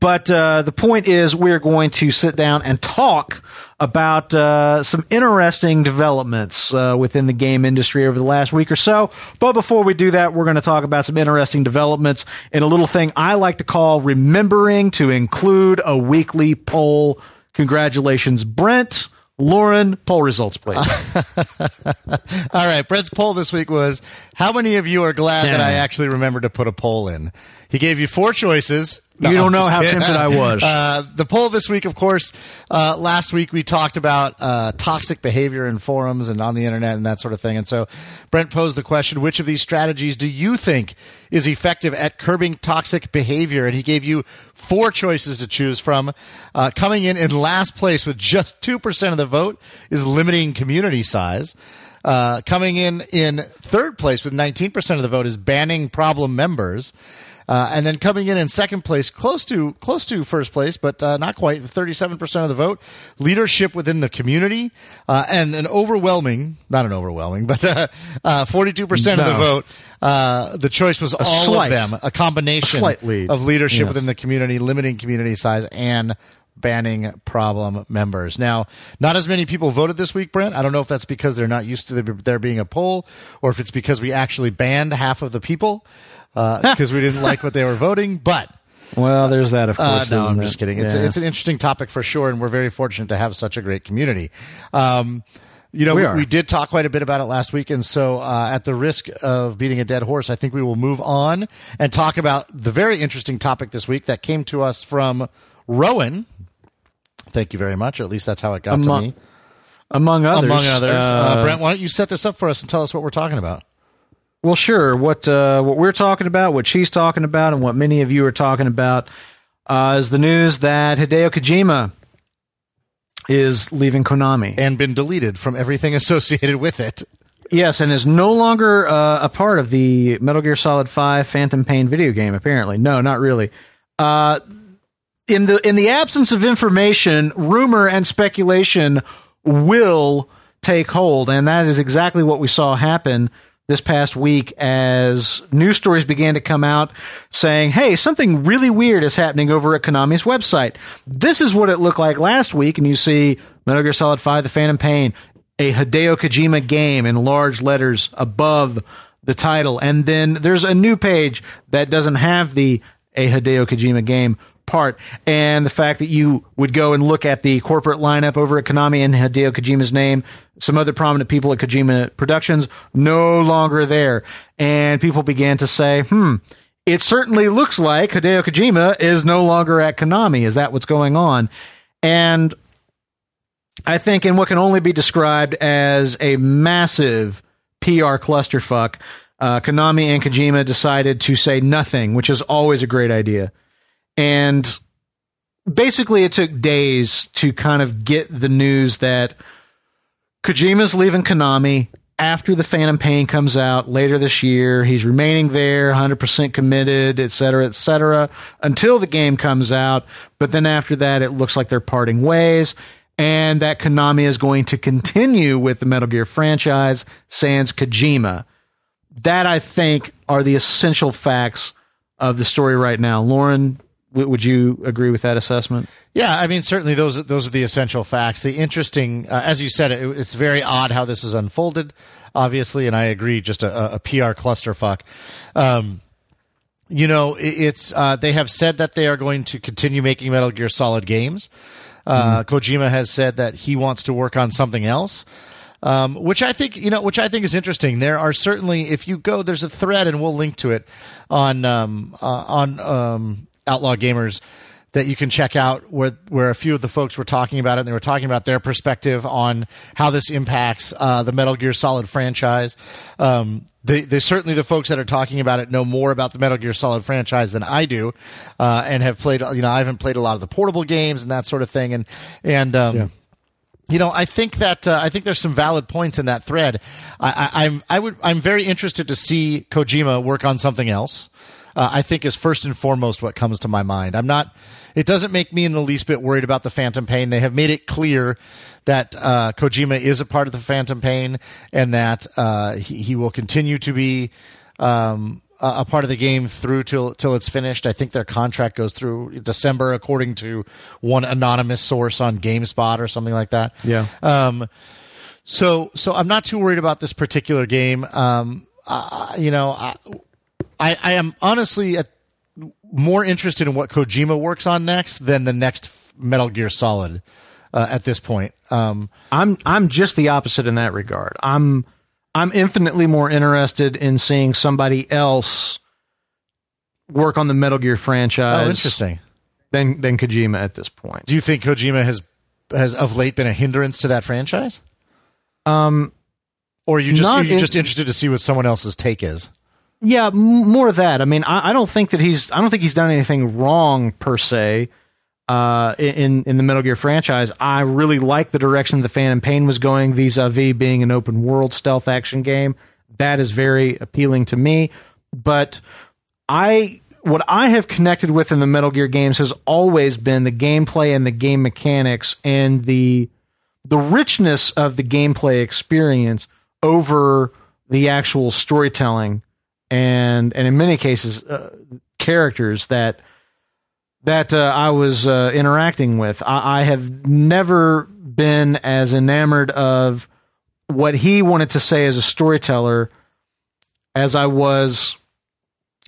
But 0.00 0.30
uh, 0.30 0.62
the 0.62 0.72
point 0.72 1.08
is, 1.08 1.34
we're 1.34 1.58
going 1.58 1.90
to 1.90 2.12
sit 2.12 2.36
down 2.36 2.62
and 2.62 2.80
talk 2.80 3.42
about 3.80 4.32
uh, 4.32 4.82
some 4.84 5.04
interesting 5.10 5.82
developments 5.82 6.72
uh, 6.72 6.94
within 6.96 7.26
the 7.26 7.32
game 7.32 7.64
industry 7.64 8.06
over 8.06 8.16
the 8.16 8.24
last 8.24 8.52
week 8.52 8.70
or 8.70 8.76
so. 8.76 9.10
But 9.40 9.54
before 9.54 9.82
we 9.82 9.94
do 9.94 10.12
that, 10.12 10.34
we're 10.34 10.44
going 10.44 10.56
to 10.56 10.62
talk 10.62 10.84
about 10.84 11.04
some 11.04 11.16
interesting 11.16 11.64
developments 11.64 12.24
in 12.52 12.62
a 12.62 12.66
little 12.66 12.86
thing 12.86 13.12
I 13.16 13.34
like 13.34 13.58
to 13.58 13.64
call 13.64 14.00
remembering 14.00 14.92
to 14.92 15.10
include 15.10 15.80
a 15.84 15.98
weekly 15.98 16.54
poll. 16.54 17.20
Congratulations, 17.54 18.44
Brent. 18.44 19.08
Lauren, 19.38 19.96
poll 19.96 20.22
results, 20.22 20.56
please. 20.56 20.76
All 22.52 22.66
right. 22.66 22.86
Brent's 22.86 23.08
poll 23.08 23.34
this 23.34 23.52
week 23.52 23.70
was 23.70 24.02
How 24.34 24.52
many 24.52 24.76
of 24.76 24.86
you 24.86 25.04
are 25.04 25.12
glad 25.12 25.46
yeah. 25.46 25.52
that 25.52 25.60
I 25.60 25.74
actually 25.74 26.08
remembered 26.08 26.42
to 26.42 26.50
put 26.50 26.66
a 26.66 26.72
poll 26.72 27.08
in? 27.08 27.30
He 27.68 27.78
gave 27.78 28.00
you 28.00 28.08
four 28.08 28.32
choices. 28.32 29.00
No, 29.20 29.30
you 29.30 29.36
don't 29.36 29.52
know 29.52 29.66
how 29.66 29.80
kidding. 29.80 30.00
tempted 30.00 30.16
I 30.16 30.28
was. 30.28 30.62
Uh, 30.78 31.02
the 31.14 31.24
poll 31.24 31.48
this 31.48 31.68
week, 31.68 31.84
of 31.86 31.94
course, 31.94 32.32
uh, 32.70 32.96
last 32.96 33.32
week 33.32 33.52
we 33.52 33.62
talked 33.62 33.96
about 33.96 34.34
uh, 34.38 34.72
toxic 34.76 35.22
behavior 35.22 35.66
in 35.66 35.78
forums 35.78 36.28
and 36.28 36.40
on 36.40 36.54
the 36.54 36.66
internet 36.66 36.96
and 36.96 37.06
that 37.06 37.20
sort 37.20 37.32
of 37.32 37.40
thing. 37.40 37.56
And 37.56 37.66
so 37.66 37.86
Brent 38.30 38.50
posed 38.50 38.76
the 38.76 38.82
question 38.82 39.20
which 39.20 39.40
of 39.40 39.46
these 39.46 39.62
strategies 39.62 40.16
do 40.16 40.28
you 40.28 40.56
think 40.56 40.94
is 41.30 41.46
effective 41.46 41.94
at 41.94 42.18
curbing 42.18 42.54
toxic 42.54 43.12
behavior? 43.12 43.66
And 43.66 43.74
he 43.74 43.82
gave 43.82 44.04
you 44.04 44.24
four 44.54 44.90
choices 44.90 45.38
to 45.38 45.46
choose 45.46 45.80
from. 45.80 46.12
Uh, 46.54 46.70
coming 46.76 47.04
in 47.04 47.16
in 47.16 47.30
last 47.30 47.76
place 47.76 48.04
with 48.04 48.18
just 48.18 48.60
2% 48.60 49.12
of 49.12 49.16
the 49.16 49.26
vote 49.26 49.60
is 49.90 50.06
limiting 50.06 50.52
community 50.52 51.02
size. 51.02 51.56
Uh, 52.04 52.40
coming 52.42 52.76
in 52.76 53.02
in 53.12 53.38
third 53.62 53.98
place 53.98 54.24
with 54.24 54.32
19% 54.32 54.96
of 54.96 55.02
the 55.02 55.08
vote 55.08 55.26
is 55.26 55.36
banning 55.36 55.88
problem 55.88 56.36
members. 56.36 56.92
Uh, 57.48 57.70
and 57.72 57.86
then 57.86 57.96
coming 57.96 58.26
in 58.26 58.36
in 58.36 58.46
second 58.46 58.84
place, 58.84 59.08
close 59.08 59.44
to 59.46 59.72
close 59.80 60.04
to 60.04 60.22
first 60.24 60.52
place, 60.52 60.76
but 60.76 61.02
uh, 61.02 61.16
not 61.16 61.34
quite, 61.34 61.62
37% 61.62 62.42
of 62.42 62.48
the 62.48 62.54
vote, 62.54 62.80
leadership 63.18 63.74
within 63.74 64.00
the 64.00 64.08
community, 64.08 64.70
uh, 65.08 65.24
and 65.30 65.54
an 65.54 65.66
overwhelming, 65.66 66.58
not 66.68 66.84
an 66.84 66.92
overwhelming, 66.92 67.46
but 67.46 67.60
42% 67.60 67.72
uh, 69.12 69.16
no. 69.16 69.22
of 69.22 69.28
the 69.28 69.34
vote. 69.34 69.66
Uh, 70.00 70.56
the 70.56 70.68
choice 70.68 71.00
was 71.00 71.14
a 71.14 71.24
all 71.24 71.44
slight, 71.44 71.72
of 71.72 71.90
them, 71.90 72.00
a 72.02 72.10
combination 72.10 72.84
a 72.84 73.26
of 73.28 73.44
leadership 73.44 73.80
yes. 73.80 73.88
within 73.88 74.06
the 74.06 74.14
community, 74.14 74.58
limiting 74.58 74.96
community 74.96 75.34
size, 75.34 75.64
and 75.72 76.14
banning 76.60 77.12
problem 77.24 77.84
members. 77.88 78.38
Now, 78.38 78.66
not 79.00 79.16
as 79.16 79.28
many 79.28 79.46
people 79.46 79.70
voted 79.70 79.96
this 79.96 80.14
week, 80.14 80.32
Brent. 80.32 80.54
I 80.54 80.62
don't 80.62 80.72
know 80.72 80.80
if 80.80 80.88
that's 80.88 81.04
because 81.04 81.36
they're 81.36 81.48
not 81.48 81.64
used 81.64 81.88
to 81.88 82.02
there 82.02 82.38
being 82.38 82.58
a 82.58 82.64
poll 82.64 83.06
or 83.42 83.50
if 83.50 83.60
it's 83.60 83.70
because 83.70 84.00
we 84.00 84.12
actually 84.12 84.50
banned 84.50 84.92
half 84.92 85.22
of 85.22 85.32
the 85.32 85.40
people 85.40 85.86
because 86.34 86.92
uh, 86.92 86.94
we 86.94 87.00
didn't 87.00 87.22
like 87.22 87.42
what 87.42 87.52
they 87.52 87.64
were 87.64 87.76
voting, 87.76 88.18
but. 88.18 88.54
Well, 88.96 89.28
there's 89.28 89.50
that, 89.50 89.68
of 89.68 89.78
uh, 89.78 89.98
course. 89.98 90.12
Uh, 90.12 90.16
no, 90.16 90.28
I'm 90.28 90.40
it? 90.40 90.44
just 90.44 90.58
kidding. 90.58 90.78
It's, 90.78 90.94
yeah. 90.94 91.02
it's 91.02 91.16
an 91.16 91.22
interesting 91.22 91.58
topic 91.58 91.90
for 91.90 92.02
sure, 92.02 92.30
and 92.30 92.40
we're 92.40 92.48
very 92.48 92.70
fortunate 92.70 93.08
to 93.08 93.16
have 93.16 93.36
such 93.36 93.56
a 93.56 93.62
great 93.62 93.84
community. 93.84 94.30
Um, 94.72 95.22
you 95.72 95.84
know, 95.84 95.94
we, 95.94 96.06
we, 96.06 96.12
we, 96.14 96.26
did 96.26 96.48
talk 96.48 96.70
quite 96.70 96.86
a 96.86 96.90
bit 96.90 97.02
about 97.02 97.20
it 97.20 97.24
last 97.24 97.52
week, 97.52 97.68
and 97.68 97.84
so 97.84 98.20
uh, 98.20 98.48
at 98.50 98.64
the 98.64 98.74
risk 98.74 99.08
of 99.22 99.58
beating 99.58 99.80
a 99.80 99.84
dead 99.84 100.02
horse, 100.02 100.30
I 100.30 100.36
think 100.36 100.54
we 100.54 100.62
will 100.62 100.76
move 100.76 101.00
on 101.00 101.46
and 101.78 101.92
talk 101.92 102.16
about 102.16 102.46
the 102.48 102.72
very 102.72 103.00
interesting 103.00 103.38
topic 103.38 103.70
this 103.70 103.86
week 103.86 104.06
that 104.06 104.22
came 104.22 104.44
to 104.44 104.62
us 104.62 104.82
from 104.82 105.28
Rowan. 105.66 106.24
Thank 107.30 107.52
you 107.52 107.58
very 107.58 107.76
much, 107.76 108.00
or 108.00 108.04
at 108.04 108.08
least 108.08 108.24
that's 108.24 108.40
how 108.40 108.54
it 108.54 108.62
got 108.62 108.84
among, 108.84 109.02
to 109.02 109.08
me. 109.08 109.14
Among 109.90 110.24
others. 110.24 110.50
Among 110.50 110.66
others. 110.66 111.04
Uh, 111.04 111.14
uh, 111.14 111.42
Brent, 111.42 111.60
why 111.60 111.72
don't 111.72 111.80
you 111.80 111.88
set 111.88 112.08
this 112.08 112.24
up 112.24 112.36
for 112.36 112.48
us 112.48 112.62
and 112.62 112.70
tell 112.70 112.82
us 112.82 112.94
what 112.94 113.02
we're 113.02 113.10
talking 113.10 113.36
about? 113.36 113.62
Well, 114.42 114.54
sure. 114.54 114.96
What 114.96 115.26
uh, 115.26 115.62
what 115.62 115.76
we're 115.76 115.92
talking 115.92 116.26
about, 116.26 116.52
what 116.52 116.66
she's 116.66 116.90
talking 116.90 117.24
about, 117.24 117.54
and 117.54 117.62
what 117.62 117.74
many 117.74 118.02
of 118.02 118.12
you 118.12 118.24
are 118.24 118.32
talking 118.32 118.68
about 118.68 119.10
uh, 119.66 119.96
is 119.98 120.10
the 120.10 120.18
news 120.18 120.60
that 120.60 120.98
Hideo 120.98 121.30
Kojima 121.30 121.92
is 123.28 123.72
leaving 123.72 124.04
Konami 124.04 124.54
and 124.56 124.78
been 124.78 124.94
deleted 124.94 125.38
from 125.38 125.56
everything 125.56 125.94
associated 125.94 126.56
with 126.56 126.78
it. 126.78 127.02
Yes, 127.50 127.80
and 127.80 127.90
is 127.90 128.06
no 128.06 128.32
longer 128.32 128.86
uh, 128.86 129.24
a 129.24 129.28
part 129.28 129.58
of 129.58 129.70
the 129.70 130.18
Metal 130.20 130.42
Gear 130.42 130.56
Solid 130.56 130.88
Five 130.88 131.26
Phantom 131.26 131.64
Pain 131.64 131.88
video 131.88 132.12
game. 132.12 132.34
Apparently, 132.34 132.78
no, 132.78 133.00
not 133.00 133.20
really. 133.20 133.50
Uh, 133.98 134.38
in 135.26 135.46
the 135.46 135.66
in 135.66 135.74
the 135.74 135.88
absence 135.88 136.30
of 136.30 136.44
information, 136.44 137.32
rumor 137.36 137.88
and 137.88 138.06
speculation 138.06 139.02
will 139.42 140.28
take 140.62 140.90
hold, 140.90 141.28
and 141.28 141.48
that 141.48 141.66
is 141.66 141.78
exactly 141.78 142.22
what 142.22 142.38
we 142.38 142.48
saw 142.48 142.76
happen 142.76 143.30
this 143.68 143.80
past 143.82 144.16
week 144.16 144.50
as 144.56 145.42
news 145.52 145.76
stories 145.76 146.06
began 146.06 146.32
to 146.32 146.40
come 146.40 146.64
out 146.64 146.90
saying, 147.28 147.70
hey, 147.70 147.96
something 147.96 148.44
really 148.44 148.70
weird 148.70 149.04
is 149.04 149.14
happening 149.14 149.50
over 149.50 149.74
at 149.74 149.82
Konami's 149.82 150.22
website. 150.22 150.76
This 151.06 151.42
is 151.42 151.52
what 151.52 151.68
it 151.68 151.76
looked 151.76 151.98
like 151.98 152.18
last 152.18 152.54
week, 152.54 152.78
and 152.78 152.86
you 152.86 152.94
see 152.94 153.36
Metal 153.66 153.82
Gear 153.82 153.92
Solid 153.92 154.22
5 154.22 154.42
The 154.42 154.48
Phantom 154.48 154.78
Pain, 154.78 155.12
a 155.58 155.70
Hideo 155.70 156.16
Kojima 156.16 156.66
game 156.66 157.04
in 157.04 157.16
large 157.16 157.60
letters 157.60 158.08
above 158.14 158.82
the 159.22 159.34
title. 159.34 159.78
And 159.78 160.06
then 160.06 160.34
there's 160.34 160.64
a 160.64 160.74
new 160.74 160.96
page 160.96 161.42
that 161.68 161.90
doesn't 161.90 162.14
have 162.14 162.54
the 162.54 162.80
a 163.16 163.28
Hideo 163.28 163.66
Kojima 163.66 164.02
game 164.02 164.38
part. 164.68 164.98
And 165.26 165.66
the 165.66 165.70
fact 165.70 165.98
that 165.98 166.06
you 166.06 166.44
would 166.56 166.72
go 166.72 166.92
and 166.92 167.02
look 167.02 167.24
at 167.24 167.42
the 167.42 167.58
corporate 167.60 167.98
lineup 167.98 168.36
over 168.36 168.58
at 168.58 168.64
Konami 168.64 168.98
and 168.98 169.14
Hideo 169.14 169.50
Kojima's 169.50 169.92
name, 169.92 170.22
some 170.60 170.78
other 170.78 170.92
prominent 170.92 171.28
people 171.28 171.52
at 171.52 171.58
Kojima 171.58 172.16
Productions 172.16 172.68
no 172.94 173.40
longer 173.40 173.84
there. 173.84 174.22
And 174.58 175.00
people 175.00 175.24
began 175.24 175.56
to 175.56 175.66
say, 175.66 176.02
hmm, 176.02 176.36
it 176.86 177.02
certainly 177.02 177.48
looks 177.48 177.78
like 177.78 178.12
Hideo 178.12 178.42
Kojima 178.42 179.00
is 179.00 179.24
no 179.24 179.44
longer 179.44 179.80
at 179.80 179.96
Konami. 179.96 180.42
Is 180.42 180.54
that 180.54 180.72
what's 180.72 180.86
going 180.86 181.16
on? 181.16 181.50
And 182.02 182.54
I 183.86 183.98
think 183.98 184.24
in 184.24 184.36
what 184.36 184.48
can 184.48 184.58
only 184.58 184.80
be 184.80 184.92
described 184.92 185.54
as 185.54 186.16
a 186.20 186.36
massive 186.36 187.42
PR 187.80 188.16
clusterfuck, 188.16 188.96
uh, 189.40 189.60
Konami 189.60 190.04
and 190.04 190.22
Kojima 190.22 190.64
decided 190.64 191.20
to 191.22 191.36
say 191.36 191.60
nothing, 191.60 192.14
which 192.14 192.30
is 192.30 192.42
always 192.42 192.82
a 192.82 192.86
great 192.86 193.10
idea. 193.10 193.52
And 194.18 194.78
basically, 195.72 196.24
it 196.24 196.32
took 196.32 196.60
days 196.60 197.28
to 197.34 197.52
kind 197.52 197.80
of 197.80 198.04
get 198.04 198.26
the 198.28 198.48
news 198.48 198.98
that 198.98 199.34
Kojima's 200.42 200.92
leaving 200.92 201.22
Konami 201.22 201.86
after 202.18 202.56
the 202.56 202.64
Phantom 202.64 202.98
Pain 202.98 203.28
comes 203.28 203.56
out 203.56 203.88
later 203.88 204.18
this 204.18 204.42
year. 204.42 204.82
He's 204.82 205.04
remaining 205.04 205.50
there, 205.50 205.92
100% 205.92 206.52
committed, 206.52 207.20
et 207.20 207.30
cetera, 207.30 207.64
et 207.64 207.76
cetera, 207.76 208.28
until 208.60 208.98
the 208.98 209.06
game 209.06 209.36
comes 209.36 209.70
out. 209.70 210.04
But 210.40 210.50
then 210.50 210.66
after 210.66 210.96
that, 210.96 211.22
it 211.22 211.30
looks 211.30 211.56
like 211.56 211.68
they're 211.68 211.78
parting 211.78 212.22
ways. 212.22 212.74
And 213.18 213.62
that 213.62 213.78
Konami 213.78 214.22
is 214.22 214.36
going 214.36 214.64
to 214.66 214.78
continue 214.78 215.60
with 215.60 215.78
the 215.78 215.86
Metal 215.86 216.08
Gear 216.08 216.24
franchise, 216.24 217.04
sans 217.28 217.72
Kojima. 217.72 218.44
That, 219.22 219.46
I 219.46 219.60
think, 219.60 220.12
are 220.28 220.42
the 220.42 220.56
essential 220.56 221.12
facts 221.12 221.72
of 222.18 222.36
the 222.38 222.44
story 222.44 222.74
right 222.74 222.98
now. 222.98 223.20
Lauren, 223.20 223.80
would 224.12 224.44
you 224.44 224.80
agree 224.84 225.10
with 225.10 225.22
that 225.22 225.36
assessment? 225.36 225.88
Yeah, 226.14 226.38
I 226.38 226.46
mean, 226.46 226.62
certainly 226.62 226.94
those 226.94 227.24
those 227.26 227.46
are 227.46 227.50
the 227.50 227.62
essential 227.62 228.04
facts. 228.04 228.42
The 228.42 228.56
interesting, 228.56 229.28
uh, 229.28 229.42
as 229.44 229.62
you 229.62 229.68
said, 229.68 229.90
it, 229.90 230.18
it's 230.18 230.34
very 230.34 230.62
odd 230.62 230.90
how 230.90 231.04
this 231.04 231.24
is 231.24 231.34
unfolded. 231.34 231.92
Obviously, 232.34 232.86
and 232.86 232.94
I 232.94 233.04
agree, 233.04 233.40
just 233.40 233.62
a, 233.62 233.94
a 233.94 233.98
PR 233.98 234.32
clusterfuck. 234.32 235.00
Um, 235.54 236.00
you 236.88 237.06
know, 237.06 237.34
it, 237.34 237.48
it's 237.48 237.92
uh, 237.94 238.16
they 238.16 238.32
have 238.32 238.50
said 238.50 238.78
that 238.78 238.94
they 238.94 239.06
are 239.08 239.16
going 239.16 239.44
to 239.44 239.60
continue 239.60 240.02
making 240.02 240.32
Metal 240.32 240.50
Gear 240.50 240.68
Solid 240.68 241.06
games. 241.06 241.48
Uh, 242.06 242.42
mm-hmm. 242.42 242.54
Kojima 242.54 242.88
has 242.88 243.10
said 243.10 243.36
that 243.36 243.54
he 243.54 243.76
wants 243.76 244.04
to 244.04 244.12
work 244.12 244.36
on 244.36 244.50
something 244.50 244.86
else. 244.86 245.24
Um, 245.80 246.14
which 246.16 246.42
I 246.42 246.52
think 246.52 246.76
you 246.76 246.90
know, 246.90 247.02
which 247.02 247.20
I 247.20 247.28
think 247.28 247.44
is 247.44 247.54
interesting. 247.54 248.00
There 248.00 248.18
are 248.18 248.32
certainly, 248.32 248.88
if 248.88 249.06
you 249.06 249.16
go, 249.16 249.44
there's 249.44 249.62
a 249.62 249.70
thread, 249.70 250.08
and 250.08 250.20
we'll 250.20 250.34
link 250.34 250.56
to 250.56 250.72
it 250.72 250.88
on 251.30 251.64
um, 251.64 252.16
uh, 252.20 252.26
on 252.26 252.80
um, 252.80 253.47
Outlaw 253.68 253.94
Gamers 253.94 254.40
that 254.92 255.06
you 255.06 255.16
can 255.16 255.30
check 255.30 255.54
out 255.54 255.92
where 255.92 256.12
where 256.28 256.50
a 256.50 256.54
few 256.54 256.74
of 256.74 256.80
the 256.80 256.88
folks 256.88 257.18
were 257.18 257.24
talking 257.24 257.58
about 257.58 257.78
it 257.78 257.82
and 257.82 257.88
they 257.88 257.92
were 257.92 258.00
talking 258.00 258.24
about 258.24 258.44
their 258.44 258.58
perspective 258.58 259.26
on 259.26 259.66
how 259.94 260.10
this 260.10 260.30
impacts 260.30 260.94
uh, 260.96 261.22
the 261.22 261.32
Metal 261.32 261.56
Gear 261.56 261.72
Solid 261.72 262.08
franchise. 262.08 262.76
Um, 263.18 263.66
they, 263.84 264.02
they 264.02 264.18
certainly 264.18 264.54
the 264.54 264.64
folks 264.64 264.88
that 264.88 264.98
are 264.98 265.04
talking 265.04 265.40
about 265.40 265.60
it 265.60 265.70
know 265.70 265.84
more 265.84 266.10
about 266.10 266.32
the 266.32 266.38
Metal 266.38 266.58
Gear 266.58 266.72
Solid 266.72 267.04
franchise 267.04 267.52
than 267.52 267.62
I 267.62 267.86
do, 267.86 268.12
uh, 268.58 268.84
and 268.86 269.02
have 269.02 269.18
played. 269.18 269.40
You 269.40 269.62
know, 269.62 269.70
I 269.70 269.78
haven't 269.78 269.98
played 269.98 270.16
a 270.16 270.20
lot 270.20 270.34
of 270.34 270.40
the 270.40 270.46
portable 270.46 270.84
games 270.84 271.22
and 271.22 271.30
that 271.30 271.46
sort 271.46 271.62
of 271.62 271.70
thing, 271.70 271.94
and 271.94 272.06
and. 272.42 272.74
Um, 272.74 272.96
yeah. 272.96 273.08
You 273.90 273.98
know, 273.98 274.10
I 274.10 274.26
think 274.26 274.58
that 274.58 274.86
uh, 274.86 274.98
I 275.00 275.08
think 275.08 275.24
there's 275.24 275.38
some 275.38 275.54
valid 275.54 275.88
points 275.88 276.18
in 276.18 276.26
that 276.26 276.44
thread. 276.44 276.82
I, 277.18 277.30
I, 277.30 277.64
I'm 277.64 277.82
I 277.88 277.98
would 277.98 278.16
I'm 278.22 278.38
very 278.38 278.64
interested 278.64 279.08
to 279.08 279.16
see 279.16 279.66
Kojima 279.70 280.22
work 280.22 280.44
on 280.44 280.58
something 280.58 280.90
else 280.90 281.30
uh, 281.78 281.88
I 281.92 282.02
think 282.02 282.24
is 282.24 282.34
first 282.34 282.64
and 282.64 282.76
foremost 282.76 283.22
what 283.22 283.36
comes 283.36 283.60
to 283.60 283.68
my 283.68 283.84
mind. 283.84 284.16
I'm 284.16 284.26
not. 284.26 284.54
It 284.96 285.06
doesn't 285.06 285.30
make 285.30 285.52
me 285.52 285.64
in 285.64 285.72
the 285.72 285.80
least 285.80 286.08
bit 286.08 286.20
worried 286.20 286.42
about 286.42 286.64
the 286.64 286.70
Phantom 286.70 287.06
Pain. 287.06 287.30
They 287.30 287.38
have 287.38 287.54
made 287.54 287.70
it 287.70 287.86
clear 287.86 288.36
that 288.86 289.14
uh, 289.16 289.52
Kojima 289.56 290.00
is 290.00 290.20
a 290.20 290.26
part 290.26 290.48
of 290.48 290.52
the 290.52 290.58
Phantom 290.58 291.00
Pain 291.00 291.38
and 291.72 291.94
that 291.94 292.26
uh, 292.36 292.74
he, 292.74 293.02
he, 293.02 293.14
will 293.14 293.30
continue 293.30 293.78
to 293.78 293.92
be 293.92 294.30
um, 294.80 295.40
a, 295.60 295.84
part 295.84 296.02
of 296.02 296.10
the 296.10 296.16
game 296.16 296.48
through 296.48 296.82
till 296.82 297.14
till 297.14 297.36
it's 297.36 297.48
finished. 297.48 297.86
I 297.86 297.92
think 297.92 298.10
their 298.10 298.24
contract 298.24 298.74
goes 298.74 298.92
through 298.92 299.38
December, 299.40 299.92
according 299.92 300.34
to 300.36 300.64
one 301.00 301.24
anonymous 301.24 301.80
source 301.80 302.20
on 302.20 302.38
GameSpot 302.38 302.98
or 302.98 303.06
something 303.06 303.34
like 303.34 303.50
that. 303.50 303.72
Yeah. 303.84 304.06
Um, 304.20 304.68
so 305.44 305.92
so 305.94 306.12
I'm 306.12 306.26
not 306.26 306.44
too 306.44 306.58
worried 306.58 306.78
about 306.78 306.98
this 306.98 307.12
particular 307.12 307.66
game. 307.66 308.02
Um, 308.02 308.66
uh, 308.84 309.34
you 309.38 309.52
know, 309.52 309.70
I, 309.70 309.94
I, 310.80 310.96
I 311.02 311.12
am 311.14 311.34
honestly 311.40 311.98
more 312.92 313.24
interested 313.24 313.68
in 313.68 313.74
what 313.74 313.90
Kojima 313.90 314.38
works 314.38 314.66
on 314.66 314.84
next 314.84 315.18
than 315.18 315.44
the 315.44 315.52
next 315.52 315.90
Metal 316.16 316.48
Gear 316.48 316.70
Solid 316.70 317.22
uh, 317.72 317.86
at 317.88 318.04
this 318.04 318.20
point. 318.20 318.54
Um, 318.70 319.10
I'm 319.32 319.58
I'm 319.64 319.88
just 319.88 320.16
the 320.16 320.28
opposite 320.28 320.66
in 320.66 320.76
that 320.76 320.92
regard. 320.92 321.36
I'm 321.42 321.84
I'm 322.34 322.52
infinitely 322.52 323.06
more 323.06 323.30
interested 323.30 323.96
in 323.96 324.18
seeing 324.18 324.54
somebody 324.54 325.10
else 325.10 325.78
work 327.10 327.38
on 327.38 327.48
the 327.48 327.54
Metal 327.54 327.78
Gear 327.78 327.96
franchise. 327.96 328.66
Oh, 328.66 328.70
interesting. 328.70 329.18
Than 329.70 330.00
than 330.00 330.16
Kojima 330.16 330.58
at 330.58 330.74
this 330.74 330.88
point. 330.88 331.26
Do 331.26 331.34
you 331.34 331.40
think 331.40 331.62
Kojima 331.62 332.04
has 332.04 332.22
has 332.70 332.94
of 332.94 333.16
late 333.16 333.36
been 333.36 333.46
a 333.46 333.52
hindrance 333.52 333.98
to 333.98 334.08
that 334.08 334.24
franchise? 334.24 334.80
Um, 335.66 336.12
or 336.86 336.96
are 336.96 337.00
you 337.00 337.12
just 337.12 337.30
are 337.30 337.44
you 337.44 337.54
in, 337.54 337.58
just 337.58 337.76
interested 337.76 338.06
to 338.06 338.12
see 338.12 338.28
what 338.28 338.40
someone 338.40 338.66
else's 338.66 338.96
take 338.96 339.22
is? 339.22 339.50
Yeah, 340.00 340.30
more 340.30 340.88
of 340.88 340.96
that. 340.96 341.20
I 341.20 341.24
mean, 341.24 341.44
I, 341.44 341.70
I, 341.70 341.72
don't 341.72 341.90
think 341.90 342.10
that 342.10 342.20
he's. 342.20 342.52
I 342.52 342.60
don't 342.60 342.70
think 342.70 342.82
he's 342.82 342.94
done 342.94 343.10
anything 343.10 343.56
wrong 343.56 344.12
per 344.12 344.36
se. 344.36 344.90
Uh, 345.48 345.94
in 345.98 346.44
in 346.44 346.56
the 346.58 346.62
Metal 346.62 346.82
Gear 346.82 346.94
franchise, 346.94 347.50
I 347.58 347.80
really 347.80 348.18
like 348.18 348.50
the 348.50 348.58
direction 348.58 349.00
the 349.00 349.08
Phantom 349.08 349.40
Pain 349.40 349.66
was 349.66 349.78
going 349.78 350.12
vis-a-vis 350.12 350.74
being 350.74 351.02
an 351.02 351.10
open 351.10 351.42
world 351.42 351.72
stealth 351.72 352.06
action 352.06 352.42
game. 352.42 352.76
That 353.16 353.40
is 353.40 353.50
very 353.50 353.96
appealing 353.96 354.44
to 354.46 354.56
me. 354.56 354.90
But 355.34 355.80
I 356.48 357.00
what 357.22 357.42
I 357.48 357.68
have 357.68 357.88
connected 357.88 358.30
with 358.30 358.52
in 358.52 358.60
the 358.60 358.66
Metal 358.66 358.90
Gear 358.90 359.08
games 359.08 359.38
has 359.38 359.52
always 359.64 360.16
been 360.16 360.44
the 360.44 360.52
gameplay 360.52 361.16
and 361.16 361.26
the 361.26 361.30
game 361.30 361.62
mechanics 361.62 362.36
and 362.44 362.84
the 362.84 363.28
the 363.84 363.98
richness 363.98 364.70
of 364.72 364.96
the 364.96 365.02
gameplay 365.02 365.62
experience 365.62 366.46
over 366.82 367.52
the 367.88 368.10
actual 368.10 368.50
storytelling 368.50 369.42
and 369.90 370.54
and 370.54 370.66
in 370.66 370.76
many 370.76 370.96
cases 370.96 371.42
uh, 371.44 371.74
characters 372.18 372.86
that 372.86 373.20
that 374.24 374.52
uh, 374.52 374.72
I 374.74 374.90
was 374.90 375.26
uh, 375.26 375.50
interacting 375.54 376.18
with. 376.18 376.42
I, 376.42 376.80
I 376.80 376.82
have 376.82 377.26
never 377.26 378.04
been 378.04 378.76
as 378.76 379.14
enamored 379.14 379.70
of 379.70 380.28
what 380.88 381.14
he 381.14 381.42
wanted 381.42 381.70
to 381.70 381.80
say 381.80 382.06
as 382.06 382.16
a 382.16 382.22
storyteller 382.22 383.10
as 384.14 384.34
I 384.34 384.46
was 384.46 385.16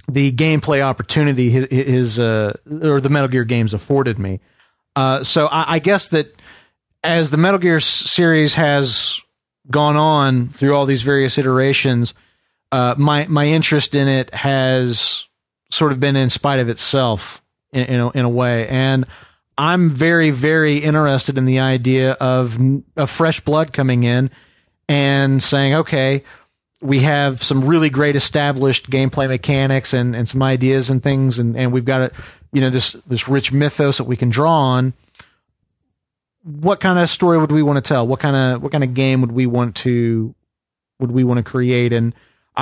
the 0.09 0.33
gameplay 0.33 0.83
opportunity 0.83 1.51
his, 1.51 1.67
his 1.71 2.19
uh, 2.19 2.57
or 2.83 3.01
the 3.01 3.09
Metal 3.09 3.29
Gear 3.29 3.45
games 3.45 3.75
afforded 3.75 4.19
me. 4.19 4.41
Uh, 4.97 5.23
so 5.23 5.47
I, 5.47 5.75
I 5.75 5.79
guess 5.79 6.09
that 6.09 6.35
as 7.05 7.31
the 7.31 7.37
Metal 7.37 7.59
Gear 7.59 7.81
series 7.81 8.55
has 8.55 9.21
gone 9.71 9.97
on 9.97 10.49
through 10.49 10.75
all 10.75 10.87
these 10.87 11.03
various 11.03 11.39
iterations, 11.39 12.13
uh, 12.73 12.95
my 12.97 13.27
my 13.29 13.47
interest 13.47 13.95
in 13.95 14.09
it 14.09 14.33
has 14.35 15.27
sort 15.71 15.93
of 15.93 16.01
been 16.01 16.17
in 16.17 16.31
spite 16.31 16.61
of 16.61 16.69
itself 16.69 17.43
in 17.73 17.85
in 17.87 18.01
a, 18.01 18.11
in 18.11 18.25
a 18.25 18.29
way, 18.29 18.69
and 18.69 19.07
I'm 19.59 19.91
very 19.91 20.31
very 20.31 20.79
interested 20.79 21.37
in 21.37 21.45
the 21.45 21.61
idea 21.61 22.13
of 22.13 22.59
of 22.97 23.11
fresh 23.11 23.41
blood 23.41 23.73
coming 23.73 24.05
in 24.05 24.31
and 24.89 25.43
saying, 25.43 25.75
okay, 25.75 26.25
we 26.81 27.01
have 27.01 27.43
some 27.43 27.65
really 27.65 27.91
great 27.91 28.17
established 28.17 28.91
gameplay 28.91 29.29
mechanics 29.29 29.93
and, 29.93 30.17
and 30.17 30.29
some 30.29 30.43
ideas 30.43 30.91
and 30.91 31.03
things, 31.03 31.39
and, 31.39 31.57
and 31.57 31.73
we've 31.73 31.85
got 31.85 32.01
a 32.01 32.13
you 32.53 32.61
know 32.61 32.71
this 32.71 32.97
this 33.07 33.29
rich 33.29 33.53
mythos 33.53 33.99
that 33.99 34.05
we 34.05 34.17
can 34.17 34.31
draw 34.31 34.53
on. 34.53 34.93
What 36.43 36.81
kind 36.81 36.99
of 36.99 37.11
story 37.11 37.39
would 37.39 37.53
we 37.53 37.63
want 37.63 37.77
to 37.77 37.87
tell? 37.87 38.07
What 38.07 38.21
kind 38.21 38.37
of 38.37 38.63
what 38.63 38.73
kind 38.73 38.85
of 38.85 38.95
game 38.95 39.21
would 39.21 39.33
we 39.33 39.47
want 39.47 39.77
to 39.77 40.35
would 40.99 41.11
we 41.13 41.25
want 41.25 41.39
to 41.39 41.43
create? 41.45 41.93
And 41.93 42.15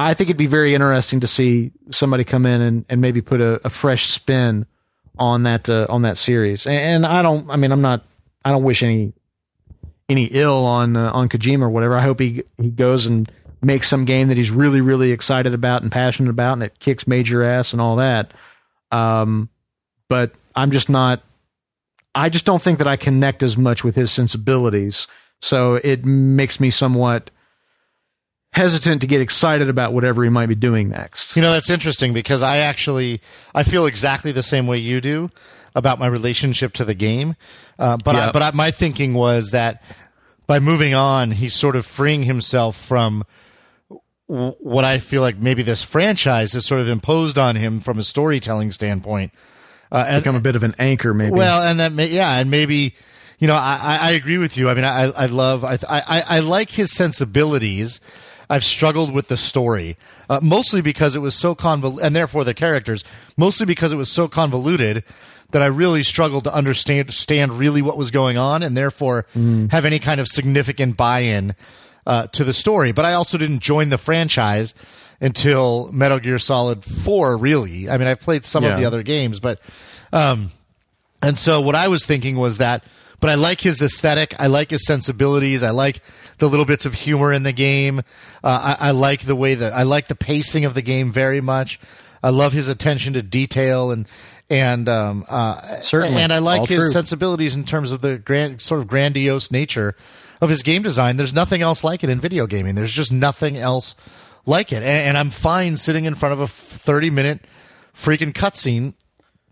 I 0.06 0.14
think 0.14 0.30
it'd 0.30 0.36
be 0.36 0.46
very 0.46 0.74
interesting 0.74 1.20
to 1.20 1.26
see 1.26 1.72
somebody 1.90 2.22
come 2.22 2.46
in 2.46 2.60
and, 2.60 2.84
and 2.88 3.00
maybe 3.00 3.20
put 3.20 3.40
a, 3.40 3.60
a 3.66 3.70
fresh 3.70 4.06
spin 4.06 4.66
on 5.18 5.42
that 5.42 5.68
uh, 5.68 5.86
on 5.88 6.02
that 6.02 6.18
series. 6.18 6.66
And, 6.66 6.76
and 6.76 7.06
I 7.06 7.22
don't, 7.22 7.50
I 7.50 7.56
mean, 7.56 7.72
I'm 7.72 7.80
not, 7.80 8.04
I 8.44 8.50
don't 8.50 8.62
wish 8.62 8.82
any 8.82 9.12
any 10.08 10.26
ill 10.26 10.64
on 10.64 10.96
uh, 10.96 11.10
on 11.10 11.28
Kojima 11.28 11.62
or 11.62 11.70
whatever. 11.70 11.96
I 11.96 12.02
hope 12.02 12.20
he 12.20 12.44
he 12.58 12.70
goes 12.70 13.06
and 13.06 13.30
makes 13.60 13.88
some 13.88 14.04
game 14.04 14.28
that 14.28 14.36
he's 14.36 14.52
really 14.52 14.80
really 14.80 15.10
excited 15.10 15.52
about 15.52 15.82
and 15.82 15.90
passionate 15.90 16.30
about, 16.30 16.54
and 16.54 16.62
it 16.62 16.78
kicks 16.78 17.06
major 17.06 17.42
ass 17.42 17.72
and 17.72 17.82
all 17.82 17.96
that. 17.96 18.32
Um, 18.92 19.48
but 20.08 20.32
I'm 20.54 20.70
just 20.70 20.88
not. 20.88 21.22
I 22.14 22.28
just 22.28 22.44
don't 22.44 22.62
think 22.62 22.78
that 22.78 22.88
I 22.88 22.96
connect 22.96 23.42
as 23.42 23.56
much 23.56 23.84
with 23.84 23.96
his 23.96 24.12
sensibilities, 24.12 25.08
so 25.42 25.74
it 25.74 26.04
makes 26.04 26.60
me 26.60 26.70
somewhat 26.70 27.30
hesitant 28.58 29.00
to 29.00 29.06
get 29.06 29.20
excited 29.20 29.68
about 29.70 29.92
whatever 29.92 30.24
he 30.24 30.30
might 30.30 30.46
be 30.46 30.54
doing 30.54 30.88
next. 30.88 31.36
You 31.36 31.42
know, 31.42 31.52
that's 31.52 31.70
interesting 31.70 32.12
because 32.12 32.42
I 32.42 32.58
actually 32.58 33.20
I 33.54 33.62
feel 33.62 33.86
exactly 33.86 34.32
the 34.32 34.42
same 34.42 34.66
way 34.66 34.78
you 34.78 35.00
do 35.00 35.30
about 35.74 35.98
my 35.98 36.08
relationship 36.08 36.72
to 36.74 36.84
the 36.84 36.94
game. 36.94 37.36
Uh, 37.78 37.96
but 37.96 38.16
I, 38.16 38.32
but 38.32 38.42
I, 38.42 38.50
my 38.50 38.70
thinking 38.72 39.14
was 39.14 39.50
that 39.52 39.82
by 40.48 40.58
moving 40.58 40.92
on, 40.94 41.30
he's 41.30 41.54
sort 41.54 41.76
of 41.76 41.86
freeing 41.86 42.24
himself 42.24 42.76
from 42.76 43.24
w- 44.28 44.54
what 44.58 44.84
I 44.84 44.98
feel 44.98 45.22
like 45.22 45.38
maybe 45.38 45.62
this 45.62 45.82
franchise 45.82 46.52
has 46.54 46.66
sort 46.66 46.80
of 46.80 46.88
imposed 46.88 47.38
on 47.38 47.54
him 47.54 47.80
from 47.80 47.98
a 47.98 48.02
storytelling 48.02 48.72
standpoint. 48.72 49.32
Uh, 49.92 50.04
and, 50.08 50.22
Become 50.22 50.36
a 50.36 50.40
bit 50.40 50.56
of 50.56 50.64
an 50.64 50.74
anchor, 50.78 51.14
maybe. 51.14 51.30
well, 51.30 51.62
and 51.62 51.80
that 51.80 51.92
may, 51.92 52.08
yeah, 52.08 52.36
and 52.38 52.50
maybe 52.50 52.94
you 53.38 53.46
know 53.46 53.54
I, 53.54 53.78
I 53.80 54.08
I 54.08 54.10
agree 54.12 54.36
with 54.38 54.56
you. 54.56 54.68
I 54.68 54.74
mean, 54.74 54.84
I 54.84 55.04
I 55.04 55.26
love 55.26 55.64
I 55.64 55.78
I, 55.88 56.22
I 56.36 56.40
like 56.40 56.70
his 56.70 56.92
sensibilities. 56.92 58.00
I've 58.50 58.64
struggled 58.64 59.12
with 59.12 59.28
the 59.28 59.36
story, 59.36 59.96
uh, 60.30 60.40
mostly 60.42 60.80
because 60.80 61.14
it 61.14 61.20
was 61.20 61.34
so 61.34 61.54
convoluted, 61.54 62.04
and 62.06 62.16
therefore 62.16 62.44
the 62.44 62.54
characters, 62.54 63.04
mostly 63.36 63.66
because 63.66 63.92
it 63.92 63.96
was 63.96 64.10
so 64.10 64.26
convoluted 64.28 65.04
that 65.50 65.62
I 65.62 65.66
really 65.66 66.02
struggled 66.02 66.44
to 66.44 66.54
understand, 66.54 67.00
understand 67.00 67.58
really 67.58 67.82
what 67.82 67.96
was 67.96 68.10
going 68.10 68.36
on, 68.38 68.62
and 68.62 68.76
therefore 68.76 69.26
have 69.70 69.84
any 69.84 69.98
kind 69.98 70.20
of 70.20 70.28
significant 70.28 70.96
buy-in 70.96 71.54
uh, 72.06 72.26
to 72.28 72.44
the 72.44 72.52
story. 72.52 72.92
But 72.92 73.04
I 73.04 73.14
also 73.14 73.38
didn't 73.38 73.60
join 73.60 73.88
the 73.90 73.98
franchise 73.98 74.74
until 75.20 75.90
Metal 75.92 76.18
Gear 76.18 76.38
Solid 76.38 76.84
Four. 76.84 77.36
Really, 77.36 77.88
I 77.90 77.98
mean, 77.98 78.08
I've 78.08 78.20
played 78.20 78.44
some 78.44 78.64
of 78.72 78.78
the 78.78 78.84
other 78.86 79.02
games, 79.02 79.40
but 79.40 79.60
um, 80.12 80.50
and 81.22 81.36
so 81.36 81.60
what 81.60 81.74
I 81.74 81.88
was 81.88 82.04
thinking 82.06 82.36
was 82.36 82.58
that, 82.58 82.84
but 83.20 83.30
I 83.30 83.34
like 83.34 83.60
his 83.60 83.80
aesthetic. 83.80 84.34
I 84.38 84.46
like 84.46 84.70
his 84.70 84.84
sensibilities. 84.86 85.62
I 85.62 85.70
like 85.70 86.00
the 86.38 86.48
little 86.48 86.64
bits 86.64 86.86
of 86.86 86.94
humor 86.94 87.32
in 87.32 87.42
the 87.42 87.52
game. 87.52 88.00
Uh, 88.44 88.76
I, 88.80 88.88
I 88.88 88.90
like 88.92 89.22
the 89.22 89.36
way 89.36 89.54
that 89.54 89.72
I 89.72 89.82
like 89.82 90.08
the 90.08 90.14
pacing 90.14 90.64
of 90.64 90.74
the 90.74 90.82
game 90.82 91.12
very 91.12 91.40
much. 91.40 91.80
I 92.22 92.30
love 92.30 92.52
his 92.52 92.68
attention 92.68 93.12
to 93.14 93.22
detail 93.22 93.90
and 93.90 94.06
and 94.50 94.88
um, 94.88 95.24
uh, 95.28 95.76
Certainly. 95.80 96.22
and 96.22 96.32
I 96.32 96.38
like 96.38 96.60
All 96.60 96.66
his 96.66 96.78
true. 96.78 96.90
sensibilities 96.90 97.54
in 97.54 97.64
terms 97.64 97.92
of 97.92 98.00
the 98.00 98.16
grand 98.16 98.62
sort 98.62 98.80
of 98.80 98.86
grandiose 98.88 99.50
nature 99.50 99.94
of 100.40 100.48
his 100.48 100.62
game 100.62 100.82
design. 100.82 101.16
There's 101.16 101.34
nothing 101.34 101.60
else 101.60 101.84
like 101.84 102.02
it 102.02 102.08
in 102.10 102.18
video 102.20 102.46
gaming. 102.46 102.74
There's 102.74 102.92
just 102.92 103.12
nothing 103.12 103.56
else 103.56 103.94
like 104.46 104.72
it, 104.72 104.76
and, 104.82 104.84
and 104.86 105.18
I'm 105.18 105.30
fine 105.30 105.76
sitting 105.76 106.06
in 106.06 106.14
front 106.14 106.32
of 106.32 106.40
a 106.40 106.46
30 106.46 107.10
minute 107.10 107.40
freaking 107.94 108.32
cutscene 108.32 108.94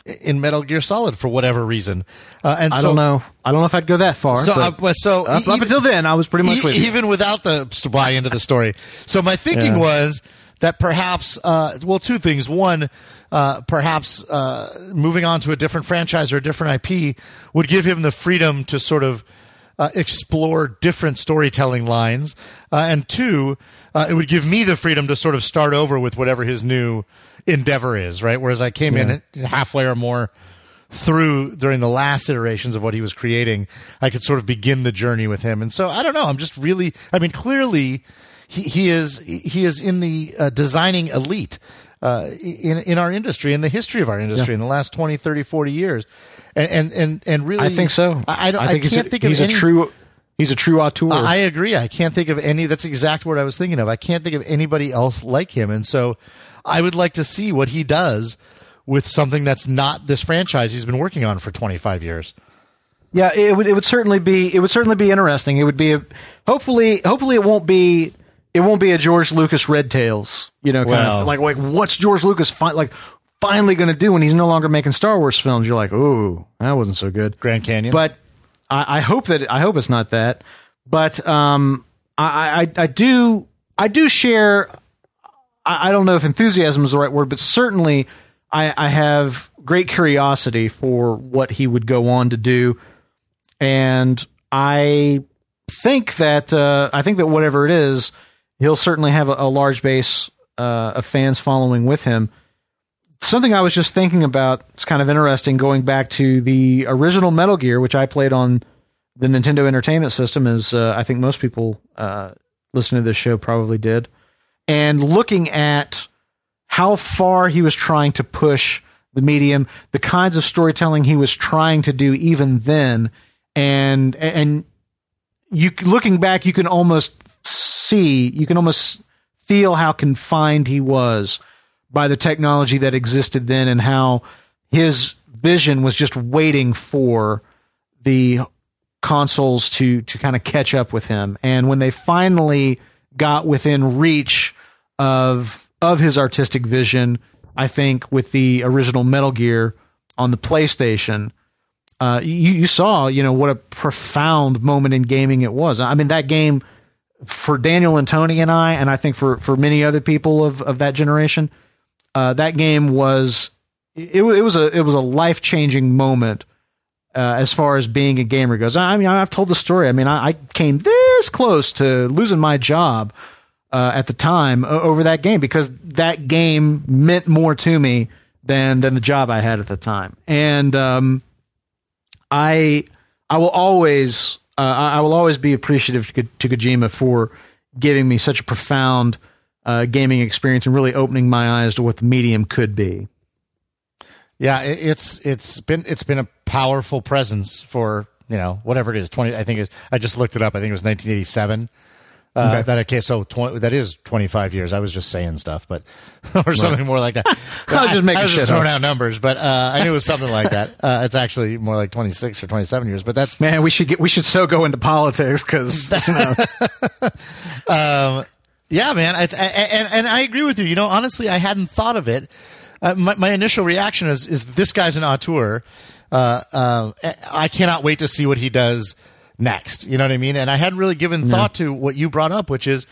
in 0.06 0.40
Metal 0.40 0.62
Gear 0.62 0.80
Solid 0.80 1.18
for 1.18 1.28
whatever 1.28 1.64
reason. 1.64 2.04
Uh, 2.44 2.56
and 2.58 2.72
I 2.72 2.76
so, 2.80 2.88
don't 2.88 2.96
know. 2.96 3.22
I 3.44 3.52
don't 3.52 3.60
know 3.60 3.66
if 3.66 3.74
I'd 3.74 3.86
go 3.86 3.96
that 3.98 4.16
far. 4.16 4.38
So, 4.38 4.52
uh, 4.52 4.92
so 4.94 5.24
up, 5.26 5.46
e- 5.46 5.50
up 5.50 5.60
until 5.60 5.80
then, 5.80 6.06
I 6.06 6.14
was 6.14 6.28
pretty 6.28 6.48
much 6.48 6.58
e- 6.58 6.64
with 6.64 6.76
you. 6.76 6.84
even 6.86 7.08
without 7.08 7.42
the 7.42 7.88
buy 7.90 8.10
into 8.10 8.30
the 8.30 8.40
story. 8.40 8.74
So 9.06 9.20
my 9.22 9.36
thinking 9.36 9.74
Yeah. 9.74 9.78
was 9.80 10.22
that 10.60 10.78
perhaps, 10.78 11.38
uh, 11.44 11.78
well, 11.82 11.98
two 11.98 12.18
things. 12.18 12.48
One, 12.48 12.88
uh, 13.32 13.60
perhaps 13.62 14.24
uh, 14.30 14.90
moving 14.94 15.24
on 15.24 15.40
to 15.40 15.52
a 15.52 15.56
different 15.56 15.86
franchise 15.86 16.32
or 16.32 16.36
a 16.36 16.42
different 16.42 16.88
IP 16.88 17.16
would 17.52 17.68
give 17.68 17.84
him 17.84 18.02
the 18.02 18.12
freedom 18.12 18.64
to 18.64 18.78
sort 18.78 19.02
of 19.02 19.24
uh, 19.78 19.90
explore 19.94 20.68
different 20.80 21.18
storytelling 21.18 21.84
lines. 21.84 22.34
Uh, 22.72 22.86
and 22.88 23.06
two, 23.08 23.58
uh, 23.94 24.06
it 24.08 24.14
would 24.14 24.28
give 24.28 24.46
me 24.46 24.64
the 24.64 24.76
freedom 24.76 25.06
to 25.08 25.14
sort 25.16 25.34
of 25.34 25.44
start 25.44 25.74
over 25.74 25.98
with 25.98 26.16
whatever 26.16 26.44
his 26.44 26.62
new 26.62 27.02
endeavor 27.46 27.96
is, 27.96 28.22
right? 28.22 28.40
Whereas 28.40 28.60
I 28.60 28.70
came 28.70 28.96
in 28.96 29.22
halfway 29.34 29.86
or 29.86 29.94
more 29.94 30.30
through 30.90 31.56
during 31.56 31.80
the 31.80 31.88
last 31.88 32.28
iterations 32.28 32.76
of 32.76 32.82
what 32.82 32.94
he 32.94 33.00
was 33.00 33.12
creating, 33.12 33.66
I 34.00 34.10
could 34.10 34.22
sort 34.22 34.38
of 34.38 34.46
begin 34.46 34.82
the 34.82 34.92
journey 34.92 35.26
with 35.26 35.42
him. 35.42 35.62
And 35.62 35.72
so 35.72 35.88
I 35.88 36.02
don't 36.02 36.14
know. 36.14 36.26
I'm 36.26 36.36
just 36.38 36.56
really. 36.56 36.94
I 37.12 37.18
mean, 37.18 37.30
clearly, 37.30 38.04
he, 38.48 38.62
he 38.62 38.88
is 38.88 39.18
he 39.18 39.64
is 39.64 39.80
in 39.80 40.00
the 40.00 40.34
uh, 40.38 40.50
designing 40.50 41.08
elite 41.08 41.58
uh, 42.02 42.30
in 42.40 42.78
in 42.78 42.98
our 42.98 43.12
industry, 43.12 43.52
in 43.52 43.60
the 43.60 43.68
history 43.68 44.02
of 44.02 44.08
our 44.08 44.18
industry, 44.18 44.54
in 44.54 44.60
the 44.60 44.66
last 44.66 44.92
20, 44.92 45.16
30, 45.16 45.42
40 45.42 45.72
years, 45.72 46.06
and 46.54 46.70
and 46.70 46.92
and, 46.92 47.22
and 47.26 47.48
really, 47.48 47.66
I 47.66 47.70
think 47.70 47.90
so. 47.90 48.22
I, 48.28 48.48
I 48.48 48.50
don't. 48.52 48.62
I, 48.62 48.68
think 48.68 48.82
can't 48.82 48.92
he's 48.92 49.06
a, 49.06 49.10
think 49.10 49.22
he's 49.22 49.40
of 49.40 49.50
a 49.50 49.52
true. 49.52 49.92
He's 50.38 50.50
a 50.50 50.56
true 50.56 50.82
auteur. 50.82 51.12
I 51.12 51.36
agree. 51.36 51.74
I 51.76 51.88
can't 51.88 52.14
think 52.14 52.28
of 52.28 52.38
any. 52.38 52.66
That's 52.66 52.82
the 52.82 52.90
exact 52.90 53.24
word 53.24 53.38
I 53.38 53.44
was 53.44 53.56
thinking 53.56 53.78
of. 53.78 53.88
I 53.88 53.96
can't 53.96 54.22
think 54.22 54.36
of 54.36 54.42
anybody 54.42 54.92
else 54.92 55.24
like 55.24 55.50
him, 55.50 55.70
and 55.70 55.86
so 55.86 56.18
I 56.66 56.82
would 56.82 56.94
like 56.94 57.14
to 57.14 57.24
see 57.24 57.52
what 57.52 57.68
he 57.70 57.84
does 57.84 58.36
with 58.84 59.06
something 59.06 59.44
that's 59.44 59.66
not 59.66 60.06
this 60.06 60.22
franchise 60.22 60.72
he's 60.72 60.84
been 60.84 60.98
working 60.98 61.24
on 61.24 61.38
for 61.38 61.50
25 61.50 62.02
years. 62.02 62.34
Yeah, 63.12 63.30
it 63.34 63.56
would 63.56 63.66
it 63.66 63.72
would 63.72 63.84
certainly 63.84 64.18
be 64.18 64.54
it 64.54 64.58
would 64.60 64.70
certainly 64.70 64.96
be 64.96 65.10
interesting. 65.10 65.56
It 65.58 65.64
would 65.64 65.76
be 65.76 65.92
a, 65.92 66.04
hopefully 66.46 67.00
hopefully 67.04 67.36
it 67.36 67.44
won't 67.44 67.64
be 67.66 68.12
it 68.52 68.60
won't 68.60 68.80
be 68.80 68.92
a 68.92 68.98
George 68.98 69.32
Lucas 69.32 69.68
Red 69.68 69.90
Tails, 69.90 70.50
you 70.62 70.72
know, 70.72 70.80
kind 70.84 70.90
Well. 70.90 71.20
of 71.20 71.26
like 71.26 71.40
like 71.40 71.56
what's 71.56 71.96
George 71.96 72.24
Lucas 72.24 72.50
fi- 72.50 72.72
like 72.72 72.92
finally 73.40 73.74
going 73.74 73.88
to 73.88 73.94
do 73.94 74.12
when 74.12 74.22
he's 74.22 74.34
no 74.34 74.46
longer 74.46 74.68
making 74.68 74.92
Star 74.92 75.18
Wars 75.18 75.38
films? 75.38 75.66
You're 75.66 75.76
like, 75.76 75.92
ooh, 75.92 76.44
that 76.58 76.72
wasn't 76.72 76.96
so 76.96 77.10
good. 77.10 77.38
Grand 77.40 77.64
Canyon. 77.64 77.92
But 77.92 78.16
I, 78.68 78.98
I 78.98 79.00
hope 79.00 79.26
that 79.26 79.50
I 79.50 79.60
hope 79.60 79.76
it's 79.76 79.88
not 79.88 80.10
that. 80.10 80.42
But 80.86 81.26
um, 81.26 81.84
I, 82.18 82.62
I 82.76 82.82
I 82.82 82.86
do 82.86 83.46
I 83.78 83.88
do 83.88 84.08
share. 84.08 84.68
I, 85.66 85.88
I 85.88 85.92
don't 85.92 86.06
know 86.06 86.16
if 86.16 86.24
enthusiasm 86.24 86.84
is 86.84 86.92
the 86.92 86.98
right 86.98 87.12
word, 87.12 87.28
but 87.28 87.38
certainly 87.38 88.06
I, 88.50 88.72
I 88.76 88.88
have 88.88 89.50
great 89.64 89.88
curiosity 89.88 90.68
for 90.68 91.16
what 91.16 91.50
he 91.50 91.66
would 91.66 91.86
go 91.86 92.08
on 92.08 92.30
to 92.30 92.36
do, 92.36 92.78
and 93.60 94.24
I 94.52 95.24
think 95.70 96.16
that 96.16 96.52
uh, 96.52 96.90
I 96.92 97.02
think 97.02 97.18
that 97.18 97.26
whatever 97.26 97.64
it 97.64 97.72
is, 97.72 98.12
he'll 98.58 98.76
certainly 98.76 99.10
have 99.10 99.28
a, 99.28 99.34
a 99.38 99.48
large 99.48 99.82
base 99.82 100.30
uh, 100.58 100.92
of 100.96 101.06
fans 101.06 101.40
following 101.40 101.84
with 101.84 102.04
him. 102.04 102.30
Something 103.22 103.54
I 103.54 103.62
was 103.62 103.74
just 103.74 103.92
thinking 103.92 104.22
about. 104.22 104.62
It's 104.74 104.84
kind 104.84 105.02
of 105.02 105.08
interesting 105.08 105.56
going 105.56 105.82
back 105.82 106.10
to 106.10 106.40
the 106.40 106.86
original 106.86 107.30
Metal 107.30 107.56
Gear, 107.56 107.80
which 107.80 107.94
I 107.94 108.06
played 108.06 108.32
on 108.32 108.62
the 109.16 109.26
Nintendo 109.26 109.66
Entertainment 109.66 110.12
System, 110.12 110.46
as 110.46 110.74
uh, 110.74 110.94
I 110.96 111.02
think 111.02 111.18
most 111.18 111.40
people 111.40 111.80
uh, 111.96 112.32
listening 112.74 113.02
to 113.02 113.06
this 113.06 113.16
show 113.16 113.38
probably 113.38 113.78
did, 113.78 114.08
and 114.68 115.02
looking 115.02 115.48
at 115.50 116.08
how 116.66 116.96
far 116.96 117.48
he 117.48 117.62
was 117.62 117.74
trying 117.74 118.12
to 118.12 118.24
push 118.24 118.82
the 119.14 119.22
medium, 119.22 119.66
the 119.92 119.98
kinds 119.98 120.36
of 120.36 120.44
storytelling 120.44 121.04
he 121.04 121.16
was 121.16 121.32
trying 121.32 121.82
to 121.82 121.92
do 121.92 122.12
even 122.14 122.58
then, 122.60 123.10
and 123.54 124.14
and 124.16 124.64
you 125.50 125.70
looking 125.82 126.18
back, 126.18 126.44
you 126.44 126.52
can 126.52 126.66
almost 126.66 127.12
see, 127.44 128.28
you 128.28 128.46
can 128.46 128.56
almost 128.56 129.00
feel 129.46 129.74
how 129.74 129.92
confined 129.92 130.68
he 130.68 130.80
was 130.80 131.38
by 131.90 132.08
the 132.08 132.16
technology 132.16 132.78
that 132.78 132.94
existed 132.94 133.46
then, 133.46 133.68
and 133.68 133.80
how 133.80 134.22
his 134.70 135.14
vision 135.28 135.82
was 135.82 135.94
just 135.94 136.16
waiting 136.16 136.72
for 136.72 137.42
the 138.02 138.40
consoles 139.02 139.70
to 139.70 140.02
to 140.02 140.18
kind 140.18 140.34
of 140.34 140.42
catch 140.42 140.74
up 140.74 140.92
with 140.92 141.06
him. 141.06 141.38
And 141.42 141.68
when 141.68 141.78
they 141.78 141.90
finally 141.90 142.80
got 143.16 143.46
within 143.46 143.98
reach 143.98 144.54
of 144.98 145.68
of 145.82 146.00
his 146.00 146.16
artistic 146.16 146.66
vision, 146.66 147.18
I 147.56 147.68
think 147.68 148.10
with 148.10 148.32
the 148.32 148.62
original 148.64 149.04
Metal 149.04 149.32
Gear 149.32 149.74
on 150.16 150.30
the 150.30 150.38
PlayStation, 150.38 151.30
uh, 152.00 152.20
you, 152.22 152.52
you 152.52 152.66
saw, 152.66 153.06
you 153.06 153.22
know, 153.22 153.32
what 153.32 153.50
a 153.50 153.54
profound 153.54 154.62
moment 154.62 154.94
in 154.94 155.02
gaming 155.02 155.42
it 155.42 155.52
was. 155.52 155.80
I 155.80 155.94
mean, 155.94 156.08
that 156.08 156.28
game 156.28 156.62
for 157.24 157.58
Daniel 157.58 157.96
and 157.96 158.06
Tony 158.06 158.40
and 158.40 158.50
I, 158.50 158.74
and 158.74 158.90
I 158.90 158.96
think 158.96 159.16
for, 159.16 159.38
for 159.38 159.56
many 159.56 159.84
other 159.84 160.00
people 160.00 160.44
of, 160.44 160.62
of 160.62 160.78
that 160.78 160.94
generation, 160.94 161.50
uh, 162.14 162.34
that 162.34 162.56
game 162.56 162.88
was 162.88 163.50
it, 163.94 164.14
it 164.14 164.42
was 164.42 164.56
a 164.56 164.76
it 164.76 164.82
was 164.82 164.94
a 164.94 165.00
life 165.00 165.40
changing 165.40 165.96
moment 165.96 166.44
uh, 167.14 167.36
as 167.38 167.52
far 167.52 167.76
as 167.76 167.86
being 167.86 168.18
a 168.18 168.24
gamer 168.24 168.56
goes. 168.56 168.76
I 168.76 168.96
mean, 168.96 169.06
I've 169.06 169.30
told 169.30 169.48
the 169.48 169.54
story. 169.54 169.88
I 169.88 169.92
mean, 169.92 170.06
I, 170.06 170.28
I 170.28 170.32
came 170.54 170.78
this 170.78 171.28
close 171.28 171.72
to 171.72 172.08
losing 172.08 172.38
my 172.38 172.58
job 172.58 173.12
uh, 173.76 173.92
at 173.94 174.06
the 174.06 174.14
time 174.14 174.64
over 174.64 175.02
that 175.02 175.20
game 175.20 175.38
because 175.38 175.70
that 175.84 176.26
game 176.26 176.82
meant 176.86 177.28
more 177.28 177.54
to 177.54 177.78
me 177.78 178.08
than 178.42 178.80
than 178.80 178.94
the 178.94 179.02
job 179.02 179.28
I 179.28 179.40
had 179.40 179.60
at 179.60 179.66
the 179.66 179.76
time. 179.76 180.16
And 180.26 180.74
um, 180.74 181.20
I 182.30 182.84
I 183.28 183.36
will 183.36 183.50
always 183.50 184.38
uh, 184.56 184.62
I 184.62 185.00
will 185.02 185.12
always 185.12 185.36
be 185.36 185.52
appreciative 185.52 186.10
to, 186.14 186.48
Kojima 186.48 186.90
for 186.90 187.32
giving 187.78 188.08
me 188.08 188.16
such 188.16 188.40
a 188.40 188.44
profound 188.44 189.18
uh, 189.66 189.84
gaming 189.84 190.22
experience 190.22 190.64
and 190.64 190.74
really 190.74 190.94
opening 190.94 191.28
my 191.28 191.62
eyes 191.62 191.74
to 191.74 191.82
what 191.82 191.98
the 191.98 192.06
medium 192.06 192.46
could 192.46 192.74
be. 192.74 193.08
Yeah, 194.38 194.62
it's 194.62 195.18
it's 195.18 195.60
been 195.60 195.84
it's 195.86 196.02
been 196.02 196.18
a 196.18 196.28
powerful 196.46 197.02
presence 197.02 197.60
for 197.60 198.06
you 198.30 198.38
know 198.38 198.58
whatever 198.64 198.94
it 198.94 198.96
is. 198.96 199.10
Twenty, 199.10 199.36
I 199.36 199.44
think 199.44 199.60
it, 199.60 199.70
I 199.92 199.98
just 199.98 200.16
looked 200.16 200.34
it 200.34 200.40
up. 200.40 200.54
I 200.54 200.60
think 200.60 200.70
it 200.70 200.72
was 200.72 200.82
1987. 200.82 201.68
Uh, 202.36 202.48
okay. 202.50 202.62
That 202.62 202.78
okay, 202.80 203.00
so 203.00 203.24
20, 203.24 203.60
that 203.60 203.72
is 203.72 203.96
25 204.04 204.52
years. 204.52 204.74
I 204.74 204.78
was 204.78 204.92
just 204.92 205.10
saying 205.10 205.38
stuff, 205.38 205.66
but 205.66 205.82
or 206.46 206.54
something 206.54 206.80
right. 206.80 206.86
more 206.86 207.00
like 207.00 207.14
that. 207.14 207.26
I 207.68 207.82
was 207.82 207.92
just 207.92 208.04
making 208.04 208.20
I 208.20 208.22
was 208.24 208.34
just 208.34 208.48
throwing 208.48 208.66
out 208.66 208.82
numbers, 208.82 209.18
but 209.18 209.38
uh, 209.38 209.70
I 209.74 209.82
knew 209.82 209.90
it 209.90 209.94
was 209.94 210.04
something 210.04 210.30
like 210.30 210.50
that. 210.50 210.70
Uh, 210.86 211.02
it's 211.04 211.14
actually 211.14 211.58
more 211.58 211.74
like 211.74 211.90
26 211.90 212.44
or 212.44 212.46
27 212.46 212.86
years, 212.86 213.02
but 213.02 213.14
that's 213.14 213.40
man. 213.40 213.62
We 213.62 213.70
should 213.70 213.88
get 213.88 213.98
we 213.98 214.08
should 214.08 214.24
so 214.24 214.46
go 214.46 214.64
into 214.64 214.78
politics 214.78 215.42
because 215.42 215.90
you 216.06 216.14
know. 216.14 216.34
um, 217.68 218.26
yeah, 218.68 218.92
man. 218.92 219.14
It's, 219.16 219.34
and 219.34 219.88
and 219.90 220.06
I 220.06 220.20
agree 220.20 220.42
with 220.42 220.58
you. 220.58 220.64
You 220.64 220.76
know, 220.76 220.86
honestly, 220.86 221.28
I 221.28 221.38
hadn't 221.38 221.70
thought 221.70 221.96
of 221.96 222.08
it. 222.08 222.30
Uh, 222.82 222.94
my, 222.94 223.14
my 223.16 223.30
initial 223.30 223.64
reaction 223.64 224.08
is 224.08 224.26
is 224.26 224.44
this 224.44 224.72
guy's 224.72 224.96
an 224.96 225.02
auteur. 225.02 225.64
Uh, 226.12 226.42
uh, 226.52 226.92
I 227.28 227.48
cannot 227.48 227.82
wait 227.82 228.00
to 228.00 228.08
see 228.08 228.26
what 228.26 228.38
he 228.38 228.50
does 228.50 228.94
next. 229.38 229.86
You 229.86 229.98
know 229.98 230.04
what 230.04 230.12
I 230.12 230.16
mean? 230.16 230.36
And 230.36 230.50
I 230.50 230.56
hadn't 230.56 230.78
really 230.78 230.94
given 230.94 231.22
no. 231.22 231.28
thought 231.28 231.54
to 231.56 231.72
what 231.72 231.96
you 231.96 232.10
brought 232.10 232.32
up, 232.32 232.50
which 232.50 232.66
is 232.66 232.86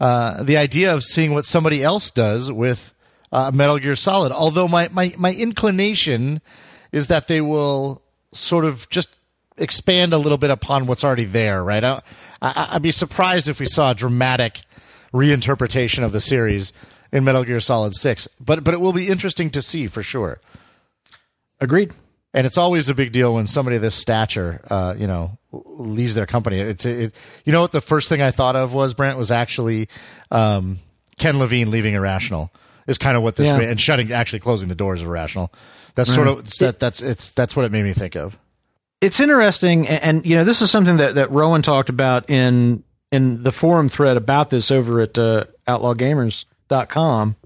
uh, 0.00 0.42
the 0.42 0.56
idea 0.56 0.94
of 0.94 1.02
seeing 1.04 1.34
what 1.34 1.46
somebody 1.46 1.82
else 1.82 2.10
does 2.10 2.50
with 2.50 2.92
uh, 3.32 3.50
Metal 3.52 3.78
Gear 3.78 3.96
Solid. 3.96 4.32
Although 4.32 4.68
my, 4.68 4.88
my, 4.92 5.14
my 5.18 5.32
inclination 5.32 6.40
is 6.92 7.08
that 7.08 7.28
they 7.28 7.40
will 7.40 8.02
sort 8.32 8.64
of 8.64 8.88
just 8.90 9.16
expand 9.56 10.12
a 10.12 10.18
little 10.18 10.38
bit 10.38 10.50
upon 10.50 10.86
what's 10.86 11.04
already 11.04 11.24
there, 11.24 11.62
right? 11.64 11.84
I, 11.84 12.02
I, 12.40 12.68
I'd 12.72 12.82
be 12.82 12.92
surprised 12.92 13.48
if 13.48 13.60
we 13.60 13.66
saw 13.66 13.90
a 13.90 13.94
dramatic 13.94 14.62
reinterpretation 15.12 16.04
of 16.04 16.12
the 16.12 16.20
series 16.20 16.72
in 17.12 17.24
Metal 17.24 17.44
Gear 17.44 17.60
Solid 17.60 17.94
6. 17.94 18.28
But 18.40 18.64
but 18.64 18.74
it 18.74 18.80
will 18.80 18.92
be 18.92 19.08
interesting 19.08 19.50
to 19.50 19.62
see 19.62 19.86
for 19.86 20.02
sure. 20.02 20.40
Agreed. 21.60 21.92
And 22.34 22.46
it's 22.46 22.58
always 22.58 22.88
a 22.88 22.94
big 22.94 23.12
deal 23.12 23.34
when 23.34 23.46
somebody 23.46 23.76
of 23.76 23.82
this 23.82 23.94
stature, 23.94 24.60
uh, 24.70 24.94
you 24.96 25.06
know, 25.06 25.38
leaves 25.50 26.14
their 26.14 26.26
company. 26.26 26.58
It's 26.58 26.84
it, 26.84 27.14
you 27.44 27.52
know 27.52 27.62
what 27.62 27.72
the 27.72 27.80
first 27.80 28.08
thing 28.08 28.20
I 28.20 28.30
thought 28.30 28.54
of 28.54 28.74
was 28.74 28.92
Brent 28.92 29.16
was 29.16 29.30
actually 29.30 29.88
um, 30.30 30.78
Ken 31.16 31.38
Levine 31.38 31.70
leaving 31.70 31.94
Irrational 31.94 32.50
is 32.86 32.98
kind 32.98 33.16
of 33.16 33.22
what 33.22 33.36
this 33.36 33.48
yeah. 33.48 33.60
and 33.60 33.80
shutting 33.80 34.12
actually 34.12 34.40
closing 34.40 34.68
the 34.68 34.74
doors 34.74 35.02
of 35.02 35.08
Irrational. 35.08 35.52
That's 35.94 36.10
right. 36.10 36.14
sort 36.16 36.28
of 36.28 36.50
that, 36.58 36.78
that's 36.78 37.00
it's 37.00 37.30
that's 37.30 37.56
what 37.56 37.64
it 37.64 37.72
made 37.72 37.84
me 37.84 37.92
think 37.92 38.14
of. 38.14 38.36
It's 39.00 39.20
interesting, 39.20 39.86
and, 39.86 40.02
and, 40.02 40.26
you 40.26 40.36
know 40.36 40.44
this 40.44 40.60
is 40.60 40.70
something 40.70 40.96
that 40.96 41.14
that 41.14 41.30
Rowan 41.30 41.62
talked 41.62 41.88
about 41.88 42.28
in 42.28 42.82
in 43.10 43.42
the 43.42 43.52
forum 43.52 43.88
thread 43.88 44.16
about 44.16 44.50
this 44.50 44.70
over 44.70 45.00
at 45.00 45.18
uh, 45.18 45.44
outlawgamers.com. 45.66 47.36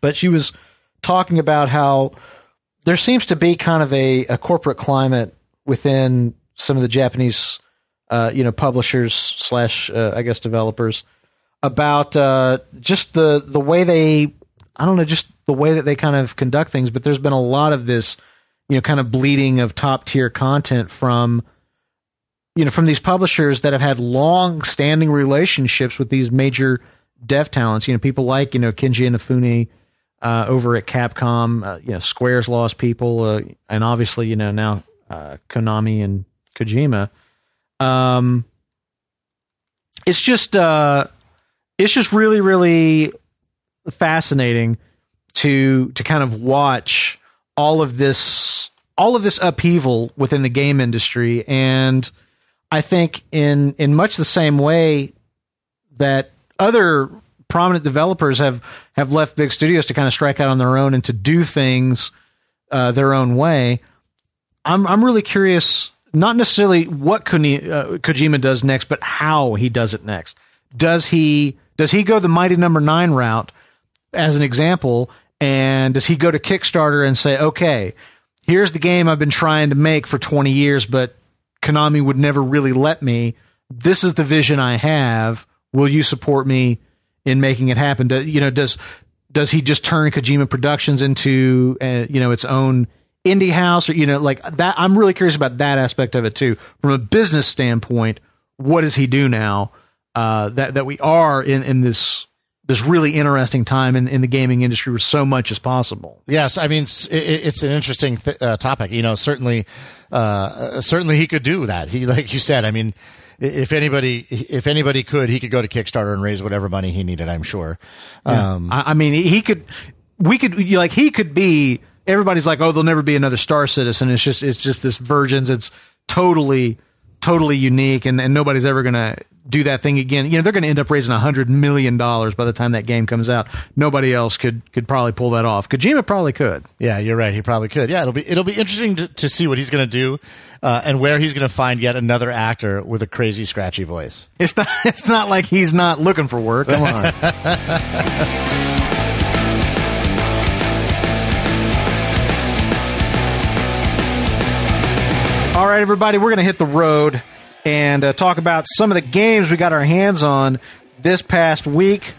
But 0.00 0.16
she 0.16 0.28
was 0.28 0.52
talking 1.00 1.38
about 1.38 1.68
how 1.68 2.12
there 2.84 2.96
seems 2.96 3.26
to 3.26 3.36
be 3.36 3.56
kind 3.56 3.82
of 3.82 3.92
a, 3.92 4.26
a 4.26 4.38
corporate 4.38 4.78
climate 4.78 5.34
within 5.64 6.34
some 6.54 6.76
of 6.76 6.82
the 6.82 6.88
Japanese, 6.88 7.58
uh, 8.10 8.30
you 8.34 8.44
know, 8.44 8.52
publishers 8.52 9.14
slash 9.14 9.90
uh, 9.90 10.12
I 10.14 10.22
guess 10.22 10.40
developers 10.40 11.04
about 11.62 12.16
uh, 12.16 12.58
just 12.80 13.14
the 13.14 13.42
the 13.44 13.60
way 13.60 13.84
they 13.84 14.34
I 14.76 14.84
don't 14.84 14.96
know 14.96 15.04
just 15.04 15.26
the 15.46 15.52
way 15.52 15.74
that 15.74 15.84
they 15.84 15.96
kind 15.96 16.16
of 16.16 16.36
conduct 16.36 16.70
things. 16.70 16.90
But 16.90 17.02
there's 17.02 17.18
been 17.18 17.32
a 17.32 17.40
lot 17.40 17.72
of 17.72 17.86
this, 17.86 18.16
you 18.68 18.76
know, 18.76 18.80
kind 18.80 19.00
of 19.00 19.10
bleeding 19.10 19.60
of 19.60 19.74
top 19.74 20.04
tier 20.04 20.30
content 20.30 20.90
from 20.90 21.42
you 22.56 22.64
know 22.64 22.70
from 22.70 22.86
these 22.86 23.00
publishers 23.00 23.60
that 23.62 23.72
have 23.72 23.80
had 23.80 23.98
long 23.98 24.62
standing 24.62 25.10
relationships 25.10 25.98
with 25.98 26.10
these 26.10 26.30
major 26.30 26.80
dev 27.24 27.50
talents. 27.50 27.86
You 27.86 27.94
know, 27.94 27.98
people 27.98 28.24
like 28.24 28.54
you 28.54 28.60
know 28.60 28.72
Keiji 28.72 29.08
Inafune 29.08 29.68
uh, 30.22 30.46
over 30.48 30.76
at 30.76 30.86
Capcom. 30.86 31.66
Uh, 31.66 31.78
you 31.84 31.92
know, 31.92 31.98
Square's 31.98 32.48
lost 32.48 32.78
people, 32.78 33.24
uh, 33.24 33.40
and 33.68 33.84
obviously, 33.84 34.28
you 34.28 34.36
know, 34.36 34.50
now 34.50 34.82
uh, 35.10 35.36
Konami 35.48 36.02
and 36.02 36.24
Kojima. 36.54 37.10
Um, 37.80 38.44
it's 40.06 40.20
just 40.20 40.56
uh, 40.56 41.06
it's 41.78 41.92
just 41.92 42.12
really 42.12 42.40
really 42.40 43.12
fascinating 43.90 44.78
to 45.34 45.90
to 45.92 46.04
kind 46.04 46.22
of 46.22 46.40
watch 46.40 47.18
all 47.56 47.82
of 47.82 47.96
this 47.98 48.70
all 48.96 49.16
of 49.16 49.22
this 49.22 49.38
upheaval 49.42 50.12
within 50.16 50.42
the 50.42 50.48
game 50.48 50.80
industry 50.80 51.46
and 51.48 52.10
I 52.70 52.80
think 52.80 53.24
in 53.32 53.74
in 53.78 53.94
much 53.94 54.16
the 54.16 54.24
same 54.24 54.58
way 54.58 55.12
that 55.98 56.30
other 56.58 57.10
prominent 57.48 57.84
developers 57.84 58.38
have 58.38 58.62
have 58.92 59.12
left 59.12 59.36
big 59.36 59.52
studios 59.52 59.86
to 59.86 59.94
kind 59.94 60.06
of 60.06 60.12
strike 60.12 60.40
out 60.40 60.48
on 60.48 60.58
their 60.58 60.76
own 60.76 60.94
and 60.94 61.04
to 61.04 61.12
do 61.12 61.44
things 61.44 62.10
uh, 62.70 62.92
their 62.92 63.14
own 63.14 63.36
way. 63.36 63.80
I'm 64.64 64.86
I'm 64.86 65.04
really 65.04 65.22
curious, 65.22 65.90
not 66.12 66.36
necessarily 66.36 66.84
what 66.86 67.24
Kojima, 67.24 67.70
uh, 67.70 67.86
Kojima 67.98 68.40
does 68.40 68.62
next, 68.62 68.84
but 68.84 69.02
how 69.02 69.54
he 69.54 69.68
does 69.68 69.94
it 69.94 70.04
next. 70.04 70.36
Does 70.76 71.06
he 71.06 71.58
does 71.76 71.90
he 71.90 72.02
go 72.02 72.18
the 72.18 72.28
Mighty 72.28 72.56
Number 72.56 72.80
no. 72.80 72.92
Nine 72.92 73.10
route 73.12 73.52
as 74.12 74.36
an 74.36 74.42
example, 74.42 75.10
and 75.40 75.94
does 75.94 76.06
he 76.06 76.16
go 76.16 76.30
to 76.30 76.38
Kickstarter 76.38 77.06
and 77.06 77.16
say, 77.16 77.38
okay, 77.38 77.94
here's 78.42 78.72
the 78.72 78.78
game 78.78 79.08
I've 79.08 79.18
been 79.18 79.30
trying 79.30 79.70
to 79.70 79.74
make 79.74 80.06
for 80.06 80.18
20 80.18 80.50
years, 80.50 80.84
but 80.84 81.16
Konami 81.62 82.02
would 82.02 82.18
never 82.18 82.42
really 82.42 82.72
let 82.72 83.02
me. 83.02 83.34
This 83.70 84.04
is 84.04 84.14
the 84.14 84.24
vision 84.24 84.60
I 84.60 84.76
have. 84.76 85.46
Will 85.72 85.88
you 85.88 86.02
support 86.02 86.46
me 86.46 86.78
in 87.24 87.40
making 87.40 87.68
it 87.68 87.76
happen? 87.76 88.08
Do, 88.08 88.22
you 88.22 88.40
know, 88.40 88.50
does 88.50 88.78
does 89.30 89.50
he 89.50 89.62
just 89.62 89.84
turn 89.84 90.10
Kojima 90.10 90.48
Productions 90.48 91.02
into 91.02 91.76
uh, 91.80 92.06
you 92.08 92.20
know 92.20 92.30
its 92.30 92.44
own 92.44 92.86
indie 93.24 93.50
house 93.50 93.88
or 93.88 93.94
you 93.94 94.06
know 94.06 94.18
like 94.18 94.42
that? 94.42 94.74
I'm 94.78 94.96
really 94.98 95.14
curious 95.14 95.36
about 95.36 95.58
that 95.58 95.78
aspect 95.78 96.14
of 96.14 96.24
it 96.24 96.34
too. 96.34 96.56
From 96.80 96.90
a 96.92 96.98
business 96.98 97.46
standpoint, 97.46 98.20
what 98.56 98.82
does 98.82 98.94
he 98.94 99.06
do 99.06 99.28
now? 99.28 99.72
Uh, 100.14 100.50
that 100.50 100.74
that 100.74 100.84
we 100.84 100.98
are 100.98 101.42
in 101.42 101.62
in 101.62 101.80
this 101.80 102.26
this 102.64 102.82
really 102.82 103.14
interesting 103.14 103.64
time 103.64 103.96
in, 103.96 104.06
in 104.06 104.20
the 104.20 104.26
gaming 104.26 104.62
industry 104.62 104.92
where 104.92 104.98
so 105.00 105.24
much 105.24 105.50
is 105.50 105.58
possible. 105.58 106.22
Yes, 106.26 106.58
I 106.58 106.68
mean 106.68 106.84
it's, 106.84 107.06
it's 107.06 107.62
an 107.62 107.70
interesting 107.70 108.18
th- 108.18 108.40
uh, 108.40 108.56
topic. 108.56 108.92
You 108.92 109.02
know, 109.02 109.14
certainly, 109.14 109.66
uh, 110.12 110.80
certainly 110.80 111.16
he 111.16 111.26
could 111.26 111.42
do 111.42 111.66
that. 111.66 111.88
He, 111.88 112.06
like 112.06 112.32
you 112.32 112.38
said, 112.38 112.64
I 112.64 112.70
mean, 112.70 112.94
if 113.42 113.72
anybody 113.72 114.26
if 114.30 114.66
anybody 114.66 115.02
could, 115.02 115.28
he 115.28 115.40
could 115.40 115.50
go 115.50 115.60
to 115.60 115.68
Kickstarter 115.68 116.14
and 116.14 116.22
raise 116.22 116.42
whatever 116.42 116.68
money 116.68 116.92
he 116.92 117.02
needed. 117.02 117.28
I'm 117.28 117.42
sure. 117.42 117.78
Yeah. 118.24 118.54
Um, 118.54 118.72
I, 118.72 118.82
I, 118.86 118.94
mean, 118.94 119.12
he 119.12 119.42
could. 119.42 119.64
We 120.18 120.38
could 120.38 120.70
like 120.70 120.92
he 120.92 121.10
could 121.10 121.34
be. 121.34 121.80
Everybody's 122.06 122.46
like, 122.46 122.60
oh, 122.60 122.72
there'll 122.72 122.84
never 122.84 123.02
be 123.02 123.16
another 123.16 123.36
Star 123.36 123.66
Citizen. 123.66 124.10
It's 124.10 124.22
just 124.22 124.42
it's 124.42 124.60
just 124.60 124.82
this 124.82 124.98
Virgins. 124.98 125.50
It's 125.50 125.70
totally 126.06 126.78
totally 127.22 127.56
unique, 127.56 128.04
and, 128.04 128.20
and 128.20 128.34
nobody's 128.34 128.66
ever 128.66 128.82
gonna 128.82 129.16
do 129.48 129.64
that 129.64 129.80
thing 129.80 129.98
again. 129.98 130.26
You 130.26 130.38
know, 130.38 130.42
they're 130.42 130.52
going 130.52 130.62
to 130.62 130.68
end 130.68 130.78
up 130.78 130.90
raising 130.90 131.12
a 131.14 131.18
hundred 131.18 131.50
million 131.50 131.96
dollars 131.96 132.34
by 132.34 132.44
the 132.44 132.52
time 132.52 132.72
that 132.72 132.86
game 132.86 133.06
comes 133.06 133.28
out. 133.28 133.48
Nobody 133.76 134.14
else 134.14 134.36
could 134.36 134.62
could 134.72 134.86
probably 134.86 135.12
pull 135.12 135.30
that 135.30 135.44
off. 135.44 135.68
Kojima 135.68 136.06
probably 136.06 136.32
could. 136.32 136.64
Yeah, 136.78 136.98
you're 136.98 137.16
right. 137.16 137.34
He 137.34 137.42
probably 137.42 137.68
could. 137.68 137.90
Yeah, 137.90 138.02
it'll 138.02 138.12
be 138.12 138.26
it'll 138.26 138.44
be 138.44 138.52
interesting 138.52 138.96
to, 138.96 139.08
to 139.08 139.28
see 139.28 139.46
what 139.46 139.58
he's 139.58 139.70
going 139.70 139.88
to 139.88 139.90
do 139.90 140.18
uh, 140.62 140.82
and 140.84 141.00
where 141.00 141.18
he's 141.18 141.34
going 141.34 141.48
to 141.48 141.54
find 141.54 141.80
yet 141.80 141.96
another 141.96 142.30
actor 142.30 142.82
with 142.82 143.02
a 143.02 143.06
crazy 143.06 143.44
scratchy 143.44 143.84
voice. 143.84 144.28
It's 144.38 144.56
not 144.56 144.68
it's 144.84 145.08
not 145.08 145.28
like 145.28 145.46
he's 145.46 145.74
not 145.74 146.00
looking 146.00 146.28
for 146.28 146.40
work. 146.40 146.68
Come 146.68 146.82
on. 146.82 147.12
right, 155.72 155.80
everybody, 155.80 156.18
we're 156.18 156.28
going 156.28 156.36
to 156.36 156.44
hit 156.44 156.58
the 156.58 156.66
road 156.66 157.22
and 157.64 158.04
uh, 158.04 158.12
talk 158.12 158.36
about 158.36 158.66
some 158.68 158.90
of 158.90 158.94
the 158.94 159.00
games 159.00 159.50
we 159.50 159.56
got 159.56 159.72
our 159.72 159.84
hands 159.84 160.22
on 160.22 160.60
this 161.00 161.22
past 161.22 161.66
week. 161.66 162.12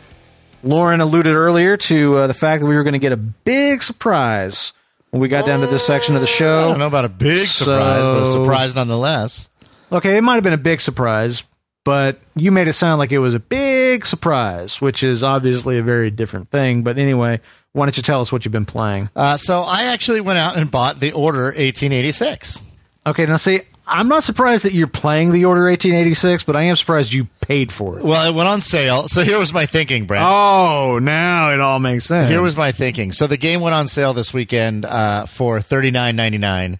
Lauren 0.64 1.02
alluded 1.02 1.36
earlier 1.36 1.78
to 1.78 2.18
uh, 2.18 2.28
the 2.28 2.34
fact 2.34 2.62
that 2.62 2.68
we 2.68 2.74
were 2.74 2.82
going 2.82 2.94
to 2.94 3.00
get 3.00 3.12
a 3.12 3.18
big 3.18 3.84
surprise 3.84 4.74
when 5.12 5.22
we 5.22 5.28
got 5.28 5.46
down 5.46 5.60
to 5.60 5.68
this 5.68 5.86
section 5.86 6.16
of 6.16 6.22
the 6.22 6.28
show. 6.28 6.64
I 6.66 6.68
don't 6.70 6.80
know 6.80 6.88
about 6.88 7.06
a 7.06 7.10
big 7.10 7.46
surprise, 7.46 8.08
but 8.08 8.22
a 8.22 8.26
surprise 8.26 8.74
nonetheless. 8.74 9.50
Okay, 9.92 10.18
it 10.18 10.22
might 10.22 10.36
have 10.36 10.44
been 10.44 10.54
a 10.54 10.58
big 10.58 10.82
surprise, 10.82 11.44
but 11.84 12.20
you 12.36 12.52
made 12.52 12.68
it 12.68 12.74
sound 12.74 12.98
like 12.98 13.12
it 13.12 13.20
was 13.20 13.36
a 13.36 13.40
big 13.40 14.08
surprise, 14.08 14.82
which 14.82 15.04
is 15.04 15.22
obviously 15.22 15.78
a 15.78 15.84
very 15.84 16.10
different 16.10 16.50
thing. 16.50 16.82
But 16.82 16.98
anyway, 16.98 17.40
why 17.74 17.86
don't 17.86 17.96
you 17.98 18.02
tell 18.02 18.22
us 18.22 18.32
what 18.32 18.46
you've 18.46 18.52
been 18.52 18.66
playing? 18.66 19.12
Uh, 19.16 19.38
so 19.38 19.62
I 19.62 19.84
actually 19.94 20.22
went 20.22 20.40
out 20.40 20.58
and 20.58 20.72
bought 20.72 21.00
the 21.00 21.12
Order 21.12 21.44
1886. 21.44 22.60
Okay, 23.06 23.26
now 23.26 23.36
see, 23.36 23.62
I'm 23.86 24.08
not 24.08 24.24
surprised 24.24 24.64
that 24.64 24.74
you're 24.74 24.88
playing 24.88 25.32
the 25.32 25.46
Order 25.46 25.66
1886, 25.66 26.44
but 26.44 26.56
I 26.56 26.64
am 26.64 26.76
surprised 26.78 27.12
you 27.12 27.26
paid 27.42 27.72
for 27.72 28.00
it. 28.00 28.06
Well, 28.06 28.30
it 28.30 28.34
went 28.34 28.48
on 28.48 28.62
sale. 28.62 29.08
So 29.10 29.24
here 29.24 29.38
was 29.38 29.52
my 29.52 29.66
thinking, 29.66 30.06
Brent. 30.06 30.24
Oh, 30.26 31.00
now 31.00 31.52
it 31.52 31.60
all 31.60 31.80
makes 31.80 32.06
sense. 32.06 32.30
Here 32.30 32.42
was 32.42 32.56
my 32.56 32.72
thinking. 32.72 33.12
So 33.12 33.28
the 33.28 33.38
game 33.38 33.60
went 33.60 33.76
on 33.76 33.88
sale 33.88 34.14
this 34.14 34.34
weekend 34.34 34.86
uh, 34.86 35.26
for 35.26 35.60
thirty 35.60 35.92
nine 35.92 36.16
ninety 36.16 36.38
nine 36.38 36.80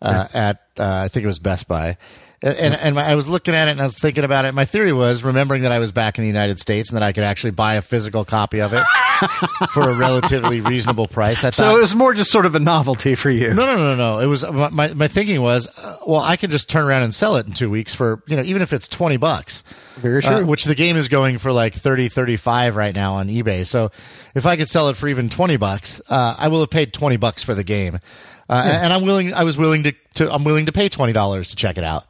uh, 0.00 0.28
at 0.32 0.62
uh, 0.78 1.02
I 1.04 1.08
think 1.08 1.24
it 1.24 1.28
was 1.28 1.40
Best 1.40 1.66
Buy. 1.66 1.96
And, 2.42 2.56
and, 2.56 2.74
and 2.74 2.94
my, 2.94 3.04
I 3.10 3.14
was 3.14 3.28
looking 3.28 3.54
at 3.54 3.66
it 3.68 3.72
and 3.72 3.80
I 3.80 3.84
was 3.84 3.98
thinking 3.98 4.22
about 4.22 4.44
it. 4.44 4.52
My 4.52 4.66
theory 4.66 4.92
was 4.92 5.24
remembering 5.24 5.62
that 5.62 5.72
I 5.72 5.78
was 5.78 5.90
back 5.90 6.18
in 6.18 6.22
the 6.22 6.28
United 6.28 6.60
States 6.60 6.90
and 6.90 6.96
that 6.96 7.02
I 7.02 7.12
could 7.12 7.24
actually 7.24 7.52
buy 7.52 7.74
a 7.74 7.82
physical 7.82 8.24
copy 8.24 8.60
of 8.60 8.72
it 8.74 8.84
for 9.72 9.88
a 9.90 9.96
relatively 9.96 10.60
reasonable 10.60 11.08
price. 11.08 11.44
I 11.44 11.50
so 11.50 11.76
it 11.76 11.80
was 11.80 11.94
more 11.94 12.14
just 12.14 12.30
sort 12.30 12.46
of 12.46 12.54
a 12.54 12.60
novelty 12.60 13.14
for 13.14 13.30
you. 13.30 13.54
no, 13.54 13.66
no, 13.66 13.76
no, 13.76 13.96
no. 13.96 14.18
It 14.18 14.26
was 14.26 14.44
my 14.50 14.92
my, 14.92 15.08
thinking 15.08 15.40
was, 15.42 15.68
uh, 15.78 15.98
well, 16.06 16.20
I 16.20 16.36
can 16.36 16.50
just 16.50 16.68
turn 16.68 16.84
around 16.84 17.02
and 17.02 17.14
sell 17.14 17.36
it 17.36 17.46
in 17.46 17.52
two 17.52 17.70
weeks 17.70 17.94
for 17.94 18.22
you 18.26 18.36
know 18.36 18.42
even 18.42 18.62
if 18.62 18.72
it's 18.72 18.88
twenty 18.88 19.16
bucks. 19.16 19.62
Very 19.96 20.22
Uh, 20.22 20.44
which 20.44 20.64
the 20.64 20.74
game 20.74 20.96
is 20.96 21.08
going 21.08 21.38
for 21.38 21.52
like 21.52 21.74
30 21.74 22.10
35 22.10 22.76
right 22.76 22.94
now 22.94 23.14
on 23.14 23.28
ebay 23.28 23.66
so 23.66 23.90
if 24.34 24.44
i 24.44 24.54
could 24.54 24.68
sell 24.68 24.90
it 24.90 24.96
for 24.96 25.08
even 25.08 25.30
20 25.30 25.56
bucks 25.56 26.02
uh, 26.10 26.34
i 26.38 26.48
will 26.48 26.60
have 26.60 26.68
paid 26.68 26.92
20 26.92 27.16
bucks 27.16 27.42
for 27.42 27.54
the 27.54 27.64
game 27.64 27.94
uh, 28.50 28.62
and, 28.62 28.84
and 28.84 28.92
i'm 28.92 29.04
willing 29.06 29.32
i 29.32 29.42
was 29.42 29.56
willing 29.56 29.84
to, 29.84 29.92
to 30.12 30.30
i'm 30.30 30.44
willing 30.44 30.66
to 30.66 30.72
pay 30.72 30.90
$20 30.90 31.48
to 31.48 31.56
check 31.56 31.78
it 31.78 31.84
out 31.84 32.04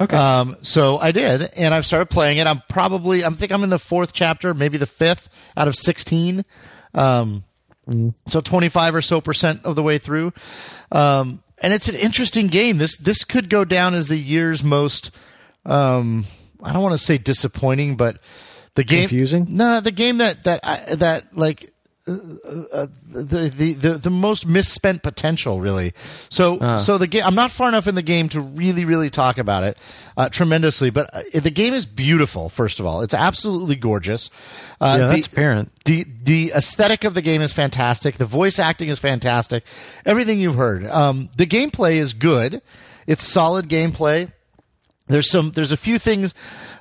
Okay. 0.00 0.16
um, 0.16 0.56
so 0.62 0.96
i 0.98 1.12
did 1.12 1.42
and 1.56 1.74
i've 1.74 1.84
started 1.84 2.08
playing 2.08 2.38
it. 2.38 2.46
I'm 2.46 2.62
probably 2.68 3.24
i 3.24 3.30
think 3.30 3.52
i'm 3.52 3.62
in 3.64 3.70
the 3.70 3.78
fourth 3.78 4.12
chapter 4.12 4.54
maybe 4.54 4.78
the 4.78 4.86
fifth 4.86 5.28
out 5.56 5.68
of 5.68 5.76
16 5.76 6.44
um, 6.94 7.44
so 8.26 8.40
25 8.40 8.94
or 8.94 9.02
so 9.02 9.20
percent 9.20 9.64
of 9.64 9.76
the 9.76 9.82
way 9.82 9.98
through. 9.98 10.32
Um, 10.92 11.42
and 11.58 11.72
it's 11.72 11.88
an 11.88 11.94
interesting 11.94 12.46
game. 12.46 12.78
This 12.78 12.96
this 12.96 13.24
could 13.24 13.50
go 13.50 13.64
down 13.64 13.94
as 13.94 14.08
the 14.08 14.16
year's 14.16 14.62
most 14.64 15.10
um, 15.66 16.24
I 16.62 16.72
don't 16.72 16.82
want 16.82 16.94
to 16.94 16.98
say 16.98 17.18
disappointing, 17.18 17.96
but 17.96 18.18
the 18.76 18.84
game 18.84 19.08
Confusing? 19.08 19.46
No, 19.50 19.80
the 19.80 19.90
game 19.90 20.18
that 20.18 20.44
that 20.44 20.60
I, 20.62 20.94
that 20.96 21.36
like 21.36 21.69
uh, 22.08 22.12
uh, 22.72 22.86
the, 23.08 23.48
the 23.54 23.72
the 23.74 23.92
the 23.98 24.10
most 24.10 24.46
misspent 24.46 25.02
potential, 25.02 25.60
really. 25.60 25.92
So 26.28 26.76
so 26.78 26.98
the 26.98 27.06
game. 27.06 27.22
I'm 27.24 27.34
not 27.34 27.50
far 27.50 27.68
enough 27.68 27.86
in 27.86 27.94
the 27.94 28.02
game 28.02 28.28
to 28.30 28.40
really 28.40 28.84
really 28.84 29.10
talk 29.10 29.38
about 29.38 29.64
it 29.64 29.76
uh, 30.16 30.28
tremendously, 30.28 30.90
but 30.90 31.10
uh, 31.14 31.22
the 31.40 31.50
game 31.50 31.74
is 31.74 31.86
beautiful. 31.86 32.48
First 32.48 32.80
of 32.80 32.86
all, 32.86 33.02
it's 33.02 33.14
absolutely 33.14 33.76
gorgeous. 33.76 34.30
Uh, 34.80 34.96
yeah, 34.98 35.06
the- 35.06 35.12
that's 35.14 35.26
apparent. 35.26 35.72
the 35.84 36.04
the 36.22 36.52
aesthetic 36.54 37.04
of 37.04 37.14
the 37.14 37.22
game 37.22 37.42
is 37.42 37.52
fantastic. 37.52 38.16
The 38.16 38.24
voice 38.26 38.58
acting 38.58 38.88
is 38.88 38.98
fantastic. 38.98 39.62
Everything 40.06 40.40
you've 40.40 40.56
heard. 40.56 40.86
Um, 40.86 41.28
the 41.36 41.46
gameplay 41.46 41.96
is 41.96 42.14
good. 42.14 42.62
It's 43.06 43.24
solid 43.24 43.68
gameplay. 43.68 44.32
There's 45.08 45.28
some. 45.30 45.50
There's 45.50 45.72
a 45.72 45.76
few 45.76 45.98
things 45.98 46.34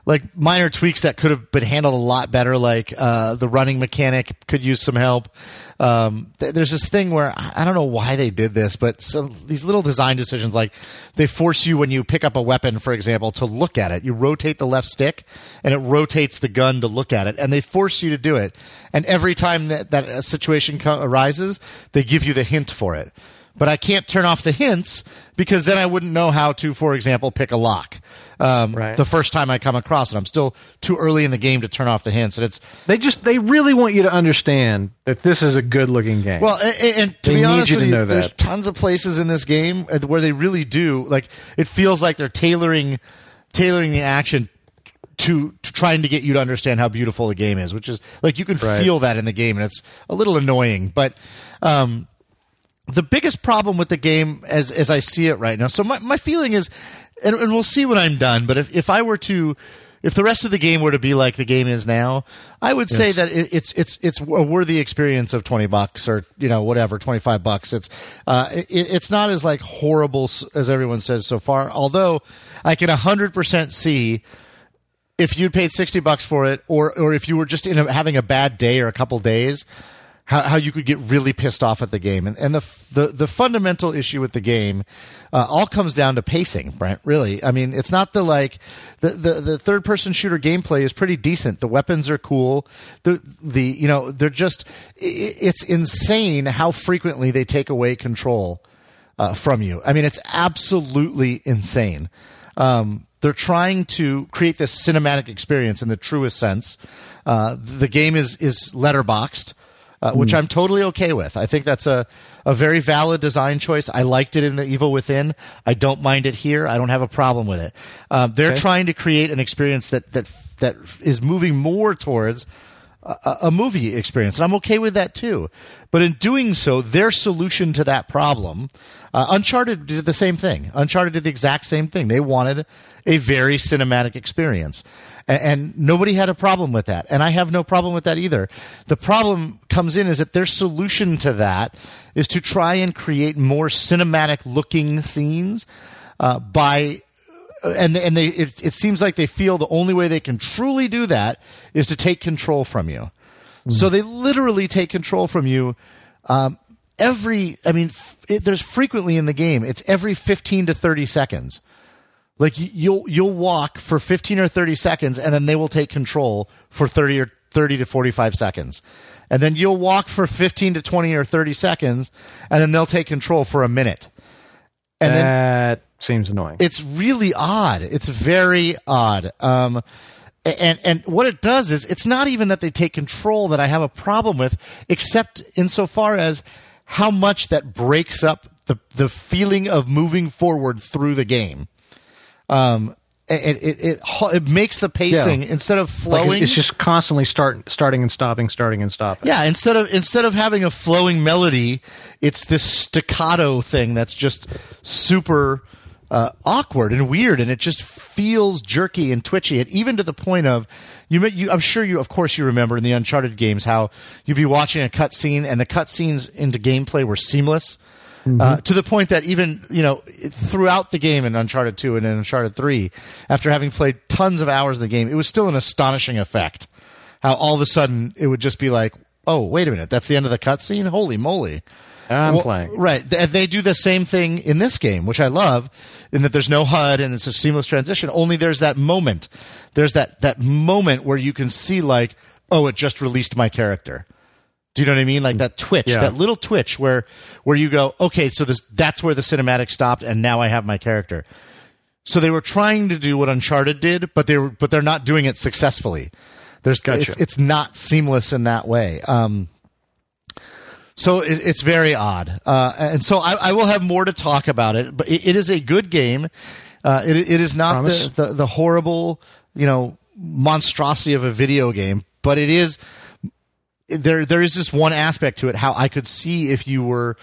like 0.09 0.35
minor 0.35 0.71
tweaks 0.71 1.01
that 1.01 1.17
could 1.17 1.29
have 1.29 1.51
been 1.51 1.61
handled 1.61 1.93
a 1.93 1.97
lot 1.97 2.31
better. 2.31 2.57
Like 2.57 2.95
uh, 2.97 3.35
the 3.35 3.47
running 3.47 3.77
mechanic 3.77 4.47
could 4.47 4.65
use 4.65 4.81
some 4.81 4.95
help. 4.95 5.29
Um, 5.79 6.33
th- 6.39 6.55
there's 6.55 6.71
this 6.71 6.89
thing 6.89 7.11
where 7.11 7.31
I 7.37 7.63
don't 7.63 7.75
know 7.75 7.83
why 7.83 8.15
they 8.15 8.31
did 8.31 8.55
this, 8.55 8.75
but 8.75 9.03
some 9.03 9.35
these 9.45 9.63
little 9.63 9.83
design 9.83 10.17
decisions, 10.17 10.55
like 10.55 10.73
they 11.13 11.27
force 11.27 11.67
you 11.67 11.77
when 11.77 11.91
you 11.91 12.03
pick 12.03 12.23
up 12.23 12.35
a 12.35 12.41
weapon, 12.41 12.79
for 12.79 12.91
example, 12.91 13.31
to 13.33 13.45
look 13.45 13.77
at 13.77 13.91
it. 13.91 14.03
You 14.03 14.13
rotate 14.13 14.57
the 14.57 14.65
left 14.65 14.87
stick, 14.87 15.25
and 15.63 15.75
it 15.75 15.77
rotates 15.77 16.39
the 16.39 16.49
gun 16.49 16.81
to 16.81 16.87
look 16.87 17.13
at 17.13 17.27
it, 17.27 17.35
and 17.37 17.53
they 17.53 17.61
force 17.61 18.01
you 18.01 18.09
to 18.09 18.17
do 18.17 18.35
it. 18.35 18.55
And 18.91 19.05
every 19.05 19.35
time 19.35 19.67
that 19.67 19.91
that 19.91 20.05
a 20.05 20.23
situation 20.23 20.79
co- 20.79 21.03
arises, 21.03 21.59
they 21.91 22.03
give 22.03 22.23
you 22.23 22.33
the 22.33 22.43
hint 22.43 22.71
for 22.71 22.95
it 22.95 23.13
but 23.57 23.67
I 23.67 23.75
can't 23.75 24.07
turn 24.07 24.23
off 24.23 24.41
the 24.41 24.53
hints 24.53 25.03
because 25.35 25.65
then 25.65 25.77
I 25.77 25.85
wouldn't 25.85 26.13
know 26.13 26.31
how 26.31 26.53
to, 26.53 26.73
for 26.73 26.95
example, 26.95 27.29
pick 27.29 27.51
a 27.51 27.57
lock 27.57 27.99
um, 28.39 28.73
Right. 28.73 28.95
the 28.95 29.05
first 29.05 29.33
time 29.33 29.49
I 29.49 29.57
come 29.59 29.75
across 29.75 30.13
it. 30.13 30.17
I'm 30.17 30.25
still 30.25 30.55
too 30.81 30.95
early 30.95 31.25
in 31.25 31.31
the 31.31 31.37
game 31.37 31.61
to 31.61 31.67
turn 31.67 31.87
off 31.87 32.03
the 32.03 32.11
hints, 32.11 32.37
and 32.37 32.45
it's 32.45 32.59
They 32.87 32.97
just 32.97 33.23
they 33.23 33.37
really 33.39 33.73
want 33.73 33.93
you 33.95 34.03
to 34.03 34.11
understand 34.11 34.91
that 35.05 35.19
this 35.19 35.41
is 35.41 35.55
a 35.55 35.61
good 35.61 35.89
looking 35.89 36.21
game. 36.21 36.41
well, 36.41 36.55
and, 36.57 36.75
and 36.97 37.23
to 37.23 37.31
They 37.31 37.37
be 37.39 37.43
honest 37.43 37.69
you 37.71 37.75
with 37.77 37.83
to 37.83 37.89
you, 37.89 37.95
know 37.95 38.05
there's 38.05 38.29
that. 38.29 38.37
tons 38.37 38.67
of 38.67 38.75
places 38.75 39.17
in 39.19 39.27
this 39.27 39.45
game 39.45 39.85
uh, 39.91 39.99
where 39.99 40.21
they 40.21 40.31
really 40.31 40.63
do 40.63 41.05
like. 41.07 41.27
It 41.57 41.67
feels 41.67 42.01
like 42.01 42.17
they're 42.17 42.29
tailoring 42.29 42.99
tailoring 43.51 43.91
the 43.91 44.01
action 44.01 44.47
to, 45.17 45.53
to 45.63 45.73
trying 45.73 46.03
to 46.03 46.07
get 46.07 46.23
you 46.23 46.33
to 46.33 46.39
understand 46.39 46.79
how 46.79 46.87
beautiful 46.87 47.27
the 47.27 47.35
game 47.35 47.57
is, 47.57 47.73
which 47.73 47.89
is 47.89 47.99
like 48.21 48.39
you 48.39 48.45
can 48.45 48.55
Right. 48.57 48.81
feel 48.81 48.99
that 48.99 49.17
in 49.17 49.25
the 49.25 49.33
game, 49.33 49.57
and 49.57 49.65
it's 49.65 49.81
a 50.09 50.15
little 50.15 50.37
annoying. 50.37 50.93
But 50.95 51.17
um, 51.61 52.07
the 52.87 53.03
biggest 53.03 53.41
problem 53.43 53.77
with 53.77 53.89
the 53.89 53.97
game, 53.97 54.43
as 54.47 54.71
as 54.71 54.89
I 54.89 54.99
see 54.99 55.27
it 55.27 55.35
right 55.35 55.59
now, 55.59 55.67
so 55.67 55.83
my 55.83 55.99
my 55.99 56.15
feeling 56.17 56.53
is, 56.53 56.69
and, 57.23 57.35
and 57.35 57.51
we'll 57.51 57.63
see 57.63 57.85
when 57.85 57.97
I'm 57.97 58.17
done. 58.17 58.45
But 58.45 58.57
if 58.57 58.75
if 58.75 58.89
I 58.89 59.01
were 59.01 59.17
to 59.17 59.55
if 60.01 60.13
the 60.13 60.23
rest 60.23 60.45
of 60.45 60.51
the 60.51 60.57
game 60.57 60.81
were 60.81 60.91
to 60.91 60.99
be 60.99 61.13
like 61.13 61.35
the 61.35 61.43
game 61.45 61.67
is 61.67 61.85
now, 61.85 62.23
I 62.61 62.73
would 62.73 62.89
say 62.89 63.07
Yes. 63.07 63.15
that 63.17 63.31
it, 63.31 63.53
it's 63.53 63.71
it's 63.73 63.97
it's 64.01 64.19
a 64.21 64.23
worthy 64.43 64.79
experience 64.79 65.33
of 65.33 65.43
twenty 65.43 65.67
bucks 65.67 66.07
or 66.07 66.25
you 66.37 66.47
know 66.49 66.63
whatever 66.63 66.97
twenty 66.99 67.19
five 67.19 67.43
bucks. 67.43 67.73
It's 67.73 67.89
uh, 68.25 68.47
it, 68.51 68.67
it's 68.69 69.09
not 69.09 69.29
as 69.29 69.43
like 69.43 69.59
horrible 69.61 70.29
as 70.55 70.69
everyone 70.69 70.99
says 71.01 71.27
so 71.27 71.39
far. 71.39 71.69
Although 71.69 72.21
I 72.63 72.75
can 72.75 72.89
hundred 72.89 73.33
percent 73.33 73.73
see 73.73 74.23
if 75.17 75.37
you'd 75.37 75.51
paid 75.51 75.69
60 75.73 75.99
bucks 75.99 76.23
for 76.23 76.45
it 76.45 76.63
or 76.69 76.97
or 76.97 77.13
if 77.13 77.27
you 77.27 77.35
were 77.35 77.45
just 77.45 77.67
in 77.67 77.77
a, 77.77 77.91
having 77.91 78.15
a 78.15 78.21
bad 78.21 78.57
day 78.57 78.79
or 78.79 78.87
a 78.87 78.93
couple 78.93 79.19
days 79.19 79.65
how, 80.29 80.41
how 80.41 80.55
you 80.55 80.71
could 80.71 80.85
get 80.85 80.97
really 80.99 81.33
pissed 81.33 81.63
off 81.63 81.81
at 81.81 81.91
the 81.91 81.99
game 81.99 82.27
and, 82.27 82.37
and 82.37 82.55
the, 82.55 82.65
the 82.91 83.07
the 83.07 83.27
fundamental 83.27 83.93
issue 83.93 84.21
with 84.21 84.31
the 84.31 84.41
game 84.41 84.83
uh, 85.33 85.45
all 85.49 85.67
comes 85.67 85.93
down 85.93 86.15
to 86.15 86.21
pacing 86.21 86.71
Brent 86.71 87.01
really 87.03 87.43
I 87.43 87.51
mean 87.51 87.73
it's 87.73 87.91
not 87.91 88.13
the 88.13 88.23
like 88.23 88.59
the, 88.99 89.09
the, 89.09 89.33
the 89.41 89.59
third 89.59 89.83
person 89.83 90.13
shooter 90.13 90.39
gameplay 90.39 90.81
is 90.81 90.93
pretty 90.93 91.17
decent 91.17 91.59
the 91.59 91.67
weapons 91.67 92.09
are 92.09 92.17
cool 92.17 92.67
the 93.03 93.21
the 93.41 93.63
you 93.63 93.87
know 93.87 94.11
they're 94.11 94.29
just 94.29 94.65
it's 94.95 95.63
insane 95.63 96.45
how 96.45 96.71
frequently 96.71 97.31
they 97.31 97.43
take 97.43 97.69
away 97.69 97.95
control 97.95 98.61
uh, 99.19 99.33
from 99.33 99.61
you. 99.61 99.81
I 99.85 99.93
mean, 99.93 100.05
it's 100.05 100.19
absolutely 100.33 101.41
insane. 101.45 102.09
Um, 102.57 103.05
they're 103.21 103.33
trying 103.33 103.83
to 103.85 104.27
create 104.31 104.57
this 104.57 104.87
cinematic 104.87 105.27
experience 105.27 105.81
in 105.81 105.89
the 105.89 105.97
truest 105.97 106.39
sense. 106.39 106.77
Uh, 107.25 107.57
the 107.61 107.89
game 107.89 108.15
is 108.15 108.37
is 108.37 108.71
letterboxed, 108.73 109.53
uh, 110.01 110.13
which 110.13 110.33
I'm 110.33 110.47
totally 110.47 110.83
okay 110.83 111.13
with. 111.13 111.35
I 111.37 111.45
think 111.45 111.65
that's 111.65 111.87
a 111.87 112.05
a 112.45 112.53
very 112.53 112.79
valid 112.79 113.21
design 113.21 113.59
choice. 113.59 113.89
I 113.89 114.03
liked 114.03 114.35
it 114.35 114.43
in 114.43 114.55
the 114.55 114.63
Evil 114.65 114.91
Within. 114.91 115.35
I 115.65 115.73
don't 115.73 116.01
mind 116.01 116.25
it 116.25 116.35
here. 116.35 116.67
I 116.67 116.77
don't 116.77 116.89
have 116.89 117.01
a 117.01 117.07
problem 117.07 117.47
with 117.47 117.59
it. 117.59 117.75
Um, 118.09 118.33
they're 118.35 118.51
Okay. 118.51 118.59
trying 118.61 118.85
to 118.87 118.93
create 118.93 119.29
an 119.31 119.39
experience 119.39 119.89
that 119.89 120.11
that 120.13 120.29
that 120.59 120.75
is 121.01 121.21
moving 121.21 121.55
more 121.55 121.95
towards 121.95 122.45
a, 123.03 123.37
a 123.43 123.51
movie 123.51 123.95
experience, 123.95 124.37
and 124.37 124.43
I'm 124.45 124.53
okay 124.55 124.77
with 124.79 124.93
that 124.95 125.15
too. 125.15 125.49
But 125.91 126.01
in 126.01 126.13
doing 126.13 126.53
so, 126.53 126.81
their 126.81 127.11
solution 127.11 127.71
to 127.73 127.83
that 127.85 128.07
problem, 128.09 128.69
uh, 129.13 129.27
Uncharted 129.29 129.85
did 129.85 130.05
the 130.05 130.13
same 130.13 130.37
thing. 130.37 130.71
Uncharted 130.73 131.13
did 131.13 131.23
the 131.23 131.29
exact 131.29 131.65
same 131.65 131.87
thing. 131.87 132.07
They 132.07 132.19
wanted 132.19 132.65
a 133.05 133.17
very 133.17 133.57
cinematic 133.57 134.15
experience, 134.15 134.83
and, 135.27 135.41
and 135.41 135.77
nobody 135.77 136.13
had 136.13 136.29
a 136.29 136.35
problem 136.35 136.71
with 136.71 136.85
that, 136.87 137.05
and 137.09 137.23
I 137.23 137.29
have 137.29 137.51
no 137.51 137.63
problem 137.63 137.93
with 137.93 138.03
that 138.03 138.17
either. 138.17 138.49
The 138.87 138.97
problem 138.97 139.59
comes 139.69 139.97
in 139.97 140.07
is 140.07 140.19
that 140.19 140.33
their 140.33 140.45
solution 140.45 141.17
to 141.17 141.33
that 141.33 141.75
is 142.15 142.27
to 142.29 142.41
try 142.41 142.75
and 142.75 142.93
create 142.93 143.37
more 143.37 143.67
cinematic 143.67 144.39
looking 144.45 145.01
scenes 145.01 145.65
uh, 146.19 146.39
by 146.39 147.01
and 147.63 147.97
and 147.97 148.15
they 148.15 148.27
it, 148.27 148.63
it 148.63 148.73
seems 148.73 149.01
like 149.01 149.15
they 149.15 149.25
feel 149.25 149.57
the 149.57 149.67
only 149.67 149.93
way 149.93 150.07
they 150.07 150.19
can 150.19 150.37
truly 150.37 150.87
do 150.87 151.05
that 151.05 151.41
is 151.73 151.87
to 151.87 151.95
take 151.95 152.21
control 152.21 152.63
from 152.63 152.89
you. 152.89 153.11
So 153.69 153.89
they 153.89 154.01
literally 154.01 154.67
take 154.67 154.89
control 154.89 155.27
from 155.27 155.45
you. 155.45 155.75
Um, 156.25 156.57
every, 156.99 157.57
I 157.65 157.71
mean, 157.71 157.89
f- 157.89 158.17
it, 158.27 158.43
there's 158.43 158.61
frequently 158.61 159.17
in 159.17 159.25
the 159.25 159.33
game. 159.33 159.63
It's 159.63 159.81
every 159.87 160.13
15 160.13 160.67
to 160.67 160.73
30 160.73 161.05
seconds. 161.05 161.61
Like 162.39 162.53
you'll 162.55 163.03
you'll 163.09 163.33
walk 163.33 163.79
for 163.79 163.99
15 163.99 164.39
or 164.39 164.47
30 164.47 164.75
seconds, 164.75 165.19
and 165.19 165.33
then 165.33 165.45
they 165.45 165.57
will 165.57 165.67
take 165.67 165.89
control 165.89 166.49
for 166.69 166.87
30 166.87 167.19
or 167.19 167.31
30 167.51 167.77
to 167.77 167.85
45 167.85 168.33
seconds, 168.33 168.81
and 169.29 169.41
then 169.41 169.57
you'll 169.57 169.75
walk 169.75 170.07
for 170.07 170.25
15 170.25 170.75
to 170.75 170.81
20 170.81 171.13
or 171.15 171.25
30 171.25 171.53
seconds, 171.53 172.11
and 172.49 172.61
then 172.61 172.71
they'll 172.71 172.85
take 172.85 173.07
control 173.07 173.43
for 173.43 173.63
a 173.63 173.69
minute. 173.69 174.07
And 175.01 175.13
then 175.13 175.25
that 175.25 175.81
seems 175.99 176.29
annoying. 176.29 176.57
It's 176.61 176.81
really 176.81 177.33
odd. 177.33 177.81
It's 177.81 178.07
very 178.07 178.75
odd. 178.87 179.31
Um, 179.41 179.81
and 180.45 180.79
and 180.85 181.03
what 181.05 181.27
it 181.27 181.41
does 181.41 181.71
is 181.71 181.83
it's 181.85 182.05
not 182.05 182.29
even 182.29 182.47
that 182.47 182.61
they 182.61 182.71
take 182.71 182.93
control 182.93 183.49
that 183.49 183.59
I 183.59 183.67
have 183.67 183.81
a 183.81 183.89
problem 183.89 184.37
with, 184.37 184.55
except 184.87 185.43
insofar 185.55 186.15
as 186.15 186.41
how 186.93 187.11
much 187.11 187.49
that 187.49 187.73
breaks 187.73 188.23
up 188.23 188.47
the 188.65 188.77
the 188.95 189.07
feeling 189.09 189.67
of 189.69 189.87
moving 189.87 190.29
forward 190.29 190.81
through 190.81 191.13
the 191.15 191.25
game. 191.25 191.67
Um, 192.49 192.95
it 193.27 193.57
it 193.61 193.79
it, 193.79 194.01
it 194.33 194.47
makes 194.49 194.79
the 194.79 194.89
pacing 194.89 195.43
Yeah. 195.43 195.49
instead 195.49 195.77
of 195.77 195.89
Like, 196.07 196.23
flowing. 196.23 196.41
it's 196.41 196.53
just 196.55 196.79
constantly 196.79 197.25
start 197.25 197.69
starting 197.69 198.01
and 198.01 198.11
stopping, 198.11 198.49
starting 198.49 198.81
and 198.81 198.91
stopping. 198.91 199.27
Yeah, 199.27 199.43
instead 199.43 199.75
of 199.77 199.93
instead 199.93 200.25
of 200.25 200.33
having 200.33 200.63
a 200.63 200.71
flowing 200.71 201.23
melody, 201.23 201.81
it's 202.21 202.45
this 202.45 202.63
staccato 202.63 203.61
thing 203.61 203.93
that's 203.93 204.15
just 204.15 204.47
super 204.81 205.63
uh, 206.09 206.31
awkward 206.43 206.91
and 206.91 207.07
weird, 207.07 207.39
and 207.39 207.51
it 207.51 207.59
just 207.59 207.83
feels 207.83 208.61
jerky 208.63 209.11
and 209.11 209.23
twitchy, 209.23 209.59
and 209.59 209.69
even 209.69 209.95
to 209.97 210.01
the 210.03 210.13
point 210.13 210.47
of 210.47 210.65
you. 211.09 211.25
you 211.27 211.51
I'm 211.51 211.59
sure 211.59 211.83
you, 211.83 211.99
of 211.99 212.07
course, 212.07 212.37
you 212.37 212.45
remember 212.45 212.77
in 212.77 212.83
the 212.83 212.93
Uncharted 212.93 213.35
games 213.35 213.65
how 213.65 213.89
you'd 214.25 214.37
be 214.37 214.45
watching 214.45 214.83
a 214.83 214.89
cutscene, 214.89 215.45
and 215.45 215.59
the 215.59 215.65
cutscenes 215.65 216.33
into 216.33 216.59
gameplay 216.59 217.03
were 217.03 217.17
seamless. 217.17 217.77
Uh, 218.39 218.57
to 218.57 218.75
the 218.75 218.83
point 218.83 219.09
that 219.09 219.23
even 219.23 219.65
you 219.71 219.81
know 219.81 220.03
throughout 220.29 220.91
the 220.91 220.99
game 220.99 221.25
in 221.25 221.35
Uncharted 221.35 221.77
2 221.77 221.97
and 221.97 222.05
in 222.05 222.17
Uncharted 222.17 222.55
3, 222.55 222.91
after 223.27 223.49
having 223.49 223.71
played 223.71 223.97
tons 224.07 224.39
of 224.39 224.47
hours 224.47 224.77
in 224.77 224.81
the 224.81 224.87
game, 224.87 225.09
it 225.09 225.15
was 225.15 225.27
still 225.27 225.47
an 225.47 225.55
astonishing 225.55 226.19
effect 226.19 226.67
how 227.21 227.33
all 227.33 227.55
of 227.55 227.61
a 227.61 227.65
sudden 227.65 228.13
it 228.15 228.27
would 228.27 228.39
just 228.39 228.59
be 228.59 228.69
like, 228.69 228.93
oh, 229.27 229.43
wait 229.43 229.67
a 229.67 229.71
minute, 229.71 229.89
that's 229.89 230.07
the 230.07 230.15
end 230.15 230.25
of 230.25 230.31
the 230.31 230.39
cutscene? 230.39 230.87
Holy 230.87 231.17
moly. 231.17 231.61
I'm 232.09 232.33
Well, 232.35 232.43
playing. 232.43 232.77
Right. 232.77 233.07
They, 233.07 233.25
they 233.25 233.47
do 233.47 233.61
the 233.61 233.73
same 233.75 234.05
thing 234.05 234.39
in 234.39 234.57
this 234.57 234.77
game, 234.77 235.05
which 235.05 235.19
I 235.19 235.27
love, 235.27 235.69
in 236.11 236.21
that 236.23 236.31
there's 236.33 236.49
no 236.49 236.65
HUD 236.65 236.99
and 236.99 237.13
it's 237.13 237.27
a 237.27 237.33
seamless 237.33 237.67
transition. 237.67 238.09
Only 238.11 238.35
there's 238.35 238.59
that 238.59 238.77
moment. 238.77 239.27
There's 239.75 239.93
that, 239.93 240.21
that 240.21 240.39
moment 240.39 241.03
where 241.03 241.17
you 241.17 241.33
can 241.33 241.49
see, 241.49 241.81
like, 241.81 242.15
oh, 242.51 242.67
it 242.67 242.75
just 242.75 243.01
released 243.01 243.35
my 243.37 243.47
character. 243.49 244.05
Do 244.75 244.81
you 244.81 244.85
know 244.85 244.93
what 244.93 245.01
I 245.01 245.05
mean? 245.05 245.23
Like 245.23 245.37
that 245.37 245.57
twitch, 245.57 245.87
Yeah. 245.87 245.99
that 246.01 246.13
little 246.13 246.35
twitch 246.35 246.77
where 246.79 247.05
where 247.43 247.57
you 247.57 247.69
go, 247.69 247.95
okay, 247.99 248.29
so 248.29 248.45
this 248.45 248.61
that's 248.73 249.03
where 249.03 249.13
the 249.15 249.21
cinematic 249.21 249.71
stopped, 249.71 250.03
and 250.03 250.21
now 250.21 250.41
I 250.41 250.47
have 250.47 250.63
my 250.65 250.77
character. 250.77 251.25
So 252.05 252.19
they 252.19 252.29
were 252.29 252.39
trying 252.39 252.89
to 252.89 252.97
do 252.97 253.17
what 253.17 253.29
Uncharted 253.29 253.79
did, 253.79 254.13
but 254.13 254.27
they 254.27 254.37
were 254.37 254.49
but 254.51 254.69
they're 254.71 254.81
not 254.83 255.05
doing 255.05 255.25
it 255.25 255.37
successfully. 255.37 256.11
There's 256.63 256.79
Gotcha. 256.81 257.11
it's, 257.11 257.21
it's 257.21 257.37
not 257.39 257.77
seamless 257.77 258.31
in 258.31 258.43
that 258.43 258.67
way. 258.67 259.01
Um, 259.01 259.49
so 260.99 261.21
it, 261.21 261.39
it's 261.45 261.61
very 261.61 261.95
odd, 261.95 262.41
uh, 262.45 262.73
and 262.77 263.03
so 263.03 263.19
I, 263.19 263.35
I 263.41 263.51
will 263.53 263.67
have 263.67 263.81
more 263.81 264.03
to 264.03 264.11
talk 264.11 264.47
about 264.49 264.75
it. 264.75 264.95
But 264.95 265.07
it, 265.07 265.25
it 265.25 265.35
is 265.37 265.49
a 265.49 265.59
good 265.59 265.89
game. 265.89 266.27
Uh, 266.83 267.03
it, 267.05 267.15
it 267.15 267.41
is 267.41 267.55
not 267.55 267.83
the, 268.15 268.25
the 268.27 268.33
the 268.33 268.45
horrible, 268.45 269.21
you 269.55 269.65
know, 269.65 269.97
monstrosity 270.17 271.13
of 271.13 271.23
a 271.23 271.31
video 271.31 271.71
game, 271.71 272.03
but 272.21 272.37
it 272.37 272.49
is 272.49 272.77
there 273.87 274.25
there 274.25 274.41
is 274.41 274.53
this 274.53 274.73
one 274.73 274.93
aspect 274.93 275.39
to 275.39 275.47
it 275.47 275.55
how 275.55 275.73
I 275.73 275.87
could 275.87 276.05
see 276.05 276.51
if 276.51 276.67
you 276.67 276.83
were 276.83 277.15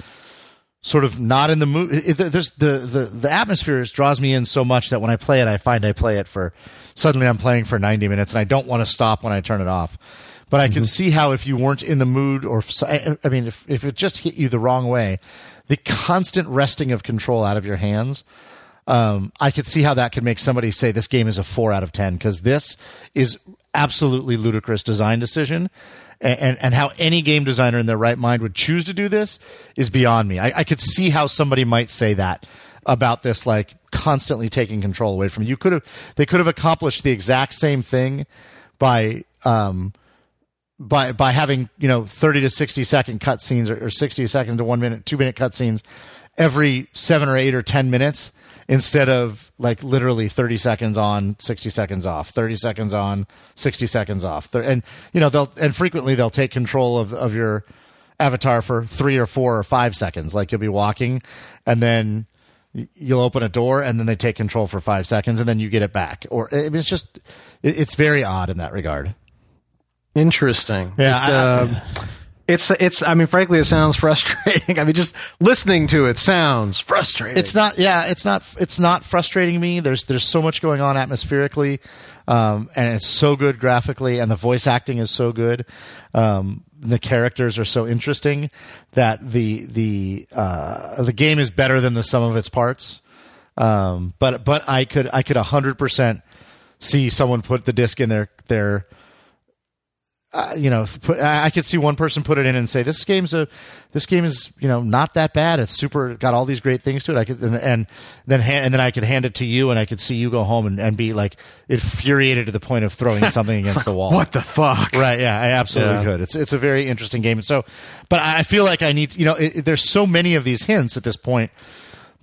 sort 0.81 1.05
of 1.05 1.19
not 1.21 1.51
in 1.51 1.59
the 1.59 1.67
mood 1.67 1.91
there's 1.91 2.51
the, 2.51 2.79
the 2.79 3.05
the 3.13 3.31
atmosphere 3.31 3.81
is- 3.81 3.91
draws 3.91 4.21
me 4.21 4.33
in 4.33 4.45
so 4.45 4.65
much 4.65 4.91
that 4.91 5.01
when 5.01 5.11
I 5.11 5.17
play 5.17 5.41
it 5.41 5.49
I 5.49 5.57
find 5.59 5.85
I 5.85 5.93
play 5.93 6.19
it 6.19 6.29
for 6.29 6.53
suddenly 6.95 7.27
I'm 7.27 7.39
playing 7.39 7.65
for 7.65 7.79
90 7.79 8.09
minutes 8.09 8.33
and 8.33 8.39
I 8.39 8.45
don't 8.45 8.67
want 8.67 8.87
to 8.87 8.93
stop 8.93 9.23
when 9.25 9.33
I 9.33 9.41
turn 9.41 9.61
it 9.61 9.69
off 9.69 9.99
but 10.49 10.61
I 10.61 10.69
could 10.69 10.87
see 10.87 11.11
how 11.11 11.33
if 11.33 11.47
you 11.47 11.57
weren't 11.57 11.83
in 11.83 11.99
the 11.99 12.07
mood 12.07 12.45
or 12.45 12.63
I 12.83 13.29
mean 13.29 13.47
if 13.47 13.65
if 13.69 13.85
it 13.85 13.95
just 13.95 14.19
hit 14.19 14.35
you 14.35 14.49
the 14.49 14.59
wrong 14.59 14.89
way 14.89 15.19
the 15.69 15.77
constant 15.77 16.49
wresting 16.49 16.93
of 16.93 17.03
control 17.03 17.45
out 17.45 17.57
of 17.57 17.67
your 17.67 17.77
hands 17.77 18.25
um, 18.87 19.33
I 19.41 19.51
could 19.51 19.67
see 19.67 19.83
how 19.83 19.95
that 19.95 20.13
could 20.13 20.23
make 20.23 20.39
somebody 20.39 20.71
say 20.71 20.93
this 20.93 21.09
game 21.09 21.27
is 21.27 21.39
a 21.39 21.45
four 21.45 21.73
out 21.73 21.83
of 21.83 21.93
ten 21.93 22.15
because 22.15 22.43
this 22.43 22.77
is 23.15 23.39
absolutely 23.75 24.37
ludicrous 24.37 24.83
design 24.83 25.19
decision, 25.19 25.71
and, 26.21 26.39
and 26.39 26.59
and 26.61 26.75
how 26.75 26.93
any 26.99 27.21
game 27.21 27.45
designer 27.45 27.79
in 27.79 27.87
their 27.87 27.97
right 27.97 28.17
mind 28.17 28.43
would 28.43 28.55
choose 28.55 28.85
to 28.85 28.95
do 28.95 29.09
this 29.09 29.39
is 29.75 29.91
beyond 29.91 30.29
me. 30.29 30.39
I, 30.39 30.61
I 30.61 30.65
could 30.65 30.81
see 30.81 31.11
how 31.11 31.27
somebody 31.27 31.65
might 31.65 31.91
say 31.91 32.15
that 32.15 32.47
about 32.87 33.25
this, 33.25 33.45
like 33.45 33.75
constantly 33.91 34.49
taking 34.49 34.81
control 34.81 35.15
away 35.15 35.29
from 35.29 35.43
you. 35.43 35.51
You 35.51 35.57
could 35.57 35.73
have 35.73 35.85
they 36.15 36.27
could 36.27 36.39
have 36.39 36.47
accomplished 36.47 37.03
the 37.03 37.11
exact 37.11 37.55
same 37.55 37.83
thing 37.83 38.25
by 38.79 39.25
um, 39.45 39.95
by 40.79 41.13
by 41.13 41.33
having 41.33 41.69
you 41.79 41.89
know 41.89 42.05
30 42.05 42.43
to 42.43 42.51
60 42.51 42.85
second 42.85 43.21
cutscenes 43.21 43.71
or, 43.71 43.87
or 43.87 43.91
60 43.91 44.27
second 44.27 44.59
to 44.59 44.65
one 44.65 44.81
minute 44.81 45.07
two 45.07 45.17
minute 45.17 45.37
cutscenes 45.37 45.83
every 46.37 46.89
seven 46.93 47.29
or 47.29 47.37
eight 47.37 47.55
or 47.55 47.63
ten 47.63 47.91
minutes 47.91 48.33
instead 48.69 49.09
of 49.09 49.51
like 49.59 49.83
literally 49.83 50.29
30 50.29 50.57
seconds 50.59 50.99
on 50.99 51.37
60 51.39 51.71
seconds 51.71 52.05
off 52.05 52.31
30 52.31 52.57
seconds 52.57 52.95
on 52.95 53.27
60 53.55 53.87
seconds 53.87 54.25
off. 54.25 54.55
And 54.55 54.83
you 55.13 55.21
know 55.21 55.29
they'll 55.29 55.51
and 55.61 55.75
frequently 55.75 56.15
they'll 56.15 56.31
take 56.31 56.51
control 56.51 56.99
of, 56.99 57.15
of 57.15 57.35
your 57.35 57.65
avatar 58.21 58.63
for 58.63 58.85
three 58.85 59.17
or 59.17 59.27
four 59.27 59.57
or 59.59 59.63
five 59.63 59.97
seconds. 59.97 60.35
Like 60.35 60.53
you'll 60.53 60.61
be 60.61 60.69
walking 60.69 61.23
and 61.65 61.83
then 61.83 62.27
you'll 62.95 63.21
open 63.21 63.43
a 63.43 63.49
door 63.49 63.83
and 63.83 63.99
then 63.99 64.07
they 64.07 64.17
take 64.17 64.37
control 64.37 64.67
for 64.67 64.81
five 64.83 65.07
seconds 65.07 65.41
and 65.41 65.49
then 65.49 65.59
you 65.59 65.71
get 65.71 65.83
it 65.83 65.93
back. 65.93 66.27
Or 66.31 66.51
it's 66.53 66.87
just 66.87 67.19
it's 67.63 67.95
very 67.95 68.23
odd 68.25 68.51
in 68.51 68.59
that 68.59 68.73
regard 68.73 69.15
Interesting. 70.17 70.93
Yeah, 70.99 71.27
It, 71.29 71.33
I- 71.33 71.61
um, 71.63 71.77
it's 72.49 72.71
it's. 72.73 73.03
I 73.03 73.15
mean, 73.15 73.27
frankly, 73.27 73.59
it 73.59 73.65
sounds 73.67 73.97
frustrating. 74.05 74.79
I 74.79 74.85
mean, 74.85 74.95
just 74.95 75.15
listening 75.41 75.87
to 75.89 76.07
it 76.07 76.19
sounds 76.19 76.81
frustrating. 76.81 77.39
It's 77.39 77.55
not. 77.55 77.79
Yeah, 77.79 78.05
it's 78.07 78.25
not. 78.25 78.43
It's 78.59 78.79
not 78.79 79.05
frustrating 79.05 79.61
me. 79.61 79.81
There's 79.81 80.05
there's 80.05 80.25
so 80.27 80.41
much 80.43 80.63
going 80.63 80.81
on 80.81 80.97
atmospherically, 80.97 81.81
um, 82.27 82.71
and 82.75 82.95
it's 82.95 83.07
so 83.07 83.37
good 83.37 83.59
graphically, 83.61 84.19
and 84.19 84.31
the 84.31 84.37
voice 84.37 84.67
acting 84.67 84.99
is 84.99 85.11
so 85.11 85.33
good. 85.33 85.67
Um, 86.15 86.65
the 86.79 86.99
characters 86.99 87.59
are 87.59 87.65
so 87.65 87.87
interesting 87.87 88.51
that 88.93 89.29
the 89.31 89.67
the 89.67 90.27
uh, 90.33 91.03
the 91.03 91.13
game 91.13 91.39
is 91.39 91.51
better 91.51 91.81
than 91.81 91.95
the 91.95 92.03
sum 92.03 92.23
of 92.23 92.37
its 92.37 92.49
parts. 92.49 93.01
Um, 93.59 94.15
but 94.19 94.45
but 94.45 94.69
I 94.69 94.85
could 94.85 95.09
I 95.13 95.23
could 95.23 95.37
hundred 95.37 95.79
percent 95.79 96.21
see 96.79 97.09
someone 97.11 97.43
put 97.43 97.65
the 97.65 97.73
disc 97.73 98.01
in 98.01 98.09
their 98.09 98.29
their 98.49 98.87
uh, 100.33 100.55
you 100.59 100.69
know, 100.69 100.85
put, 101.03 101.19
I 101.19 101.49
could 101.51 101.65
see 101.65 101.79
one 101.79 101.97
person 101.97 102.23
put 102.23 102.37
it 102.37 102.45
in 102.47 102.55
and 102.57 102.69
say, 102.69 102.83
"This 102.83 103.05
game's 103.05 103.33
a, 103.33 103.49
this 103.93 104.05
game 104.07 104.25
is 104.25 104.53
you 104.59 104.69
know 104.69 104.83
not 104.83 105.15
that 105.15 105.33
bad. 105.33 105.61
It's 105.61 105.73
super, 105.73 106.15
got 106.15 106.35
all 106.35 106.45
these 106.45 106.61
great 106.61 106.83
things 106.83 107.05
to 107.05 107.13
it." 107.13 107.19
I 107.19 107.25
could 107.25 107.41
and, 107.41 107.55
and 107.55 107.87
then 108.27 108.41
ha- 108.41 108.51
and 108.59 108.75
then 108.75 108.81
I 108.81 108.91
could 108.91 109.05
hand 109.05 109.25
it 109.25 109.35
to 109.37 109.47
you, 109.47 109.71
and 109.71 109.79
I 109.79 109.87
could 109.87 110.01
see 110.01 110.17
you 110.17 110.29
go 110.31 110.43
home 110.43 110.67
and, 110.67 110.79
and 110.79 110.97
be 110.97 111.13
like 111.15 111.37
infuriated 111.69 112.47
to 112.47 112.53
the 112.53 112.61
point 112.61 112.85
of 112.85 112.93
throwing 112.93 113.29
something 113.31 113.59
against 113.59 113.85
the 113.85 113.93
wall. 113.95 114.13
what 114.13 114.33
the 114.33 114.43
fuck. 114.43 114.93
Right? 114.93 115.21
Yeah, 115.21 115.41
I 115.41 115.51
absolutely 115.53 115.95
Yeah. 115.97 116.05
could. 116.05 116.21
It's 116.21 116.35
it's 116.35 116.53
a 116.53 116.59
very 116.59 116.87
interesting 116.87 117.23
game. 117.23 117.41
So, 117.43 117.65
but 118.09 118.21
I 118.21 118.39
I 118.39 118.43
feel 118.43 118.65
like 118.65 118.83
I 118.83 118.93
need 118.93 119.17
you 119.17 119.25
know, 119.25 119.35
it, 119.37 119.57
it- 119.59 119.65
there's 119.65 119.89
so 119.89 120.07
many 120.07 120.35
of 120.35 120.45
these 120.45 120.65
hints 120.65 120.97
at 120.97 121.05
this 121.05 121.17
point 121.17 121.51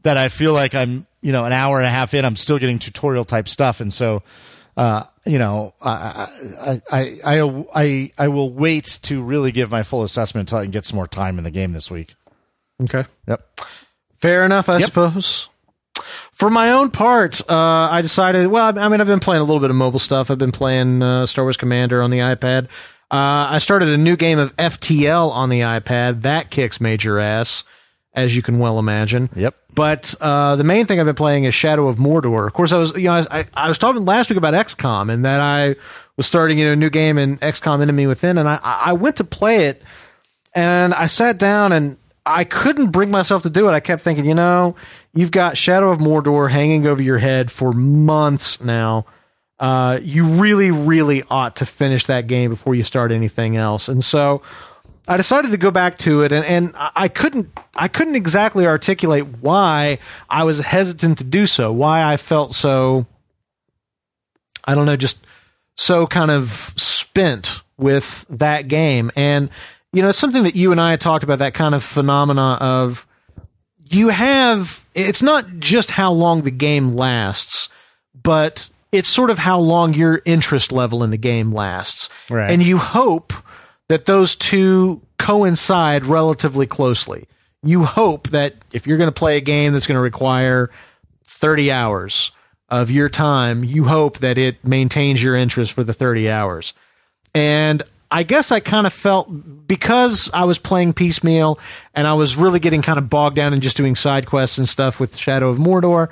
that 0.04 0.18
I 0.18 0.28
feel 0.30 0.54
like 0.54 0.76
I'm 0.76 1.08
you 1.22 1.32
know 1.32 1.46
an 1.46 1.54
hour 1.54 1.80
and 1.80 1.88
a 1.88 1.92
half 1.92 2.14
in, 2.14 2.26
I'm 2.26 2.36
still 2.36 2.60
getting 2.60 2.80
tutorial 2.80 3.26
type 3.26 3.48
stuff, 3.48 3.80
and 3.80 3.92
so. 3.94 4.22
Uh, 4.76 5.04
you 5.26 5.38
know, 5.38 5.74
I, 5.82 6.30
I, 6.62 6.82
I, 6.92 7.62
I, 7.76 8.12
I, 8.18 8.28
will 8.30 8.52
wait 8.52 9.00
to 9.04 9.22
really 9.22 9.52
give 9.52 9.70
my 9.70 9.84
full 9.84 10.02
assessment 10.02 10.50
until 10.50 10.58
I 10.58 10.64
can 10.64 10.72
get 10.72 10.84
some 10.86 10.96
more 10.96 11.06
time 11.08 11.38
in 11.38 11.44
the 11.44 11.52
game 11.52 11.74
this 11.74 11.92
week. 11.92 12.16
Okay. 12.82 13.06
Yep. 13.28 13.60
Fair 14.20 14.44
enough, 14.46 14.70
I 14.70 14.80
Yep. 14.80 14.86
suppose. 14.86 15.50
For 16.32 16.50
my 16.50 16.72
own 16.72 16.90
part, 16.90 17.40
uh, 17.42 17.54
I 17.92 18.02
decided. 18.02 18.48
Well, 18.48 18.78
I 18.80 18.90
mean, 18.90 19.00
I've 19.00 19.08
been 19.08 19.20
playing 19.20 19.42
a 19.42 19.46
little 19.46 19.60
bit 19.60 19.70
of 19.70 19.76
mobile 19.76 20.00
stuff. 20.00 20.32
I've 20.32 20.40
been 20.40 20.52
playing 20.52 21.04
uh, 21.04 21.28
Star 21.28 21.46
Wars 21.46 21.58
Commander 21.58 22.02
on 22.02 22.10
the 22.10 22.20
iPad. 22.20 22.66
Uh, 23.12 23.46
I 23.52 23.60
started 23.60 23.90
a 23.90 23.98
new 23.98 24.16
game 24.16 24.40
of 24.40 24.56
FTL 24.56 25.30
on 25.30 25.50
the 25.50 25.60
iPad. 25.60 26.24
That 26.24 26.50
kicks 26.50 26.82
major 26.82 27.20
ass, 27.20 27.64
as 28.14 28.36
you 28.36 28.42
can 28.42 28.60
well 28.60 28.80
imagine. 28.80 29.30
Yep. 29.36 29.56
But 29.76 30.14
uh, 30.22 30.56
the 30.56 30.64
main 30.64 30.86
thing 30.86 31.00
I've 31.00 31.06
been 31.06 31.16
playing 31.16 31.46
is 31.46 31.56
Shadow 31.56 31.88
of 31.88 31.98
Mordor. 31.98 32.46
Of 32.46 32.54
course, 32.54 32.72
I 32.72 32.78
was 32.78 32.96
you 32.96 33.06
know 33.06 33.26
I, 33.32 33.46
I 33.54 33.70
was 33.70 33.78
talking 33.78 34.06
last 34.06 34.30
week 34.30 34.38
about 34.38 34.54
XCOM 34.54 35.12
and 35.12 35.26
that 35.26 35.40
I 35.40 35.76
was 36.16 36.28
starting 36.28 36.60
you 36.60 36.66
know 36.66 36.74
a 36.74 36.76
new 36.76 36.90
game 36.90 37.18
in 37.18 37.38
XCOM 37.38 37.82
Enemy 37.82 38.08
Within, 38.08 38.38
and 38.38 38.48
I 38.48 38.60
I 38.64 38.94
went 38.94 39.16
to 39.18 39.24
play 39.24 39.66
it 39.68 39.82
and 40.54 40.94
I 40.94 41.08
sat 41.08 41.38
down 41.38 41.72
and 41.72 41.98
I 42.26 42.44
couldn't 42.44 42.92
bring 42.92 43.12
myself 43.12 43.44
to 43.44 43.50
do 43.50 43.68
it. 43.68 43.72
I 43.72 43.80
kept 43.80 44.02
thinking, 44.02 44.26
you 44.26 44.36
know, 44.36 44.76
you've 45.14 45.32
got 45.32 45.58
Shadow 45.58 45.90
of 45.90 45.98
Mordor 45.98 46.50
hanging 46.50 46.88
over 46.88 47.02
your 47.02 47.18
head 47.18 47.52
for 47.52 47.74
months 47.74 48.62
now. 48.62 49.06
Uh, 49.60 50.00
you 50.02 50.26
really, 50.26 50.72
really 50.72 51.24
ought 51.30 51.58
to 51.58 51.66
finish 51.66 52.06
that 52.06 52.28
game 52.28 52.50
before 52.50 52.76
you 52.76 52.84
start 52.84 53.12
anything 53.12 53.58
else. 53.58 53.88
And 53.88 54.04
so 54.04 54.42
I 55.08 55.18
decided 55.18 55.52
to 55.52 55.58
go 55.58 55.70
back 55.70 55.98
to 56.00 56.22
it, 56.22 56.32
and, 56.32 56.46
and 56.46 56.74
I 56.76 57.08
couldn't 57.10 57.58
I 57.76 57.88
couldn't 57.88 58.16
exactly 58.16 58.66
articulate 58.66 59.26
why 59.42 60.00
I 60.30 60.44
was 60.44 60.60
hesitant 60.60 61.18
to 61.18 61.24
do 61.24 61.46
so. 61.46 61.72
Why 61.74 62.04
I 62.04 62.18
felt 62.18 62.56
so 62.56 63.06
I 64.66 64.76
don't 64.76 64.86
know, 64.86 64.96
just 64.96 65.18
so 65.76 66.08
kind 66.08 66.32
of 66.32 66.74
spent 66.78 67.62
with 67.78 68.26
that 68.30 68.68
game. 68.68 69.12
And, 69.16 69.50
you 69.92 70.02
know, 70.02 70.10
it's 70.10 70.18
something 70.18 70.44
that 70.44 70.56
you 70.56 70.72
and 70.72 70.80
I 70.80 70.92
had 70.92 71.02
talked 71.02 71.24
about 71.24 71.40
that 71.40 71.54
kind 71.54 71.76
of 71.76 71.84
phenomena 71.84 72.58
of 72.62 73.06
you 73.84 74.10
have 74.10 74.86
it's 74.96 75.22
not 75.22 75.60
just 75.60 75.92
how 75.92 76.12
long 76.12 76.44
the 76.44 76.52
game 76.52 76.96
lasts, 76.96 77.70
but 78.22 78.70
it's 78.92 79.10
sort 79.10 79.30
of 79.30 79.40
how 79.40 79.60
long 79.60 79.94
your 79.94 80.22
interest 80.24 80.72
level 80.72 81.04
in 81.04 81.10
the 81.10 81.18
game 81.18 81.52
lasts. 81.52 82.10
Right. 82.30 82.50
And 82.50 82.64
you 82.64 82.78
hope 82.78 83.34
that 83.90 84.06
those 84.06 84.36
two 84.36 85.02
coincide 85.18 86.06
relatively 86.06 86.68
closely. 86.68 87.28
You 87.64 87.86
hope 87.86 88.30
that 88.30 88.56
if 88.74 88.86
you're 88.86 88.98
going 88.98 89.08
to 89.08 89.12
play 89.12 89.38
a 89.38 89.42
game 89.42 89.74
that's 89.74 89.88
going 89.88 89.96
to 89.96 90.02
require 90.02 90.70
30 91.26 91.72
hours 91.72 92.32
of 92.70 92.92
your 92.92 93.10
time, 93.10 93.64
you 93.64 93.86
hope 93.86 94.20
that 94.20 94.38
it 94.38 94.64
maintains 94.66 95.24
your 95.24 95.36
interest 95.36 95.72
for 95.72 95.84
the 95.84 95.94
30 95.94 96.30
hours. 96.30 96.74
And 97.34 97.84
I 98.12 98.24
guess 98.24 98.52
I 98.52 98.60
kind 98.60 98.86
of 98.86 98.94
felt 98.94 99.68
because 99.68 100.30
I 100.34 100.44
was 100.44 100.58
playing 100.58 100.94
piecemeal 100.94 101.60
and 101.94 102.06
I 102.06 102.14
was 102.14 102.36
really 102.36 102.60
getting 102.60 102.82
kind 102.82 103.00
of 103.00 103.10
bogged 103.10 103.36
down 103.36 103.54
in 103.54 103.62
just 103.62 103.78
doing 103.78 103.96
side 103.96 104.26
quests 104.28 104.58
and 104.58 104.68
stuff 104.68 105.00
with 105.00 105.18
Shadow 105.18 105.50
of 105.50 105.58
Mordor. 105.58 106.10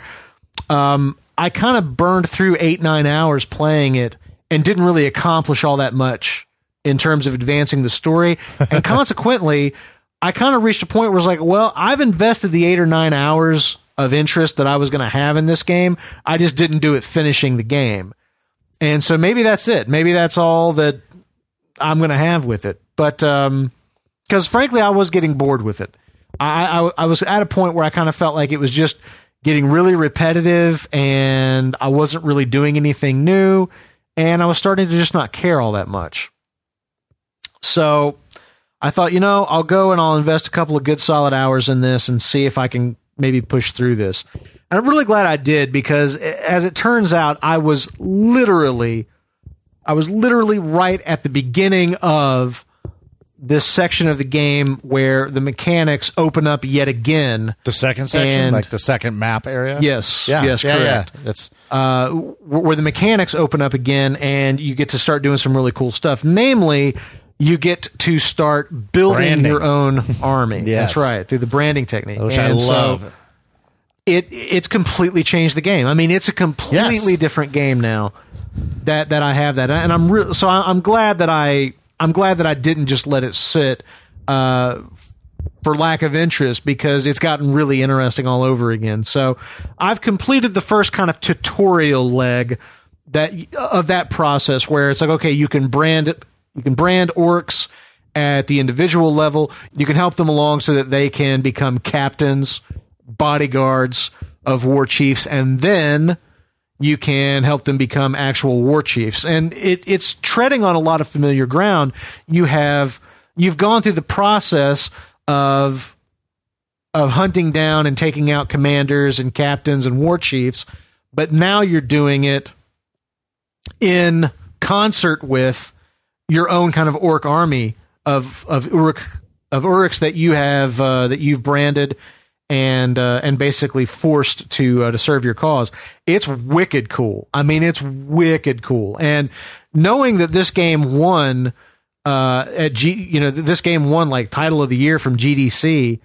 Um, 0.69 1.17
I 1.37 1.49
kind 1.49 1.77
of 1.77 1.95
burned 1.97 2.29
through 2.29 2.57
eight, 2.59 2.81
nine 2.81 3.05
hours 3.05 3.45
playing 3.45 3.95
it 3.95 4.17
and 4.49 4.63
didn't 4.63 4.83
really 4.83 5.05
accomplish 5.05 5.63
all 5.63 5.77
that 5.77 5.93
much 5.93 6.47
in 6.83 6.97
terms 6.97 7.27
of 7.27 7.33
advancing 7.33 7.83
the 7.83 7.89
story. 7.89 8.37
And 8.71 8.83
consequently, 8.83 9.73
I 10.21 10.31
kind 10.31 10.55
of 10.55 10.63
reached 10.63 10.83
a 10.83 10.87
point 10.87 11.11
where 11.11 11.17
it's 11.17 11.27
like, 11.27 11.41
well, 11.41 11.73
I've 11.75 12.01
invested 12.01 12.49
the 12.49 12.65
eight 12.65 12.79
or 12.79 12.85
nine 12.85 13.13
hours 13.13 13.77
of 13.97 14.13
interest 14.13 14.57
that 14.57 14.67
I 14.67 14.77
was 14.77 14.89
going 14.89 15.01
to 15.01 15.09
have 15.09 15.37
in 15.37 15.45
this 15.45 15.63
game. 15.63 15.97
I 16.25 16.37
just 16.37 16.55
didn't 16.55 16.79
do 16.79 16.95
it 16.95 17.03
finishing 17.03 17.57
the 17.57 17.63
game. 17.63 18.13
And 18.79 19.03
so 19.03 19.17
maybe 19.17 19.43
that's 19.43 19.67
it. 19.67 19.87
Maybe 19.87 20.13
that's 20.13 20.37
all 20.37 20.73
that 20.73 21.01
I'm 21.79 21.99
going 21.99 22.09
to 22.09 22.17
have 22.17 22.45
with 22.45 22.65
it. 22.65 22.81
But 22.95 23.23
um, 23.23 23.71
because 24.27 24.47
frankly, 24.47 24.81
I 24.81 24.89
was 24.89 25.09
getting 25.09 25.35
bored 25.35 25.61
with 25.61 25.81
it. 25.81 25.95
I, 26.39 26.79
I 26.79 26.91
I 26.99 27.05
was 27.05 27.21
at 27.21 27.41
a 27.41 27.45
point 27.45 27.75
where 27.75 27.83
I 27.83 27.89
kind 27.89 28.07
of 28.07 28.15
felt 28.15 28.35
like 28.35 28.51
it 28.51 28.59
was 28.59 28.71
just 28.71 28.97
getting 29.43 29.65
really 29.65 29.95
repetitive, 29.95 30.87
and 30.93 31.75
I 31.81 31.89
wasn't 31.89 32.23
really 32.23 32.45
doing 32.45 32.77
anything 32.77 33.23
new, 33.23 33.67
and 34.15 34.41
I 34.41 34.45
was 34.45 34.57
starting 34.57 34.87
to 34.87 34.97
just 34.97 35.13
not 35.13 35.31
care 35.33 35.59
all 35.59 35.73
that 35.73 35.87
much. 35.87 36.31
So 37.61 38.17
I 38.81 38.89
thought, 38.89 39.13
you 39.13 39.19
know, 39.19 39.45
I'll 39.45 39.63
go 39.63 39.91
and 39.91 40.01
I'll 40.01 40.17
invest 40.17 40.47
a 40.47 40.51
couple 40.51 40.75
of 40.77 40.83
good 40.83 40.99
solid 41.01 41.33
hours 41.33 41.69
in 41.69 41.81
this 41.81 42.09
and 42.09 42.21
see 42.21 42.45
if 42.45 42.57
I 42.57 42.67
can 42.67 42.95
maybe 43.17 43.41
push 43.41 43.71
through 43.71 43.95
this. 43.97 44.23
And 44.33 44.79
I'm 44.79 44.87
really 44.87 45.05
glad 45.05 45.25
I 45.25 45.37
did 45.37 45.71
because 45.71 46.15
as 46.17 46.65
it 46.65 46.75
turns 46.75 47.13
out, 47.13 47.37
I 47.41 47.57
was 47.59 47.87
literally 47.99 49.07
I 49.85 49.93
was 49.93 50.09
literally 50.09 50.59
right 50.59 51.01
at 51.01 51.23
the 51.23 51.29
beginning 51.29 51.95
of 51.95 52.63
this 53.43 53.65
section 53.65 54.07
of 54.07 54.19
the 54.19 54.23
game 54.23 54.77
where 54.83 55.27
the 55.29 55.41
mechanics 55.41 56.11
open 56.15 56.45
up 56.45 56.63
yet 56.63 56.87
again. 56.87 57.55
The 57.63 57.71
second 57.71 58.07
section, 58.09 58.29
And- 58.39 58.53
like 58.53 58.69
the 58.69 58.77
second 58.77 59.17
map 59.17 59.47
area. 59.47 59.79
Yes, 59.81 60.27
Yeah. 60.27 60.43
yes, 60.43 60.63
yeah, 60.63 60.77
correct. 60.77 61.11
Yeah. 61.23 61.29
It's 61.31 61.49
uh, 61.71 62.09
where 62.11 62.75
the 62.75 62.83
mechanics 62.83 63.33
open 63.33 63.61
up 63.63 63.73
again 63.73 64.15
and 64.17 64.59
you 64.59 64.75
get 64.75 64.89
to 64.89 64.99
start 64.99 65.23
doing 65.23 65.37
some 65.37 65.55
really 65.57 65.71
cool 65.71 65.91
stuff. 65.91 66.23
Namely, 66.23 66.95
you 67.41 67.57
get 67.57 67.87
to 67.97 68.19
start 68.19 68.91
building 68.91 69.17
Branding. 69.17 69.45
your 69.51 69.63
own 69.63 70.03
army. 70.21 70.61
Yes. 70.65 70.89
That's 70.89 70.97
right, 70.97 71.27
through 71.27 71.39
the 71.39 71.47
branding 71.47 71.85
technique. 71.87 72.19
which 72.19 72.37
I 72.37 72.49
And 72.49 72.61
so 72.61 72.67
love. 72.69 73.15
it 74.05 74.27
it's 74.31 74.67
completely 74.67 75.23
changed 75.23 75.55
the 75.55 75.61
game. 75.61 75.87
I 75.87 75.93
mean, 75.93 76.11
it's 76.11 76.27
a 76.27 76.33
completely 76.33 77.13
Yes. 77.13 77.19
different 77.19 77.51
game 77.51 77.79
now 77.79 78.13
that 78.83 79.09
that 79.09 79.23
I 79.23 79.33
have 79.33 79.55
that, 79.55 79.71
and 79.71 79.91
I'm 79.91 80.11
re- 80.11 80.33
so 80.33 80.47
I- 80.47 80.69
I'm 80.69 80.81
glad 80.81 81.17
that 81.19 81.29
I 81.29 81.73
I'm 81.99 82.11
glad 82.11 82.37
that 82.39 82.47
I 82.47 82.53
didn't 82.53 82.87
just 82.87 83.07
let 83.07 83.23
it 83.23 83.33
sit 83.35 83.83
uh, 84.27 84.79
for 85.63 85.75
lack 85.75 86.01
of 86.03 86.15
interest 86.15 86.65
because 86.65 87.05
it's 87.05 87.19
gotten 87.19 87.53
really 87.53 87.81
interesting 87.81 88.27
all 88.27 88.43
over 88.43 88.71
again. 88.71 89.03
So 89.03 89.37
I've 89.77 90.01
completed 90.01 90.53
the 90.53 90.61
first 90.61 90.91
kind 90.93 91.09
of 91.09 91.19
tutorial 91.19 92.09
leg 92.11 92.59
that 93.11 93.33
of 93.55 93.87
that 93.87 94.09
process 94.09 94.69
where 94.69 94.89
it's 94.91 95.01
like 95.01 95.09
okay, 95.11 95.31
you 95.31 95.47
can 95.47 95.67
brand 95.69 96.07
you 96.55 96.63
can 96.63 96.73
brand 96.73 97.11
orcs 97.15 97.67
at 98.15 98.47
the 98.47 98.59
individual 98.59 99.13
level. 99.13 99.51
You 99.75 99.85
can 99.85 99.95
help 99.95 100.15
them 100.15 100.29
along 100.29 100.61
so 100.61 100.73
that 100.75 100.89
they 100.89 101.09
can 101.09 101.41
become 101.41 101.77
captains, 101.77 102.61
bodyguards 103.05 104.11
of 104.45 104.65
war 104.65 104.85
chiefs, 104.85 105.27
and 105.27 105.61
then 105.61 106.17
you 106.79 106.97
can 106.97 107.43
help 107.43 107.63
them 107.63 107.77
become 107.77 108.15
actual 108.15 108.61
war 108.61 108.81
chiefs. 108.81 109.23
And 109.23 109.53
it, 109.53 109.83
it's 109.87 110.15
treading 110.15 110.63
on 110.63 110.75
a 110.75 110.79
lot 110.79 110.99
of 110.99 111.07
familiar 111.07 111.45
ground. 111.45 111.93
You 112.27 112.45
have 112.45 112.99
you've 113.35 113.57
gone 113.57 113.81
through 113.81 113.93
the 113.93 114.01
process 114.01 114.89
of 115.27 115.95
of 116.93 117.11
hunting 117.11 117.51
down 117.51 117.85
and 117.85 117.97
taking 117.97 118.29
out 118.29 118.49
commanders 118.49 119.19
and 119.19 119.33
captains 119.33 119.85
and 119.85 119.97
war 119.97 120.17
chiefs, 120.17 120.65
but 121.13 121.31
now 121.31 121.61
you're 121.61 121.79
doing 121.79 122.25
it 122.25 122.51
in 123.79 124.31
concert 124.59 125.23
with 125.23 125.71
your 126.29 126.49
own 126.49 126.71
kind 126.71 126.87
of 126.87 126.95
orc 126.95 127.25
army 127.25 127.75
of 128.05 128.45
of 128.47 128.65
uruk 128.67 129.01
of 129.51 129.63
uruks 129.63 129.99
that 129.99 130.15
you 130.15 130.31
have 130.31 130.79
uh, 130.79 131.07
that 131.07 131.19
you've 131.19 131.43
branded 131.43 131.97
and 132.49 132.99
uh, 132.99 133.21
and 133.23 133.37
basically 133.37 133.85
forced 133.85 134.49
to 134.49 134.83
uh, 134.83 134.91
to 134.91 134.97
serve 134.97 135.23
your 135.23 135.33
cause. 135.33 135.71
It's 136.05 136.27
wicked 136.27 136.89
cool. 136.89 137.29
I 137.33 137.43
mean, 137.43 137.63
it's 137.63 137.81
wicked 137.81 138.61
cool. 138.61 138.97
And 138.99 139.29
knowing 139.73 140.17
that 140.17 140.33
this 140.33 140.51
game 140.51 140.97
won 140.97 141.53
uh, 142.05 142.45
at 142.53 142.73
G, 142.73 142.91
you 142.91 143.19
know, 143.19 143.31
this 143.31 143.61
game 143.61 143.89
won 143.89 144.09
like 144.09 144.29
title 144.29 144.61
of 144.61 144.69
the 144.69 144.75
year 144.77 144.99
from 144.99 145.17
GDC. 145.17 145.99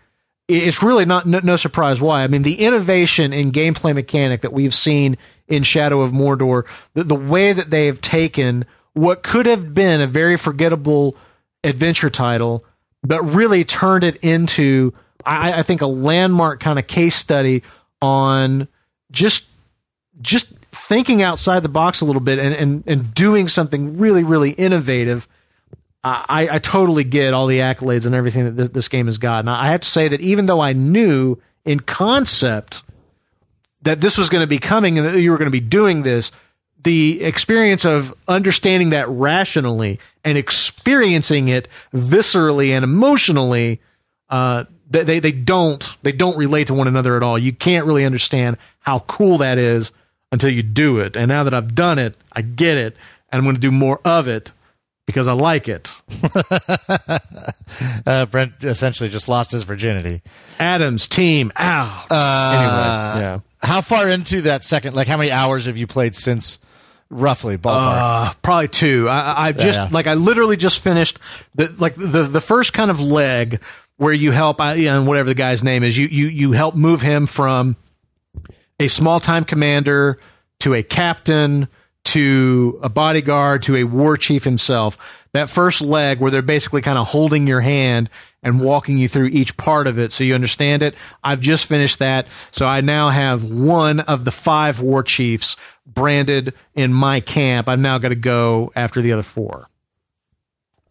It's 0.49 0.81
really 0.81 1.05
not 1.05 1.27
no, 1.27 1.41
no 1.41 1.57
surprise 1.57 2.01
why. 2.01 2.23
I 2.23 2.29
mean, 2.29 2.43
the 2.43 2.61
innovation 2.61 3.33
in 3.33 3.51
gameplay 3.51 3.93
mechanic 3.93 4.43
that 4.43 4.53
we've 4.53 4.75
seen 4.75 5.17
in 5.49 5.65
Shadow 5.65 6.03
of 6.03 6.13
Mordor, 6.13 6.65
the, 6.95 7.03
the 7.03 7.17
way 7.17 7.53
that 7.53 7.71
they 7.71 7.87
have 7.87 8.01
taken 8.01 8.65
what 8.97 9.23
could 9.23 9.45
have 9.45 9.75
been 9.75 10.01
a 10.01 10.07
very 10.07 10.39
forgettable 10.39 11.17
adventure 11.63 12.09
title, 12.09 12.65
but 13.03 13.23
really 13.23 13.63
turned 13.63 14.05
it 14.05 14.17
into, 14.25 14.95
I, 15.25 15.61
I 15.61 15.63
think, 15.63 15.83
a 15.83 15.87
landmark 15.87 16.61
kind 16.61 16.79
of 16.79 16.87
case 16.87 17.15
study 17.15 17.63
on 18.01 18.69
just 19.11 19.45
just 20.23 20.47
thinking 20.73 21.21
outside 21.21 21.61
the 21.61 21.69
box 21.69 22.01
a 22.01 22.07
little 22.07 22.21
bit 22.21 22.39
and, 22.39 22.55
and, 22.55 22.85
and 22.87 23.13
doing 23.13 23.49
something 23.49 23.99
really, 23.99 24.25
really 24.25 24.53
innovative. 24.53 25.29
I, 26.03 26.49
I 26.53 26.59
totally 26.59 27.05
get 27.05 27.35
all 27.35 27.47
the 27.49 27.59
accolades 27.59 28.07
and 28.07 28.15
everything 28.15 28.45
that 28.47 28.53
this, 28.53 28.69
this 28.71 28.89
game 28.89 29.07
has 29.07 29.19
gotten. 29.19 29.49
I 29.49 29.73
have 29.73 29.81
to 29.81 29.89
say 29.89 30.09
that 30.09 30.23
even 30.23 30.47
though 30.47 30.61
I 30.61 30.73
knew 30.73 31.37
in 31.67 31.81
concept 31.81 32.83
that 33.83 34.01
this 34.01 34.17
was 34.17 34.31
going 34.31 34.43
to 34.43 34.47
be 34.47 34.59
coming 34.59 34.99
and 34.99 35.07
that 35.07 35.21
you 35.21 35.33
were 35.33 35.37
going 35.37 35.47
to 35.47 35.51
be 35.51 35.61
doing 35.61 36.03
this, 36.03 36.33
the 36.87 37.25
experience 37.25 37.85
of 37.85 38.15
understanding 38.29 38.91
that 38.91 39.09
rationally 39.09 39.99
and 40.25 40.39
experiencing 40.39 41.49
it 41.49 41.67
viscerally 41.93 42.69
and 42.69 42.85
emotionally, 42.85 43.81
uh, 44.31 44.63
they, 44.89 45.19
they 45.19 45.33
don't 45.33 45.97
they 46.03 46.13
don't 46.13 46.37
relate 46.37 46.69
to 46.69 46.75
one 46.75 46.87
another 46.87 47.17
at 47.17 47.25
all. 47.25 47.37
You 47.37 47.53
can't 47.53 47.87
really 47.87 48.05
understand 48.05 48.57
how 48.79 49.01
cool 49.01 49.39
that 49.39 49.59
is 49.59 49.91
until 50.31 50.51
you 50.51 50.63
do 50.63 51.01
it. 51.01 51.17
And 51.17 51.29
now 51.29 51.43
that 51.43 51.55
I've 51.55 51.75
done 51.75 51.99
it, 51.99 52.17
I 52.33 52.43
get 52.43 52.79
it, 52.79 52.95
and 53.31 53.41
I'm 53.41 53.43
going 53.43 53.57
to 53.57 53.61
do 53.61 53.73
more 53.73 54.01
of 54.05 54.29
it 54.29 54.53
because 55.07 55.27
I 55.27 55.33
like 55.33 55.69
it. 55.69 55.93
Uh, 58.07 58.25
Brent 58.25 58.65
essentially 58.65 59.11
just 59.11 59.29
lost 59.29 59.51
his 59.51 59.65
virginity. 59.65 60.23
Adams 60.61 61.09
team. 61.09 61.53
Ow. 61.59 62.07
anyway, 62.09 63.27
yeah. 63.27 63.41
How 63.61 63.81
far 63.81 64.09
into 64.09 64.43
that 64.43 64.65
second? 64.65 64.95
Like, 64.95 65.09
how 65.09 65.17
many 65.17 65.33
hours 65.33 65.67
have 65.67 65.77
you 65.77 65.87
played 65.89 66.15
since? 66.15 66.59
Roughly, 67.09 67.57
ballpark. 67.57 68.29
Uh, 68.31 68.35
probably 68.43 68.69
two. 68.69 69.09
I, 69.09 69.49
I- 69.49 69.53
just 69.53 69.79
Yeah. 69.79 69.89
like 69.93 70.07
I 70.07 70.15
literally 70.15 70.57
just 70.57 70.81
finished 70.81 71.19
the 71.55 71.73
like 71.79 71.95
the 71.95 72.25
the 72.25 72.41
first 72.41 72.73
kind 72.73 72.91
of 72.91 73.01
leg 73.01 73.61
where 73.97 74.13
you 74.13 74.33
help 74.33 74.61
I, 74.61 74.75
you 74.75 74.91
know, 74.91 75.05
whatever 75.05 75.29
the 75.29 75.35
guy's 75.35 75.63
name 75.63 75.83
is. 75.85 75.97
You 75.97 76.07
you 76.09 76.27
you 76.27 76.53
help 76.53 76.75
move 76.75 77.03
him 77.03 77.27
from 77.27 77.77
a 78.81 78.89
small 78.89 79.21
time 79.21 79.45
commander 79.45 80.19
to 80.61 80.75
a 80.75 80.83
captain 80.83 81.69
to 82.07 82.79
a 82.83 82.89
bodyguard 82.89 83.63
to 83.65 83.77
a 83.77 83.85
war 83.85 84.17
chief 84.17 84.45
himself. 84.45 84.97
That 85.33 85.51
first 85.51 85.81
leg 85.83 86.19
where 86.21 86.31
they're 86.31 86.43
basically 86.43 86.83
kind 86.83 86.99
of 86.99 87.07
holding 87.09 87.47
your 87.47 87.61
hand 87.61 88.09
and 88.43 88.61
walking 88.61 88.97
you 88.97 89.09
through 89.09 89.27
each 89.27 89.57
part 89.57 89.87
of 89.87 89.99
it 89.99 90.13
so 90.13 90.25
you 90.25 90.35
understand 90.35 90.83
it. 90.83 90.95
I've 91.25 91.41
just 91.41 91.67
finished 91.67 91.99
that. 91.99 92.27
So 92.53 92.67
I 92.67 92.81
now 92.81 93.11
have 93.11 93.45
one 93.45 94.01
of 94.01 94.25
the 94.25 94.31
five 94.31 94.81
war 94.81 95.03
chiefs 95.03 95.57
branded 95.87 96.55
in 96.75 96.93
my 96.93 97.21
camp. 97.21 97.69
I've 97.69 97.79
now 97.79 97.99
got 97.99 98.09
to 98.09 98.17
go 98.17 98.73
after 98.75 99.01
the 99.01 99.13
other 99.13 99.23
four. 99.23 99.69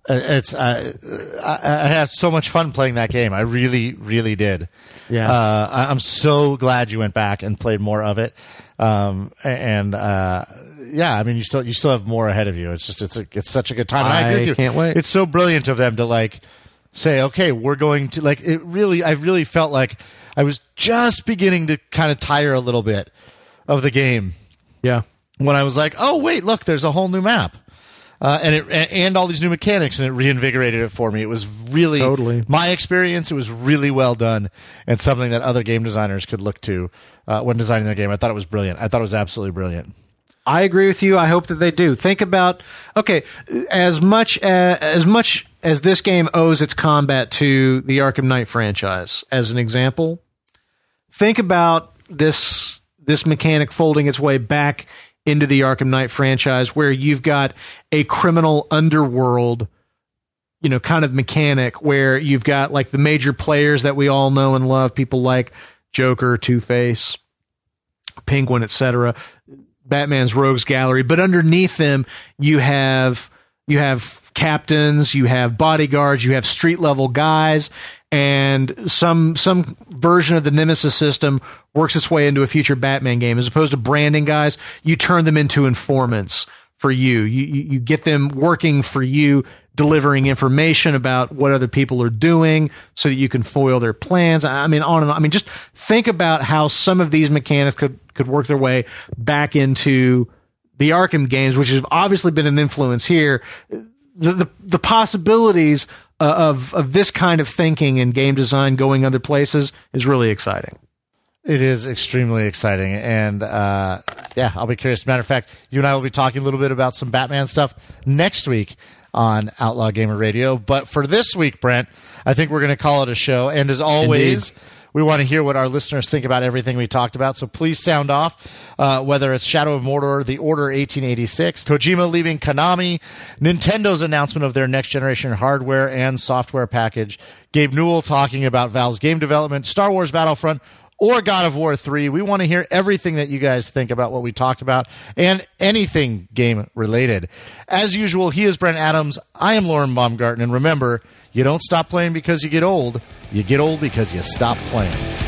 Uh, 0.08 0.20
it's 0.22 0.54
uh, 0.54 0.94
I, 1.44 1.86
I 1.86 1.88
have 1.88 2.12
so 2.12 2.30
much 2.30 2.50
fun 2.50 2.72
playing 2.72 2.96
that 2.96 3.10
game. 3.10 3.34
I 3.34 3.42
really, 3.42 3.94
really 3.94 4.36
did. 4.36 4.70
Yeah. 5.10 5.32
Uh, 5.32 5.70
I, 5.72 5.86
I'm 5.90 6.00
so 6.00 6.58
glad 6.58 6.92
you 6.92 7.00
went 7.00 7.14
back 7.16 7.42
and 7.42 7.60
played 7.60 7.82
more 7.82 8.04
of 8.04 8.20
it. 8.20 8.34
Um, 8.78 9.32
and 9.44 9.96
uh, 9.96 10.46
yeah, 10.92 11.18
I 11.18 11.24
mean, 11.24 11.38
you 11.38 11.44
still 11.44 11.66
you 11.66 11.74
still 11.74 11.92
have 11.92 12.06
more 12.06 12.28
ahead 12.30 12.48
of 12.48 12.56
you. 12.56 12.72
It's 12.72 12.86
just 12.86 13.02
it's 13.02 13.18
a, 13.18 13.26
it's 13.32 13.50
such 13.50 13.72
a 13.72 13.76
good 13.76 13.90
time. 13.90 14.06
And 14.06 14.14
I, 14.14 14.18
I 14.18 14.22
agree 14.22 14.40
with 14.40 14.48
you. 14.50 14.56
can't 14.56 14.76
wait. 14.76 14.98
It's 14.98 15.08
so 15.08 15.26
brilliant 15.26 15.68
of 15.68 15.78
them 15.78 15.96
to 15.96 16.06
like 16.06 16.42
say, 16.94 17.22
okay, 17.24 17.52
we're 17.52 17.76
going 17.76 18.10
to 18.10 18.22
like 18.22 18.42
it. 18.42 18.62
Really, 18.64 19.04
I 19.04 19.12
really 19.12 19.44
felt 19.44 19.72
like 19.72 20.00
I 20.38 20.44
was 20.44 20.60
just 20.76 21.26
beginning 21.26 21.68
to 21.68 21.78
kind 21.92 22.12
of 22.12 22.20
tire 22.20 22.54
a 22.54 22.60
little 22.60 22.84
bit 22.84 23.10
of 23.68 23.82
the 23.82 23.92
game 23.92 24.34
Yeah. 24.86 25.02
when 25.38 25.56
I 25.56 25.64
was 25.64 25.76
like, 25.76 25.96
oh 26.00 26.18
wait, 26.18 26.44
look, 26.44 26.66
there's 26.66 26.84
a 26.84 26.92
whole 26.92 27.08
new 27.10 27.22
map. 27.22 27.58
Uh, 28.22 28.40
and 28.42 28.56
it 28.56 28.94
and- 28.94 29.18
all 29.18 29.28
these 29.28 29.42
new 29.42 29.50
mechanics, 29.50 30.00
and 30.00 30.08
it 30.08 30.12
reinvigorated 30.12 30.82
it 30.82 30.90
for 30.90 31.12
me. 31.12 31.22
It 31.22 31.28
was 31.30 31.46
really 31.70 32.00
Totally. 32.00 32.46
my 32.48 32.70
experience. 32.70 33.30
It 33.30 33.36
was 33.36 33.52
really 33.52 33.92
well 33.92 34.16
done, 34.16 34.50
and 34.88 35.00
something 35.02 35.32
that 35.32 35.42
other 35.42 35.64
game 35.64 35.84
designers 35.84 36.26
could 36.26 36.42
look 36.42 36.62
to 36.62 36.90
uh, 37.28 37.42
when 37.44 37.58
designing 37.58 37.86
their 37.86 37.94
game. 37.96 38.10
I 38.12 38.16
thought 38.16 38.32
it 38.32 38.36
was 38.36 38.46
brilliant. 38.46 38.80
I 38.80 38.88
thought 38.88 39.00
it 39.00 39.02
was 39.02 39.14
absolutely 39.14 39.52
brilliant. 39.52 39.94
I 40.48 40.62
agree 40.62 40.88
with 40.88 41.02
you. 41.04 41.18
I 41.18 41.28
hope 41.28 41.48
that 41.48 41.56
they 41.56 41.72
do. 41.72 41.94
Think 41.96 42.22
about 42.22 42.64
okay, 42.96 43.24
as 43.70 44.00
much 44.00 44.38
as, 44.40 44.78
as 44.80 45.06
much 45.06 45.46
as 45.62 45.82
this 45.82 46.00
game 46.00 46.30
owes 46.34 46.62
its 46.62 46.74
combat 46.74 47.32
to 47.32 47.82
the 47.82 47.98
Arkham 47.98 48.26
Knight 48.26 48.48
franchise, 48.48 49.26
as 49.30 49.52
an 49.52 49.58
example, 49.58 50.22
think 51.12 51.38
about 51.38 51.96
this 52.10 52.80
this 53.06 53.26
mechanic 53.26 53.72
folding 53.72 54.08
its 54.08 54.20
way 54.20 54.38
back 54.38 54.86
into 55.26 55.48
the 55.48 55.62
Arkham 55.62 55.88
Knight 55.88 56.12
franchise, 56.12 56.76
where 56.76 56.92
you've 56.92 57.22
got 57.22 57.54
a 57.92 58.04
criminal 58.06 58.68
underworld, 58.70 59.68
you 60.62 60.70
know, 60.70 60.80
kind 60.80 61.04
of 61.04 61.14
mechanic 61.14 61.82
where 61.82 62.18
you've 62.18 62.44
got 62.44 62.72
like 62.72 62.92
the 62.92 62.98
major 62.98 63.34
players 63.34 63.84
that 63.84 63.96
we 63.96 64.08
all 64.08 64.32
know 64.32 64.56
and 64.56 64.68
love, 64.68 64.94
people 64.94 65.22
like 65.22 65.52
Joker, 65.92 66.38
Two 66.38 66.60
Face, 66.60 67.18
Penguin, 68.26 68.64
etc. 68.64 69.16
Batman's 69.86 70.36
rogues 70.36 70.64
gallery, 70.64 71.04
but 71.04 71.20
underneath 71.20 71.78
them 71.78 72.06
you 72.40 72.60
have 72.60 73.30
you 73.68 73.78
have 73.80 74.22
captains, 74.36 75.16
you 75.16 75.26
have 75.26 75.58
bodyguards, 75.58 76.24
you 76.24 76.34
have 76.34 76.46
street 76.46 76.80
level 76.80 77.08
guys, 77.08 77.72
and 78.12 78.90
some 78.90 79.36
some 79.36 79.76
version 79.90 80.38
of 80.38 80.44
the 80.44 80.52
Nemesis 80.52 80.94
system 80.94 81.42
works 81.74 81.96
its 81.96 82.12
way 82.12 82.28
into 82.28 82.44
a 82.44 82.48
future 82.48 82.76
Batman 82.76 83.18
game. 83.18 83.40
As 83.40 83.48
opposed 83.48 83.72
to 83.72 83.78
branding 83.78 84.26
guys, 84.26 84.58
you 84.84 84.96
turn 84.96 85.26
them 85.26 85.38
into 85.38 85.66
informants 85.66 86.46
for 86.78 86.92
you. 86.92 87.22
You 87.22 87.46
you, 87.46 87.80
get 87.80 88.04
them 88.04 88.30
working 88.30 88.84
for 88.84 89.02
you, 89.02 89.44
delivering 89.76 90.28
information 90.28 90.94
about 90.94 91.32
what 91.32 91.52
other 91.52 91.68
people 91.68 92.02
are 92.04 92.10
doing, 92.10 92.70
so 92.94 93.10
that 93.10 93.16
you 93.16 93.30
can 93.30 93.44
foil 93.44 93.80
their 93.80 93.94
plans. 93.94 94.46
I 94.46 94.68
mean, 94.68 94.82
on 94.84 95.02
and 95.02 95.12
on. 95.12 95.18
I 95.18 95.20
mean, 95.20 95.32
just 95.32 95.50
think 95.74 96.08
about 96.08 96.44
how 96.44 96.68
some 96.68 97.02
of 97.02 97.12
these 97.12 97.32
mechanics 97.32 97.76
could 97.76 98.00
could 98.14 98.28
work 98.28 98.48
their 98.48 98.58
way 98.58 98.86
back 99.18 99.56
into 99.56 100.32
the 100.78 100.92
Arkham 100.92 101.30
games, 101.30 101.58
which 101.58 101.70
have 101.70 101.86
obviously 101.90 102.32
been 102.32 102.48
an 102.48 102.60
influence 102.60 103.06
here. 103.06 103.42
The 104.16 104.32
the, 104.32 104.50
the 104.60 104.80
possibilities 104.80 105.88
uh, 106.20 106.34
of 106.38 106.74
of 106.74 106.94
this 106.94 107.12
kind 107.12 107.42
of 107.42 107.48
thinking 107.48 108.00
and 108.00 108.14
game 108.14 108.36
design 108.36 108.76
going 108.76 109.06
other 109.06 109.20
places 109.20 109.72
is 109.94 110.06
really 110.06 110.30
exciting. 110.30 110.78
It 111.44 111.62
is 111.62 111.86
extremely 111.86 112.48
exciting, 112.48 112.94
and 112.94 113.44
uh, 113.44 114.02
yeah, 114.36 114.52
I'll 114.56 114.66
be 114.66 114.76
curious. 114.76 115.06
Matter 115.06 115.20
of 115.20 115.28
fact, 115.28 115.50
you 115.70 115.80
and 115.80 115.88
I 115.88 115.94
will 115.94 116.02
be 116.02 116.10
talking 116.10 116.42
a 116.42 116.44
little 116.44 116.60
bit 116.60 116.72
about 116.72 116.96
some 116.96 117.12
Batman 117.12 117.46
stuff 117.48 117.76
next 118.06 118.48
week 118.48 118.76
on 119.14 119.52
Outlaw 119.60 119.92
Gamer 119.92 120.18
Radio. 120.18 120.58
But 120.58 120.88
for 120.88 121.06
this 121.06 121.36
week, 121.36 121.62
Brent, 121.62 121.88
I 122.26 122.34
think 122.34 122.52
we're 122.52 122.62
going 122.62 122.72
to 122.72 122.78
call 122.78 123.04
it 123.04 123.10
a 123.10 123.16
show. 123.16 123.50
And 123.50 123.70
as 123.70 123.80
always, 123.80 124.54
we 124.96 125.04
want 125.04 125.20
to 125.20 125.28
hear 125.28 125.44
what 125.44 125.58
our 125.58 125.68
listeners 125.68 126.10
think 126.10 126.24
about 126.24 126.42
everything 126.42 126.78
we 126.78 126.88
talked 126.88 127.18
about. 127.18 127.36
So 127.36 127.48
please 127.48 127.84
sound 127.84 128.10
off, 128.10 128.50
uh, 128.80 129.04
whether 129.04 129.34
it's 129.34 129.44
Shadow 129.44 129.74
of 129.74 129.84
Mordor, 129.84 130.26
The 130.26 130.38
Order 130.38 130.68
1886, 130.68 131.66
Kojima 131.66 132.10
leaving 132.10 132.40
Konami, 132.40 133.02
Nintendo's 133.42 134.02
announcement 134.02 134.46
of 134.46 134.54
their 134.54 134.70
next 134.70 134.88
generation 134.88 135.34
hardware 135.34 135.92
and 135.92 136.18
software 136.18 136.66
package, 136.66 137.20
Gabe 137.52 137.74
Newell 137.74 138.04
talking 138.04 138.46
about 138.46 138.72
Valve's 138.72 139.00
game 139.00 139.20
development, 139.20 139.66
Star 139.66 139.92
Wars 139.92 140.12
Battlefront, 140.14 140.62
or 140.98 141.22
God 141.22 141.46
of 141.46 141.56
War 141.56 141.76
3. 141.76 142.10
We 142.10 142.22
want 142.22 142.42
to 142.42 142.48
hear 142.48 142.66
everything 142.72 143.16
that 143.16 143.30
you 143.30 143.40
guys 143.40 143.70
think 143.70 143.92
about 143.92 144.12
what 144.12 144.22
we 144.22 144.32
talked 144.32 144.62
about 144.62 144.88
and 145.18 145.46
anything 145.60 146.28
game 146.34 146.70
related. 146.76 147.30
As 147.68 147.96
usual, 147.96 148.30
he 148.30 148.44
is 148.46 148.58
Brent 148.58 148.78
Adams. 148.78 149.20
I 149.34 149.56
am 149.56 149.66
Lauren 149.66 149.94
Baumgarten. 149.94 150.42
And 150.44 150.54
remember, 150.54 151.02
you 151.34 151.44
don't 151.44 151.62
stop 151.62 151.90
playing 151.90 152.14
because 152.14 152.44
you 152.44 152.50
get 152.50 152.64
old. 152.64 153.02
You 153.32 153.44
get 153.44 153.60
old 153.60 153.82
because 153.82 154.14
you 154.14 154.22
stop 154.24 154.58
playing. 154.70 155.25